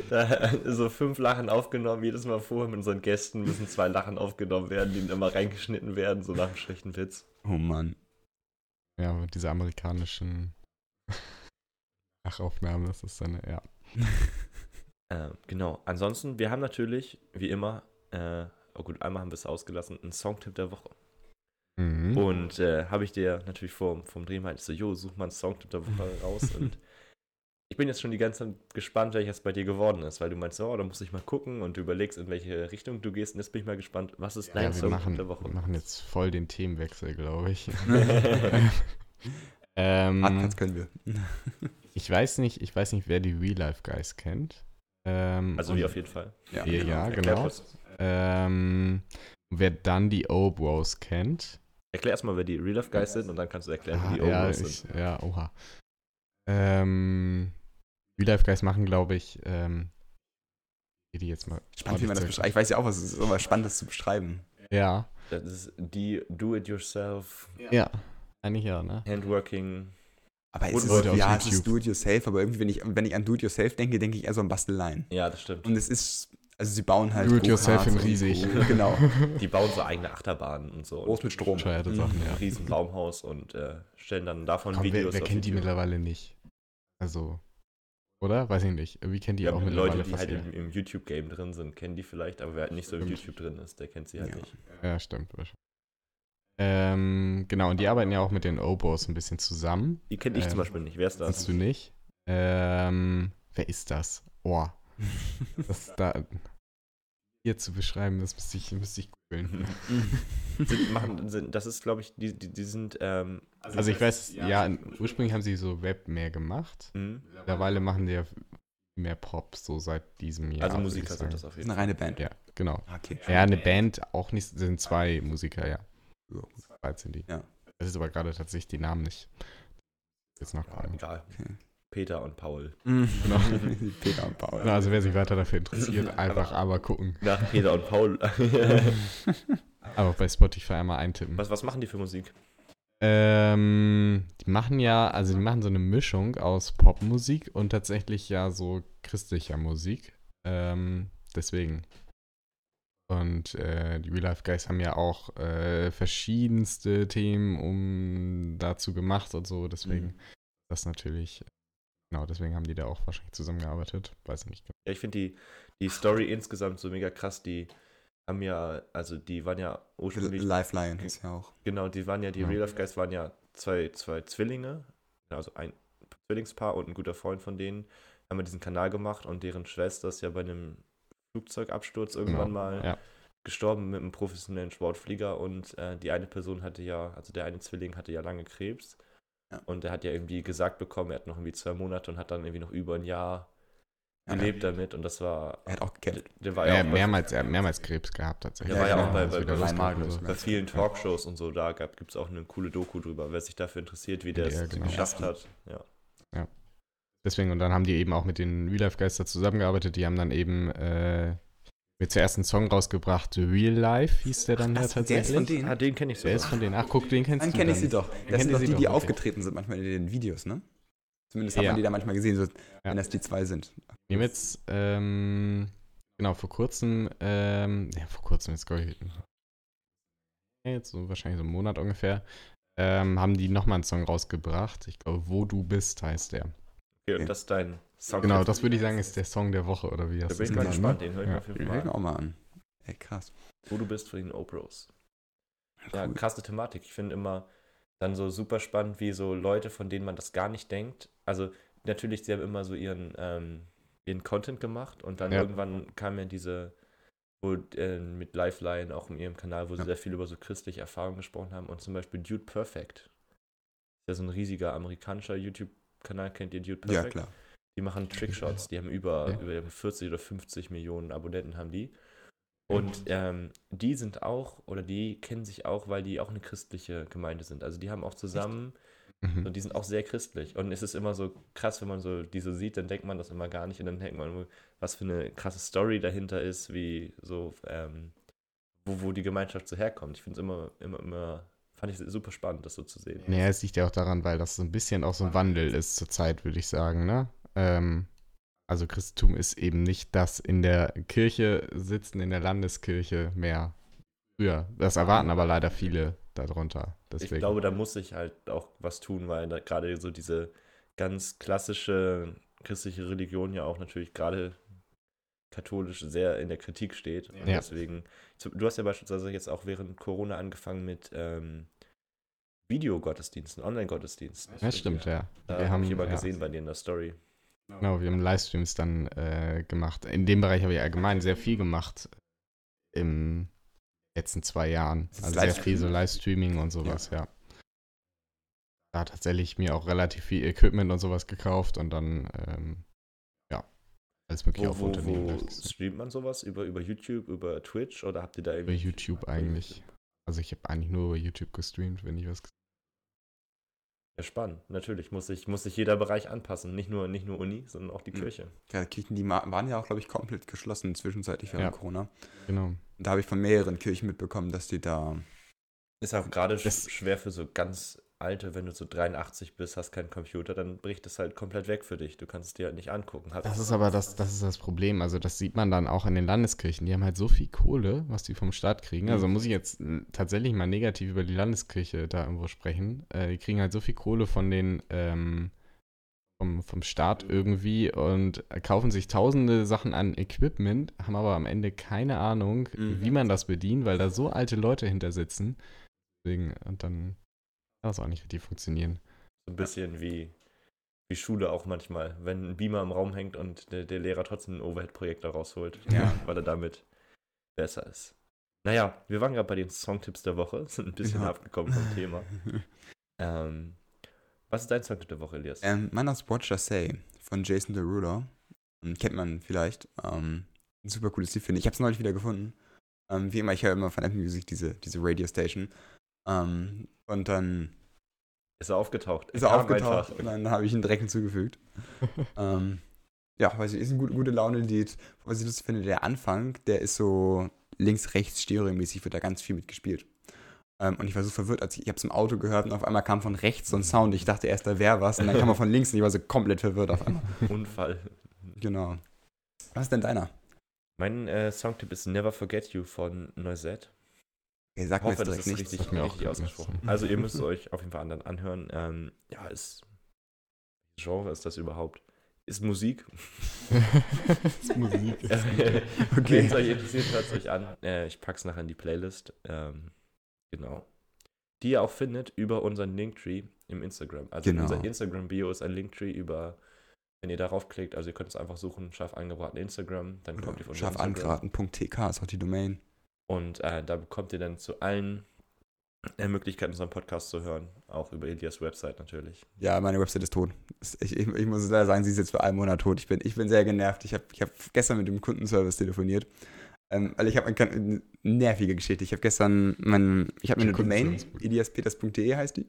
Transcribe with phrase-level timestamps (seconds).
[0.10, 4.70] da, so fünf Lachen aufgenommen, jedes Mal vorher mit unseren Gästen müssen zwei Lachen aufgenommen
[4.70, 7.26] werden, die dann immer reingeschnitten werden, so nach einem schlechten Witz.
[7.44, 7.96] Oh Mann.
[9.00, 10.54] Ja, mit dieser amerikanischen
[12.24, 13.62] Nachaufnahme, das ist dann, ja.
[15.08, 15.82] Äh, genau.
[15.86, 18.44] Ansonsten, wir haben natürlich, wie immer, äh,
[18.80, 20.90] oh gut, einmal haben wir es ausgelassen, einen Songtipp der Woche.
[21.78, 22.16] Mhm.
[22.16, 25.30] Und äh, habe ich dir natürlich vor, vom Dreh meinte so, jo, such mal einen
[25.32, 26.54] Songtipp der Woche raus.
[26.58, 26.78] und
[27.70, 30.36] ich bin jetzt schon die ganze Zeit gespannt, welches bei dir geworden ist, weil du
[30.36, 33.34] meinst, oh, da muss ich mal gucken und du überlegst, in welche Richtung du gehst.
[33.34, 35.44] Und jetzt bin ich mal gespannt, was ist dein Ja, wir Songtipp machen, der Woche?
[35.44, 37.70] wir machen jetzt voll den Themenwechsel, glaube ich.
[39.76, 40.88] Ähm, können wir.
[41.94, 44.64] ich weiß nicht, ich weiß nicht, wer die Real Life Guys kennt.
[45.06, 46.34] Ähm, Also wie auf jeden Fall.
[46.52, 47.48] Ja, Ja, ja, genau.
[48.00, 49.02] Ähm,
[49.54, 51.60] wer dann die O-Bros kennt.
[51.94, 54.20] Erklär erstmal, wer die Real Life Guys sind und dann kannst du erklären, Ah, wie
[54.20, 54.94] die ja, Obros ich, sind.
[54.94, 55.52] ja, oha.
[56.48, 57.52] Ähm,
[58.20, 59.90] Real Life Guys machen, glaube ich, ähm,
[61.14, 61.60] die jetzt mal.
[61.76, 62.48] Spannend, wie man das beschreibt.
[62.48, 64.40] Ich weiß ja auch, was es ist, aber spannend, das zu beschreiben.
[64.70, 67.90] Ja, Das ist die Do-It-Yourself, ja.
[68.42, 69.02] Eigentlich ja, ne?
[69.06, 69.88] Handworking.
[70.52, 71.66] Aber es ist, ja, es ist.
[71.66, 74.48] Do-it-yourself, aber irgendwie, wenn ich, wenn ich an Do-it-yourself denke, denke ich eher so an
[74.48, 75.06] Basteleien.
[75.10, 75.66] Ja, das stimmt.
[75.66, 76.30] Und es ist,
[76.60, 78.42] also sie bauen halt Do-it-yourself in Go-Karts und riesig.
[78.52, 78.60] Co.
[78.68, 78.96] Genau.
[79.40, 81.02] Die bauen so eigene Achterbahnen und so.
[81.04, 81.54] Groß mit Strom.
[81.54, 81.94] Bescheuerte Mhm.
[81.96, 82.34] Sachen, ein ja.
[82.34, 85.64] riesen Baumhaus und äh, stellen dann davon Komm, wer, Videos wer auf kennt die YouTube.
[85.64, 86.36] mittlerweile nicht?
[87.02, 87.40] Also,
[88.22, 88.48] oder?
[88.50, 89.02] Weiß ich nicht.
[89.02, 91.74] Irgendwie kennt die Ja, auch Leute, mittlerweile die fast halt im, im YouTube-Game drin sind,
[91.76, 93.18] kennen die vielleicht, aber wer halt nicht so im Stimmt.
[93.20, 94.36] YouTube drin ist, der kennt sie halt Ja.
[94.36, 94.56] nicht.
[94.82, 95.28] Ja, stimmt.
[95.36, 95.54] wahrscheinlich.
[96.60, 100.02] Ähm, genau, und die arbeiten ja auch mit den O-Bros ein bisschen zusammen.
[100.10, 100.98] Die kenne ich Ähm, zum Beispiel nicht.
[100.98, 101.26] Wer ist das?
[101.28, 101.94] Kannst du nicht?
[102.28, 104.22] Ähm, wer ist das?
[104.42, 104.66] Oh,
[105.68, 106.24] das da
[107.46, 109.66] hier zu beschreiben, das müsste ich, müsste ich googeln.
[110.58, 112.98] sind, machen, sind, das ist, glaube ich, die, die, die sind.
[113.00, 116.90] Ähm, Also ich weiß, ja, ursprünglich haben sie so Web mehr gemacht.
[116.94, 118.26] mh, Mittlerweile machen die ja
[118.98, 120.64] mehr Pop, so seit diesem Jahr.
[120.70, 121.82] also Musiker sind das auf Das ist jeden eine Fall.
[121.84, 122.20] reine Band.
[122.20, 122.82] Ja, genau.
[122.86, 123.18] Ah, Okay.
[123.26, 125.78] Ja, eine Band auch nicht, sind zwei Musiker, ja.
[126.32, 126.42] Ja.
[126.58, 127.24] Zwei sind die.
[127.26, 127.42] Ja.
[127.78, 129.30] Das ist aber gerade tatsächlich die Namen nicht.
[130.38, 131.22] Jetzt noch Ja, egal.
[131.30, 131.54] Okay.
[131.90, 132.74] Peter und Paul.
[132.84, 133.40] Genau.
[134.00, 134.62] Peter und Paul.
[134.64, 137.16] Na, Also wer sich weiter dafür interessiert, einfach aber gucken.
[137.20, 138.18] Nach Peter und Paul.
[139.96, 141.36] Aber bei Spotify einmal eintippen.
[141.36, 142.32] was, was machen die für Musik?
[143.02, 148.50] Ähm, die machen ja, also die machen so eine Mischung aus Popmusik und tatsächlich ja
[148.50, 150.14] so christlicher Musik.
[150.46, 151.82] Ähm, deswegen.
[153.10, 159.34] Und äh, die Real Life Guys haben ja auch äh, verschiedenste Themen um dazu gemacht
[159.34, 159.66] und so.
[159.66, 160.14] Deswegen Mhm.
[160.70, 161.44] das natürlich,
[162.10, 164.14] genau, deswegen haben die da auch wahrscheinlich zusammengearbeitet.
[164.24, 164.64] Weiß nicht.
[164.66, 164.74] genau.
[164.86, 165.36] Ja, ich finde die,
[165.80, 167.42] die Story insgesamt so mega krass.
[167.42, 167.68] Die
[168.28, 171.52] haben ja, also die waren ja ursprünglich, Lifeline ist ja auch.
[171.64, 172.48] genau, die waren ja, die Ja.
[172.48, 174.84] Real Life Guys waren ja zwei, zwei Zwillinge,
[175.30, 175.72] also ein
[176.28, 177.86] Zwillingspaar und ein guter Freund von denen,
[178.30, 180.76] haben ja diesen Kanal gemacht und deren Schwester ist ja bei einem
[181.32, 182.98] Flugzeugabsturz irgendwann Genau, mal ja.
[183.44, 187.58] gestorben mit einem professionellen Sportflieger und äh, die eine Person hatte ja, also der eine
[187.58, 188.96] Zwilling hatte ja lange Krebs
[189.52, 189.60] Ja.
[189.66, 192.30] und er hat ja irgendwie gesagt bekommen, er hat noch irgendwie zwei Monate und hat
[192.30, 193.48] dann irgendwie noch über ein Jahr
[194.28, 196.30] Ja, gelebt damit und das war, Er hat auch gekämpft.
[196.38, 198.74] der war Er ja hat auch mehrmals, er hat mehrmals Krebs gehabt tatsächlich.
[198.76, 199.08] Der war ja genau.
[199.08, 199.56] auch bei- bei- bei
[200.10, 200.20] so.
[200.20, 200.26] ja.
[200.26, 203.56] bei vielen Talkshows und so, da gibt es auch eine coole Doku drüber, wer sich
[203.56, 204.86] dafür interessiert, wie der Ja, es genau.
[204.86, 205.46] geschafft hat.
[205.66, 205.84] Ja.
[207.22, 209.94] Deswegen, und dann haben die eben auch mit den Real Life Geister zusammengearbeitet.
[209.96, 211.36] Die haben dann eben äh,
[212.00, 215.34] mit zuerst einen Song rausgebracht, Real Life hieß der dann ja Ach, der ist tatsächlich.
[215.36, 215.68] von denen?
[215.68, 216.74] Ah, den kenne ich Der ist von denen.
[216.74, 217.82] Ach, guck, den kennst Dann du kenne ich dann.
[217.82, 218.08] sie doch.
[218.28, 218.86] Das sind doch die, die okay.
[218.88, 220.62] aufgetreten sind manchmal in den Videos, ne?
[221.30, 221.70] Zumindest hat Ja.
[221.72, 222.48] man die da manchmal gesehen, so, Ja.
[222.84, 223.72] wenn das die zwei sind.
[224.08, 225.68] Wir haben jetzt, ähm,
[226.18, 228.96] genau, vor kurzem, ähm, ja, vor kurzem, jetzt glaube ich,
[230.66, 232.24] jetzt so wahrscheinlich so einen Monat ungefähr,
[232.78, 234.88] ähm, haben die nochmal einen Song rausgebracht.
[234.88, 236.46] Ich glaube, Wo du bist heißt der.
[237.14, 238.22] Okay, und das ist dein Song.
[238.22, 240.48] Genau, das würde ich sagen, ist der Song der Woche, oder wie Da hast bin
[240.48, 241.34] du ich mal es genau, gespannt, den höre ich Ja.
[241.34, 241.88] mir auf jeden Den Fall an.
[241.88, 242.34] auch mal an.
[242.86, 243.32] Ey, krass.
[243.68, 244.88] Wo du bist von den Opros.
[245.92, 246.14] Ja, Cool.
[246.14, 246.82] krasse Thematik.
[246.84, 247.48] Ich finde immer
[247.98, 251.08] dann so super spannend, wie so Leute, von denen man das gar nicht denkt.
[251.26, 251.52] Also
[251.84, 253.66] natürlich, sie haben immer so ihren, ähm,
[254.06, 255.40] ihren Content gemacht und dann Ja.
[255.42, 256.72] irgendwann kam ja diese,
[257.42, 259.86] wo äh, mit Lifeline auch in ihrem Kanal, wo sie Ja.
[259.86, 263.10] sehr viel über so christliche Erfahrungen gesprochen haben und zum Beispiel Dude Perfect.
[264.06, 265.36] Ist ja so ein riesiger amerikanischer
[266.00, 267.12] YouTube-Kanal, kennt ihr Dude Ja, Perfect?
[267.12, 267.28] klar.
[267.76, 269.40] Die machen Trickshots, die haben über, Ja.
[269.40, 271.92] über 40 oder 50 Millionen Abonnenten haben die.
[272.68, 277.04] Und ähm, die sind auch, oder die kennen sich auch, weil die auch eine christliche
[277.06, 277.64] Gemeinde sind.
[277.64, 278.72] Also die haben auch zusammen,
[279.22, 279.44] Mhm.
[279.44, 280.56] und die sind auch sehr christlich.
[280.56, 283.18] Und es ist immer so krass, wenn man so die so sieht, dann denkt man
[283.18, 283.78] das immer gar nicht.
[283.80, 284.46] Und dann denkt man,
[284.78, 288.12] was für eine krasse Story dahinter ist, wie so, ähm,
[288.86, 290.16] wo, wo die Gemeinschaft so herkommt.
[290.16, 291.49] Ich finde es immer, immer, immer,
[291.80, 293.22] fand ich super spannend, das so zu sehen.
[293.26, 295.74] Naja, es liegt ja auch daran, weil das so ein bisschen auch so ein Wandel
[295.74, 297.28] ist zur Zeit, würde ich sagen, ne?
[297.56, 298.06] Ähm,
[298.68, 303.74] also Christentum ist eben nicht das in der Kirche sitzen, in der Landeskirche mehr
[304.38, 304.68] früher.
[304.78, 306.96] Das erwarten aber leider viele darunter.
[307.10, 307.34] Deswegen.
[307.34, 310.52] Ich glaube, da muss ich halt auch was tun, weil da gerade so diese
[310.96, 314.54] ganz klassische christliche Religion ja auch natürlich gerade
[315.50, 317.30] katholisch sehr in der Kritik steht.
[317.30, 317.56] Und Ja.
[317.56, 318.04] deswegen,
[318.42, 321.66] du hast ja beispielsweise jetzt auch während Corona angefangen mit ähm,
[322.68, 324.54] Videogottesdiensten, Online-Gottesdiensten.
[324.60, 325.28] das stimmt, ja.
[325.46, 327.14] Da wir habe haben ich immer ja, gesehen bei dir in der Story.
[327.68, 330.04] Genau, wir haben Livestreams dann äh, gemacht.
[330.04, 332.08] In dem Bereich habe ich allgemein sehr viel gemacht
[332.92, 333.48] im
[334.16, 335.08] letzten zwei Jahren.
[335.22, 336.58] Also sehr viel so Livestreaming?
[336.58, 337.28] Und sowas, ja.
[338.92, 342.89] Da tatsächlich mir auch relativ viel Equipment und sowas gekauft und dann, ähm, ja,
[344.30, 345.40] alles mögliche Wo, auf wo, Unternehmen.
[345.40, 346.42] wo streamt man sowas?
[346.42, 349.82] Über, über YouTube, über Twitch oder habt ihr da Über irgendwie YouTube eigentlich.
[350.26, 352.40] Also ich habe eigentlich nur über YouTube gestreamt, wenn ich was
[354.18, 354.60] Ja, spannend.
[354.68, 356.74] Natürlich muss sich, muss sich jeder Bereich anpassen.
[356.74, 358.16] Nicht nur, nicht nur Uni, sondern auch die Mhm.
[358.16, 358.50] Kirche.
[358.72, 361.70] Ja, Kirchen, die waren ja auch, glaube ich, komplett geschlossen zwischenzeitlich während Ja.
[361.72, 362.08] Corona.
[362.46, 362.74] Genau.
[362.98, 365.16] Da habe ich von mehreren Kirchen mitbekommen, dass die da.
[366.02, 370.10] Ist auch gerade schwer für so ganz alte, wenn du so 83 bist, hast keinen
[370.10, 372.16] Computer, dann bricht es halt komplett weg für dich.
[372.16, 373.32] Du kannst es dir halt nicht angucken.
[373.34, 375.02] Hast Das ist aber das, das ist das Problem.
[375.02, 376.86] Also das sieht man dann auch in den Landeskirchen.
[376.86, 379.10] Die haben halt so viel Kohle, was die vom Staat kriegen.
[379.10, 383.06] Also muss ich jetzt tatsächlich mal negativ über die Landeskirche da irgendwo sprechen.
[383.10, 385.50] Äh, die kriegen halt so viel Kohle von den ähm,
[386.40, 391.70] vom, vom Staat irgendwie und kaufen sich tausende Sachen an Equipment, haben aber am Ende
[391.70, 393.02] keine Ahnung, Mhm.
[393.02, 395.56] wie man das bedient, weil da so alte Leute hinter sitzen.
[396.24, 397.16] Deswegen, und dann
[397.82, 399.00] das auch nicht richtig funktionieren.
[399.46, 400.30] so ein bisschen wie,
[401.08, 402.16] wie Schule auch manchmal.
[402.20, 406.12] Wenn ein Beamer im Raum hängt und der, der Lehrer trotzdem einen Overhead-Projektor rausholt, Ja.
[406.26, 406.84] weil er damit
[407.56, 408.14] besser ist.
[408.64, 411.30] Naja, wir waren gerade bei den Songtipps der Woche, sind ein bisschen Ja.
[411.30, 412.22] abgekommen vom Thema.
[413.18, 413.74] Ähm,
[414.50, 415.60] was ist dein Songtipp der Woche, Elias?
[415.62, 418.24] ähm, meiner ist Watch I Say von Jason Derulo.
[418.84, 419.88] Ähm, Kennt man vielleicht.
[420.02, 420.44] Ähm,
[420.84, 421.62] ein super cooles Lied, finde ich.
[421.64, 422.54] Ich habe es neulich wieder gefunden.
[423.10, 425.68] Ähm, wie immer, ich höre immer von Apple Music diese, diese Radio Station.
[426.26, 427.70] Ähm, und dann
[428.60, 429.30] Ist er aufgetaucht?
[429.30, 431.58] ist er aufgetaucht und dann habe ich ihn direkt hinzugefügt.
[432.36, 432.78] ähm,
[433.40, 434.96] ja, weiß ich, ist ein gut, gute Laune-Lied.
[435.24, 437.48] Was ich lustig finde, der Anfang, der ist so
[437.78, 440.06] links-rechts stereomäßig, wird da ganz viel mitgespielt.
[440.80, 442.72] Ähm, und ich war so verwirrt, als ich, ich habe es im Auto gehört und
[442.72, 444.14] auf einmal kam von rechts so ein Sound.
[444.14, 446.10] Ich dachte erst, da wäre was und dann kam er von links und ich war
[446.10, 447.22] so komplett verwirrt auf einmal.
[447.48, 447.98] Unfall.
[448.56, 448.98] Genau.
[449.74, 450.30] Was ist denn deiner?
[450.98, 453.88] Mein äh, Songtipp ist Never Forget You von Noisette.
[454.80, 455.72] Okay, sag Ich mir hoffe, das ist nichts.
[455.72, 456.78] richtig, richtig ausgesprochen.
[456.86, 458.68] Also ihr müsst es euch auf jeden Fall anderen anhören.
[458.72, 459.82] Ähm, ja, ist
[460.98, 462.02] Genre ist das überhaupt?
[462.46, 463.04] Ist Musik.
[464.60, 465.16] ist Musik.
[465.30, 467.76] Wenn es euch interessiert, hört es euch an.
[467.82, 469.32] Äh, ich pack's nachher in die Playlist.
[469.44, 469.92] Ähm,
[470.52, 470.84] genau.
[471.62, 474.28] Die ihr auch findet über unseren Linktree im Instagram.
[474.30, 474.62] Also Genau.
[474.62, 476.58] unser Instagram-Bio ist ein Linktree über,
[477.22, 480.58] wenn ihr darauf klickt, also ihr könnt es einfach suchen, scharf angebraten Instagram, dann kommt
[480.58, 482.80] ihr von Scharf angraten.tk ist auch die Domain.
[483.30, 485.24] Und äh, da bekommt ihr dann zu allen
[486.18, 487.68] äh, Möglichkeiten, unseren Podcast zu hören.
[487.86, 489.46] Auch über Elias Website natürlich.
[489.60, 490.50] Ja, meine Website ist tot.
[490.98, 492.98] Ich, ich, ich muss leider sagen, sie ist jetzt für einen Monat tot.
[492.98, 494.04] Ich bin, ich bin sehr genervt.
[494.04, 496.26] Ich habe ich hab gestern mit dem Kundenservice telefoniert.
[496.90, 499.04] Ähm, weil ich habe eine nervige Geschichte.
[499.04, 502.66] Ich habe gestern mein, ich habe mir eine Domain, eliaspeters.de heißt die.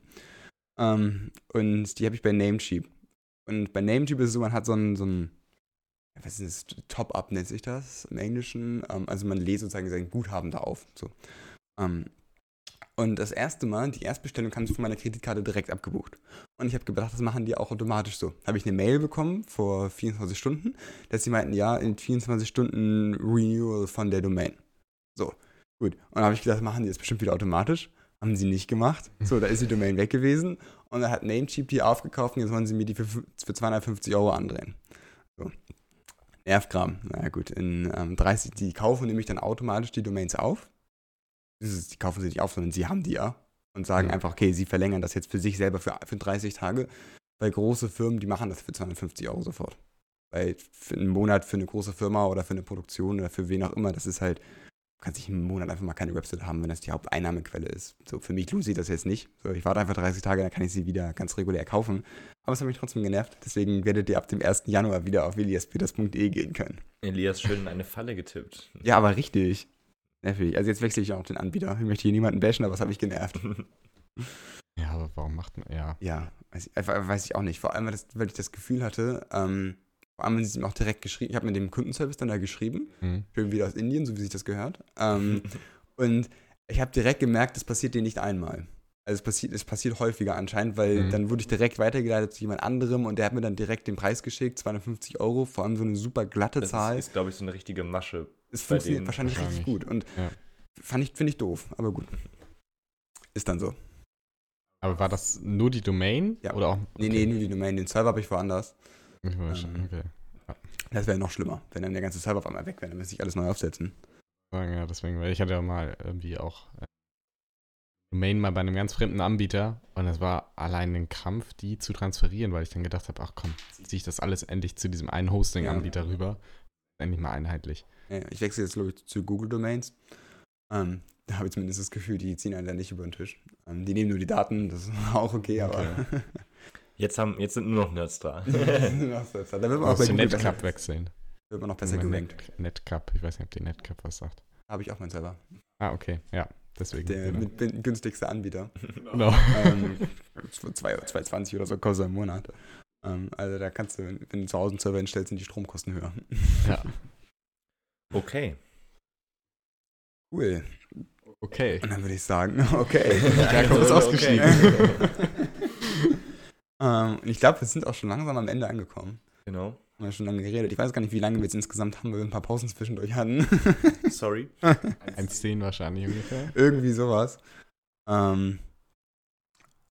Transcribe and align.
Ähm, 0.78 1.32
und 1.54 1.98
die 1.98 2.06
habe 2.06 2.14
ich 2.14 2.22
bei 2.22 2.34
Namecheap. 2.34 2.88
Und 3.48 3.74
bei 3.74 3.82
Namecheap 3.82 4.20
ist 4.20 4.28
es 4.28 4.34
so, 4.34 4.42
man 4.42 4.52
hat 4.52 4.68
so 4.68 4.74
ein, 4.74 4.96
so 4.96 5.08
ein 5.08 5.32
ja, 5.32 5.41
was 6.22 6.40
ist 6.40 6.72
das, 6.72 6.84
Top-Up 6.88 7.32
nennt 7.32 7.48
sich 7.48 7.62
das 7.62 8.06
im 8.06 8.18
Englischen. 8.18 8.84
Ähm, 8.90 9.08
also 9.08 9.26
man 9.28 9.38
lädt 9.38 9.60
sozusagen 9.60 9.90
sein 9.90 10.10
Guthaben 10.10 10.52
da 10.52 10.60
auf. 10.60 10.88
So. 10.96 11.10
Ähm, 11.80 12.06
und 12.96 13.18
das 13.18 13.32
erste 13.32 13.66
Mal, 13.66 13.90
die 13.92 14.04
Erstbestellung 14.04 14.52
kam 14.52 14.68
von 14.68 14.82
meiner 14.82 14.96
Kreditkarte 14.96 15.42
direkt 15.42 15.72
abgebucht. 15.72 16.18
Und 16.60 16.68
ich 16.68 16.74
habe 16.74 16.86
gedacht, 16.86 17.14
das 17.14 17.22
machen 17.22 17.46
die 17.46 17.56
auch 17.58 17.72
automatisch 17.72 18.18
so. 18.18 18.34
Habe 18.46 18.58
ich 18.58 18.66
eine 18.66 18.74
Mail 18.74 19.00
bekommen 19.00 19.44
vor 19.46 19.90
24 19.90 20.38
Stunden, 20.38 20.76
dass 21.10 21.24
sie 21.24 21.30
meinten, 21.30 21.54
ja, 21.54 21.78
in 21.78 21.98
24 21.98 22.48
Stunden 22.48 23.16
Renewal 23.16 23.88
von 23.88 24.12
der 24.12 24.22
Domain. 24.22 24.54
So, 25.18 25.34
gut. 25.80 25.96
Und 25.96 26.16
dann 26.16 26.26
habe 26.26 26.36
ich 26.36 26.44
gedacht, 26.44 26.62
machen 26.62 26.84
die 26.84 26.90
das 26.90 26.98
bestimmt 26.98 27.22
wieder 27.22 27.34
automatisch. 27.34 27.90
Haben 28.22 28.36
sie 28.36 28.48
nicht 28.48 28.68
gemacht. 28.68 29.10
So, 29.24 29.40
da 29.40 29.48
ist 29.48 29.64
die 29.64 29.68
Domain 29.68 29.98
weg 29.98 30.12
gewesen. 30.12 30.58
Und 30.90 31.02
dann 31.02 31.10
hat 31.10 31.24
Namecheap 31.24 31.70
die 31.70 31.82
aufgekauft 31.82 32.36
und 32.36 32.44
jetzt 32.44 32.52
wollen 32.52 32.68
sie 32.68 32.76
mir 32.76 32.86
die 32.86 32.94
für, 32.94 33.06
für 33.06 33.54
250 33.54 34.16
Euro 34.16 34.30
andrehen. 34.32 34.76
So. 35.38 35.50
Nervkram. 36.46 37.00
Na 37.04 37.30
gut, 37.30 37.50
in 37.52 37.92
ähm, 37.96 38.16
30, 38.16 38.52
die 38.52 38.74
kaufen 38.74 39.08
nämlich 39.08 39.26
dann 39.26 39.38
automatisch 39.38 39.92
die 39.92 40.04
Domains 40.04 40.36
auf. 40.36 40.70
Ist, 41.60 41.94
die 41.94 41.98
kaufen 41.98 42.22
sie 42.22 42.28
nicht 42.28 42.42
auf, 42.42 42.54
sondern 42.54 42.72
sie 42.72 42.88
haben 42.88 43.04
die 43.04 43.14
ja. 43.14 43.36
Und 43.74 43.88
sagen 43.88 44.10
Ja. 44.10 44.14
einfach, 44.14 44.32
okay, 44.32 44.52
sie 44.52 44.66
verlängern 44.66 45.02
das 45.02 45.14
jetzt 45.14 45.32
für 45.32 45.40
sich 45.40 45.58
selber 45.58 45.80
für, 45.80 45.98
für 46.06 46.18
30 46.18 46.54
Tage. 46.54 46.88
Weil 47.40 47.52
große 47.52 47.90
Firmen, 47.90 48.20
die 48.20 48.28
machen 48.28 48.50
das 48.50 48.62
für 48.62 48.72
250 48.74 49.30
Euro 49.30 49.42
sofort. 49.42 49.78
Weil 50.32 50.56
für 50.72 50.96
einen 50.96 51.08
Monat 51.08 51.46
für 51.46 51.58
eine 51.58 51.66
große 51.66 51.94
Firma 51.94 52.26
oder 52.26 52.44
für 52.44 52.52
eine 52.52 52.64
Produktion 52.64 53.20
oder 53.20 53.30
für 53.30 53.50
wen 53.50 53.64
auch 53.64 53.74
immer, 53.74 53.92
das 53.92 54.06
ist 54.06 54.22
halt, 54.22 54.42
kannst 55.02 55.20
nicht 55.20 55.30
einen 55.30 55.44
Monat 55.44 55.70
einfach 55.70 55.84
mal 55.84 55.94
keine 55.94 56.14
Website 56.16 56.44
haben, 56.44 56.62
wenn 56.62 56.70
das 56.70 56.80
die 56.80 56.92
Haupteinnahmequelle 56.92 57.68
ist. 57.68 57.96
So, 58.08 58.20
für 58.20 58.34
mich 58.34 58.50
lohnt 58.52 58.64
sich 58.64 58.76
das 58.76 58.88
jetzt 58.88 59.06
nicht. 59.06 59.30
So, 59.44 59.50
ich 59.50 59.66
warte 59.66 59.80
einfach 59.80 59.96
30 59.96 60.22
Tage, 60.22 60.44
dann 60.44 60.52
kann 60.52 60.64
ich 60.64 60.72
sie 60.72 60.86
wieder 60.86 61.14
ganz 61.14 61.38
regulär 61.38 61.66
kaufen. 61.66 62.06
Aber 62.44 62.54
es 62.54 62.62
hat 62.62 62.68
mich 62.68 62.78
trotzdem 62.78 63.04
genervt. 63.04 63.38
Deswegen 63.44 63.84
werdet 63.84 64.10
ihr 64.10 64.18
ab 64.18 64.28
dem 64.28 64.42
1. 64.42 64.64
Januar 64.68 65.06
wieder 65.06 65.26
auf 65.26 65.38
eliaspeters.de 65.38 66.30
gehen 66.30 66.54
können. 66.54 66.80
Elias 67.02 67.42
schön 67.42 67.62
in 67.62 67.68
eine 67.68 67.84
Falle 67.84 68.16
getippt. 68.16 68.72
Ja, 68.84 68.98
aber 68.98 69.18
richtig. 69.18 69.68
Nervig. 70.22 70.56
Also 70.56 70.70
jetzt 70.70 70.82
wechsle 70.82 71.02
ich 71.02 71.14
auch 71.14 71.24
den 71.24 71.38
Anbieter. 71.38 71.76
Ich 71.80 71.88
möchte 71.88 72.04
hier 72.04 72.12
niemanden 72.12 72.40
bashen, 72.40 72.64
aber 72.64 72.76
es 72.76 72.80
hat 72.80 72.88
mich 72.88 73.00
genervt. 73.00 73.40
Ja, 74.80 74.92
aber 74.92 75.12
warum 75.16 75.36
macht 75.36 75.58
man. 75.58 75.68
Ja. 75.72 75.98
Ja, 76.00 76.32
weiß 76.52 76.68
ich, 76.68 76.88
weiß 76.88 77.26
ich 77.26 77.36
auch 77.36 77.42
nicht. 77.42 77.60
Vor 77.60 77.76
allem, 77.76 77.86
weil, 77.86 77.92
das, 77.92 78.08
weil 78.14 78.28
ich 78.28 78.34
das 78.34 78.52
Gefühl 78.52 78.84
hatte, 78.84 79.28
ähm, 79.32 79.76
vor 80.16 80.26
allem, 80.26 80.38
wenn 80.38 80.44
sie 80.46 80.50
es 80.52 80.56
ihm 80.56 80.64
auch 80.66 80.74
direkt 80.74 81.02
geschrieben, 81.02 81.32
ich 81.32 81.36
habe 81.36 81.46
mit 81.48 81.56
dem 81.56 81.72
Kundenservice 81.72 82.18
dann 82.18 82.28
da 82.28 82.38
geschrieben, 82.38 82.90
Hm. 83.00 83.24
schön 83.34 83.52
wieder 83.52 83.68
aus 83.68 83.74
Indien, 83.74 84.06
so 84.06 84.16
wie 84.16 84.22
sich 84.22 84.30
das 84.30 84.46
gehört. 84.46 84.84
Ähm, 84.98 85.42
und 85.96 86.30
ich 86.68 86.80
habe 86.80 86.92
direkt 86.92 87.20
gemerkt, 87.20 87.56
das 87.56 87.64
passiert 87.64 87.96
dir 87.96 88.02
nicht 88.02 88.20
einmal. 88.20 88.68
Also 89.04 89.16
es 89.18 89.22
passiert, 89.24 89.52
es 89.54 89.64
passiert 89.66 90.00
häufiger 90.00 90.36
anscheinend, 90.36 90.78
weil 90.78 91.06
Mhm. 91.06 91.10
dann 91.10 91.30
wurde 91.32 91.42
ich 91.42 91.48
direkt 91.48 91.80
weitergeleitet 91.80 92.34
zu 92.34 92.42
jemand 92.42 92.62
anderem 92.62 93.06
und 93.08 93.18
der 93.18 93.26
hat 93.26 93.34
mir 93.34 93.42
dann 93.42 93.56
direkt 93.56 93.88
den 93.88 93.96
Preis 93.96 94.22
geschickt, 94.22 94.60
250 94.60 95.20
Euro, 95.20 95.46
vor 95.46 95.64
allem 95.64 95.76
so 95.76 95.84
eine 95.84 95.96
super 95.96 96.26
glatte 96.26 96.60
Das 96.60 96.70
Zahl. 96.70 97.00
ist, 97.00 97.08
ist 97.08 97.14
glaube 97.14 97.30
ich, 97.32 97.36
so 97.36 97.44
eine 97.44 97.54
richtige 97.54 97.84
Masche. 97.84 98.28
es 98.52 98.62
funktioniert 98.62 99.00
denen 99.00 99.08
wahrscheinlich 99.08 99.38
richtig 99.40 99.66
wahrscheinlich. 99.66 99.66
gut 99.66 99.84
und 99.86 100.06
Ja. 100.18 100.32
fand 100.82 101.04
ich, 101.04 101.14
finde 101.14 101.32
ich 101.32 101.38
doof, 101.38 101.68
aber 101.78 101.92
gut. 101.92 102.06
Ist 103.34 103.48
dann 103.48 103.60
so. 103.60 103.74
Aber 104.84 105.00
war 105.00 105.10
das 105.10 105.40
nur 105.42 105.70
die 105.72 105.82
Domain? 105.82 106.38
Ja. 106.44 106.54
Oder 106.54 106.68
auch. 106.70 106.78
Nee, 106.98 107.10
nee, 107.10 107.26
nur 107.26 107.40
die 107.40 107.48
Domain, 107.48 107.76
den 107.78 107.88
Server 107.88 108.10
habe 108.10 108.20
ich 108.20 108.30
woanders. 108.32 108.76
Ähm, 109.24 109.86
okay. 109.86 110.04
Das 110.90 111.08
wäre 111.08 111.18
noch 111.18 111.32
schlimmer, 111.32 111.62
wenn 111.72 111.84
dann 111.84 111.94
der 111.94 112.02
ganze 112.02 112.20
Server 112.20 112.40
auf 112.40 112.48
einmal 112.48 112.66
weg 112.66 112.82
wäre, 112.82 112.90
dann 112.90 112.98
müsste 112.98 113.16
ich 113.16 113.22
alles 113.22 113.36
neu 113.36 113.50
aufsetzen. 113.50 113.94
Ja, 114.54 114.86
deswegen, 114.86 115.20
weil 115.20 115.32
ich 115.32 115.40
hatte 115.40 115.54
ja 115.54 115.62
mal 115.62 115.96
irgendwie 116.04 116.38
auch 116.38 116.68
äh, 116.82 116.86
Domain 118.12 118.40
mal 118.40 118.52
bei 118.52 118.60
einem 118.60 118.76
ganz 118.76 118.94
fremden 118.94 119.22
Anbieter 119.22 119.80
und 119.96 120.06
es 120.06 120.20
war 120.20 120.52
allein 120.58 120.94
ein 120.96 121.08
Krampf, 121.08 121.54
die 121.54 121.78
zu 121.78 121.94
transferieren, 121.94 122.52
weil 122.52 122.64
ich 122.64 122.70
dann 122.70 122.84
gedacht 122.84 123.08
habe, 123.08 123.22
ach 123.24 123.32
komm, 123.36 123.54
ziehe 123.84 123.98
ich 123.98 124.04
das 124.04 124.20
alles 124.20 124.44
endlich 124.44 124.76
zu 124.76 124.90
diesem 124.90 125.10
einen 125.10 125.32
Hosting-Anbieter 125.32 126.08
rüber. 126.10 126.38
Endlich 126.98 127.22
mal 127.22 127.32
einheitlich. 127.32 127.86
Ja, 128.10 128.20
ich 128.30 128.42
wechsle 128.42 128.64
jetzt, 128.64 128.74
glaube 128.74 128.90
ich, 128.90 129.06
zu 129.06 129.24
Google 129.24 129.48
Domains. 129.48 129.96
Ähm, 130.74 131.02
da 131.26 131.38
habe 131.38 131.48
ich 131.48 131.54
zumindest 131.54 131.80
das 131.80 131.90
Gefühl, 131.90 132.18
die 132.18 132.36
ziehen 132.36 132.54
einen 132.54 132.68
da 132.68 132.74
nicht 132.74 132.92
über 132.92 133.04
den 133.04 133.14
Tisch. 133.14 133.42
Ähm, 133.66 133.86
die 133.86 133.94
nehmen 133.94 134.10
nur 134.10 134.20
die 134.20 134.28
Daten, 134.28 134.68
das 134.68 134.90
ist 134.90 134.92
auch 135.14 135.34
okay, 135.34 135.62
aber. 135.62 136.06
Jetzt, 137.02 137.18
haben, 137.18 137.36
jetzt 137.40 137.56
sind 137.56 137.68
nur 137.68 137.86
noch 137.86 137.92
Nerds 137.92 138.20
da. 138.20 138.42
da 138.46 138.54
wird 138.54 139.02
man 139.02 139.14
auch 139.90 139.96
zu 139.96 140.14
besser, 140.16 140.64
wechseln. 140.64 141.10
wird 141.50 141.60
man 141.62 141.70
noch 141.70 141.78
besser 141.78 141.98
gerankt. 141.98 142.36
Net, 142.50 142.60
Netcap, 142.60 143.12
ich 143.16 143.24
weiß 143.24 143.40
nicht, 143.40 143.48
ob 143.48 143.52
die 143.52 143.64
Netcap 143.64 144.04
was 144.04 144.18
sagt. 144.18 144.44
Habe 144.70 144.84
ich 144.84 144.92
auch 144.92 145.00
meinen 145.00 145.10
Server. 145.10 145.36
Ah, 145.80 145.92
okay, 145.94 146.20
ja, 146.32 146.48
deswegen. 146.80 147.08
Der 147.08 147.32
genau. 147.32 147.40
mit, 147.40 147.60
mit 147.60 147.84
günstigste 147.84 148.30
Anbieter. 148.30 148.70
genau. 149.12 149.34
ähm, 149.66 149.98
2,20 150.48 151.56
oder 151.56 151.66
so 151.66 151.78
kostet 151.78 152.06
im 152.06 152.14
Monat. 152.14 152.48
Ähm, 153.04 153.32
also 153.36 153.58
da 153.58 153.72
kannst 153.72 153.98
du, 153.98 154.04
wenn 154.06 154.42
du 154.42 154.46
zu 154.46 154.58
Hause 154.60 154.74
einen 154.74 154.80
Server 154.80 154.98
hinstellst, 155.00 155.30
sind 155.30 155.40
die 155.40 155.46
Stromkosten 155.46 155.94
höher. 155.94 156.14
Ja. 156.68 156.84
Okay. 158.14 158.58
Cool. 160.34 160.66
Okay. 161.40 161.80
Und 161.82 161.94
dann 161.94 162.02
würde 162.02 162.16
ich 162.16 162.24
sagen, 162.24 162.60
okay. 162.74 163.22
Jakob 163.38 163.84
ist 163.84 163.92
Okay. 163.92 164.42
Ähm, 166.82 167.20
und 167.20 167.28
ich 167.30 167.40
glaube, 167.40 167.62
wir 167.62 167.68
sind 167.68 167.88
auch 167.88 167.94
schon 167.94 168.10
langsam 168.10 168.36
am 168.38 168.48
Ende 168.50 168.68
angekommen. 168.68 169.20
Genau. 169.46 169.78
Haben 169.98 170.06
wir 170.08 170.12
schon 170.12 170.26
lange 170.26 170.42
geredet. 170.42 170.72
Ich 170.72 170.78
weiß 170.78 170.92
gar 170.94 171.02
nicht, 171.02 171.12
wie 171.14 171.20
lange 171.20 171.38
wir 171.38 171.44
jetzt 171.44 171.56
insgesamt 171.56 172.00
haben, 172.00 172.12
weil 172.12 172.20
wir 172.20 172.26
ein 172.26 172.32
paar 172.32 172.42
Pausen 172.42 172.68
zwischendurch 172.70 173.14
hatten. 173.14 173.48
Sorry. 174.10 174.50
1,10 174.62 175.62
wahrscheinlich 175.62 176.08
ungefähr. 176.08 176.50
Irgendwie 176.56 176.92
sowas. 176.92 177.38
Ähm, 178.10 178.60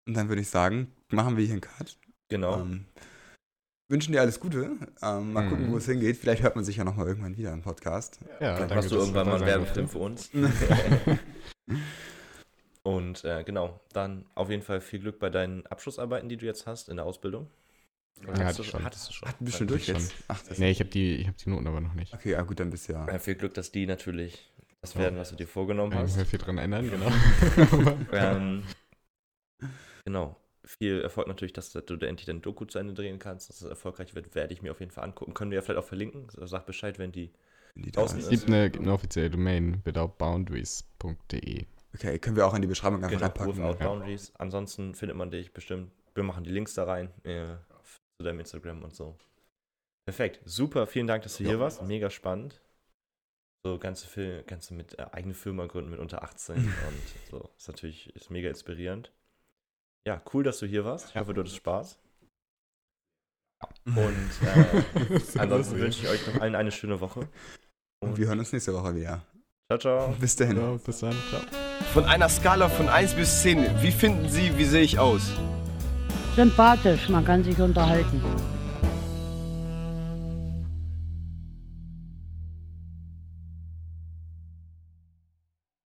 und 0.08 0.14
dann 0.14 0.30
würde 0.30 0.42
ich 0.42 0.50
sagen, 0.50 0.92
machen 1.10 1.36
wir 1.36 1.44
hier 1.44 1.54
einen 1.54 1.62
Cut. 1.62 1.98
Genau. 2.30 2.62
Ähm, 2.62 2.86
wünschen 3.90 4.14
dir 4.14 4.22
alles 4.22 4.40
Gute. 4.40 4.78
Ähm, 5.02 5.34
mal 5.34 5.50
gucken, 5.50 5.68
Mhm. 5.68 5.72
wo 5.74 5.78
es 5.78 5.86
hingeht. 5.86 6.16
Vielleicht 6.18 6.42
hört 6.44 6.56
man 6.56 6.64
sich 6.64 6.78
ja 6.78 6.86
nochmal 6.86 7.08
irgendwann 7.08 7.36
wieder 7.38 7.52
im 7.54 7.62
Podcast. 7.62 8.20
Ja, 8.40 8.58
Dann 8.60 8.70
machst 8.70 8.92
du 8.92 8.96
irgendwann 8.96 9.28
mal 9.28 9.42
Werbefilm 9.42 9.90
für 9.90 10.00
uns. 10.00 10.30
Und 12.88 13.26
äh, 13.26 13.44
genau, 13.44 13.82
dann 13.92 14.26
auf 14.34 14.50
jeden 14.50 14.64
Fall 14.64 14.80
viel 14.80 15.00
Glück 15.00 15.20
bei 15.20 15.30
deinen 15.30 15.66
Abschlussarbeiten, 15.68 16.30
die 16.30 16.38
du 16.38 16.46
jetzt 16.46 16.66
hast 16.66 16.88
in 16.88 16.96
der 16.96 17.06
Ausbildung. 17.06 17.48
Ja, 18.26 18.28
hattest, 18.30 18.46
hatte 18.46 18.58
du, 18.58 18.64
ich 18.64 18.70
schon. 18.70 18.84
hattest 18.84 19.10
du 19.10 19.14
schon. 19.14 19.28
Hat 19.30 19.42
ein 19.42 19.46
bisschen 19.46 19.68
Hatte 19.68 19.74
durch 19.74 19.82
ich 19.84 19.88
jetzt. 19.90 20.14
Ach, 20.30 20.42
das 20.48 20.58
Nee, 20.58 20.72
ich 20.72 20.80
habe 20.80 20.90
die, 20.90 21.16
ich 21.18 21.28
hab 21.28 21.38
die 21.38 21.50
Noten 21.50 21.68
aber 21.68 21.82
noch 21.82 21.94
nicht. 21.94 22.14
Okay, 22.14 22.32
ja 22.32 22.42
gut, 22.44 22.60
dann 22.62 22.70
bist 22.70 22.88
du 22.88 22.94
ja. 22.94 23.06
Ja, 23.12 23.20
viel 23.20 23.36
Glück, 23.36 23.54
dass 23.56 23.72
die 23.74 23.86
natürlich 23.86 24.50
das 24.82 24.94
Ja. 24.94 25.02
werden, 25.02 25.20
was 25.20 25.32
du 25.32 25.36
dir 25.36 25.48
vorgenommen 25.48 25.92
Ich 25.92 26.00
muss 26.00 26.12
hast. 26.12 26.18
mir 26.18 26.26
viel 26.26 26.40
dran 26.40 26.58
ändern, 26.58 26.90
genau. 26.90 27.12
Ähm, 28.14 28.64
genau. 30.06 30.38
Viel 30.64 31.02
Erfolg 31.02 31.28
natürlich, 31.28 31.54
dass 31.54 31.72
du 31.72 31.82
da 31.82 32.08
endlich 32.08 32.26
dein 32.26 32.42
Doku 32.42 32.66
zu 32.66 32.80
Ende 32.80 32.94
drehen 32.94 33.20
kannst, 33.20 33.50
dass 33.50 33.62
es 33.62 33.70
erfolgreich 33.70 34.16
wird, 34.16 34.34
werde 34.36 34.54
ich 34.54 34.62
mir 34.62 34.72
auf 34.72 34.80
jeden 34.80 34.92
Fall 34.92 35.04
angucken. 35.04 35.34
Können 35.34 35.52
wir 35.52 35.58
ja 35.58 35.62
vielleicht 35.62 35.80
auch 35.80 35.88
verlinken. 35.88 36.28
Sag 36.46 36.66
Bescheid, 36.66 37.00
wenn 37.00 37.12
die 37.12 37.32
wenn 37.76 37.84
die 37.84 37.92
Draußen 37.92 38.20
ist. 38.20 38.26
es 38.26 38.32
gibt 38.32 38.48
eine, 38.48 38.70
gibt 38.70 38.84
eine 38.84 38.94
offizielle 38.94 39.30
Domain 39.30 39.82
withoutboundaries.de. 39.86 41.66
Okay, 41.94 42.20
können 42.20 42.36
wir 42.36 42.46
auch 42.46 42.54
in 42.54 42.62
die 42.62 42.68
Beschreibung 42.68 42.98
einfach 43.04 43.10
Genau, 43.10 43.26
reinpacken. 43.26 43.54
Without 43.58 43.80
Ja. 43.84 43.88
Boundaries. 43.90 44.32
Ansonsten 44.36 44.94
findet 44.94 45.18
man 45.18 45.32
dich 45.32 45.54
bestimmt. 45.54 45.92
Wir 46.16 46.24
machen 46.24 46.44
die 46.44 46.52
Links 46.52 46.74
da 46.74 46.84
rein 46.84 47.12
äh, 47.24 47.56
zu 48.20 48.24
deinem 48.26 48.40
Instagram 48.40 48.84
und 48.84 48.96
so. 48.96 49.18
Perfekt, 50.06 50.42
super, 50.46 50.88
vielen 50.88 51.08
Dank, 51.08 51.24
dass 51.24 51.38
du 51.38 51.44
Ja. 51.44 51.50
hier 51.50 51.60
warst. 51.60 51.82
Mega 51.84 52.10
spannend. 52.10 52.62
So 53.66 53.78
ganze, 53.80 54.08
Fil 54.08 54.44
ganze 54.44 54.74
mit 54.74 54.98
äh, 55.00 55.06
eigene 55.12 55.34
Firma 55.34 55.66
gründen 55.66 55.90
mit 55.92 56.00
unter 56.00 56.24
18 56.24 56.56
und 56.58 57.30
so. 57.32 57.50
Ist 57.58 57.68
natürlich 57.68 58.16
ist 58.16 58.30
mega 58.30 58.50
inspirierend. 58.50 59.12
Ja, 60.08 60.22
cool, 60.34 60.44
dass 60.44 60.60
du 60.60 60.66
hier 60.66 60.86
warst. 60.86 61.10
Ich 61.10 61.16
Ja. 61.16 61.22
hoffe, 61.22 61.34
du 61.34 61.42
hattest 61.42 61.58
Spaß. 61.58 62.00
Und 63.86 63.96
äh, 64.44 65.40
ansonsten 65.40 65.78
wünsche 65.80 66.04
ich 66.04 66.10
euch 66.10 66.28
noch 66.34 66.42
allen 66.42 66.56
eine 66.56 66.72
schöne 66.72 67.00
Woche. 67.02 67.28
Und 68.00 68.18
wir 68.18 68.28
hören 68.28 68.40
uns 68.40 68.54
nächste 68.54 68.74
Woche 68.74 68.96
wieder. 68.96 69.26
Ciao, 69.70 69.80
ciao. 69.80 70.16
Bis 70.20 70.36
dahin. 70.36 70.58
Ja, 70.58 70.74
bis 70.78 71.00
dann. 71.00 71.16
Ciao. 71.30 71.67
Von 71.94 72.06
einer 72.06 72.30
Skala 72.30 72.70
von 72.70 72.90
1 72.90 73.14
bis 73.14 73.42
10, 73.42 73.66
wie 73.82 73.92
finden 73.92 74.30
Sie, 74.30 74.52
wie 74.58 74.66
sehe 74.66 74.82
ich 74.82 75.00
aus? 75.00 75.22
Sympathisch, 76.36 77.10
man 77.10 77.26
kann 77.26 77.44
sich 77.44 77.60
unterhalten. 77.60 78.22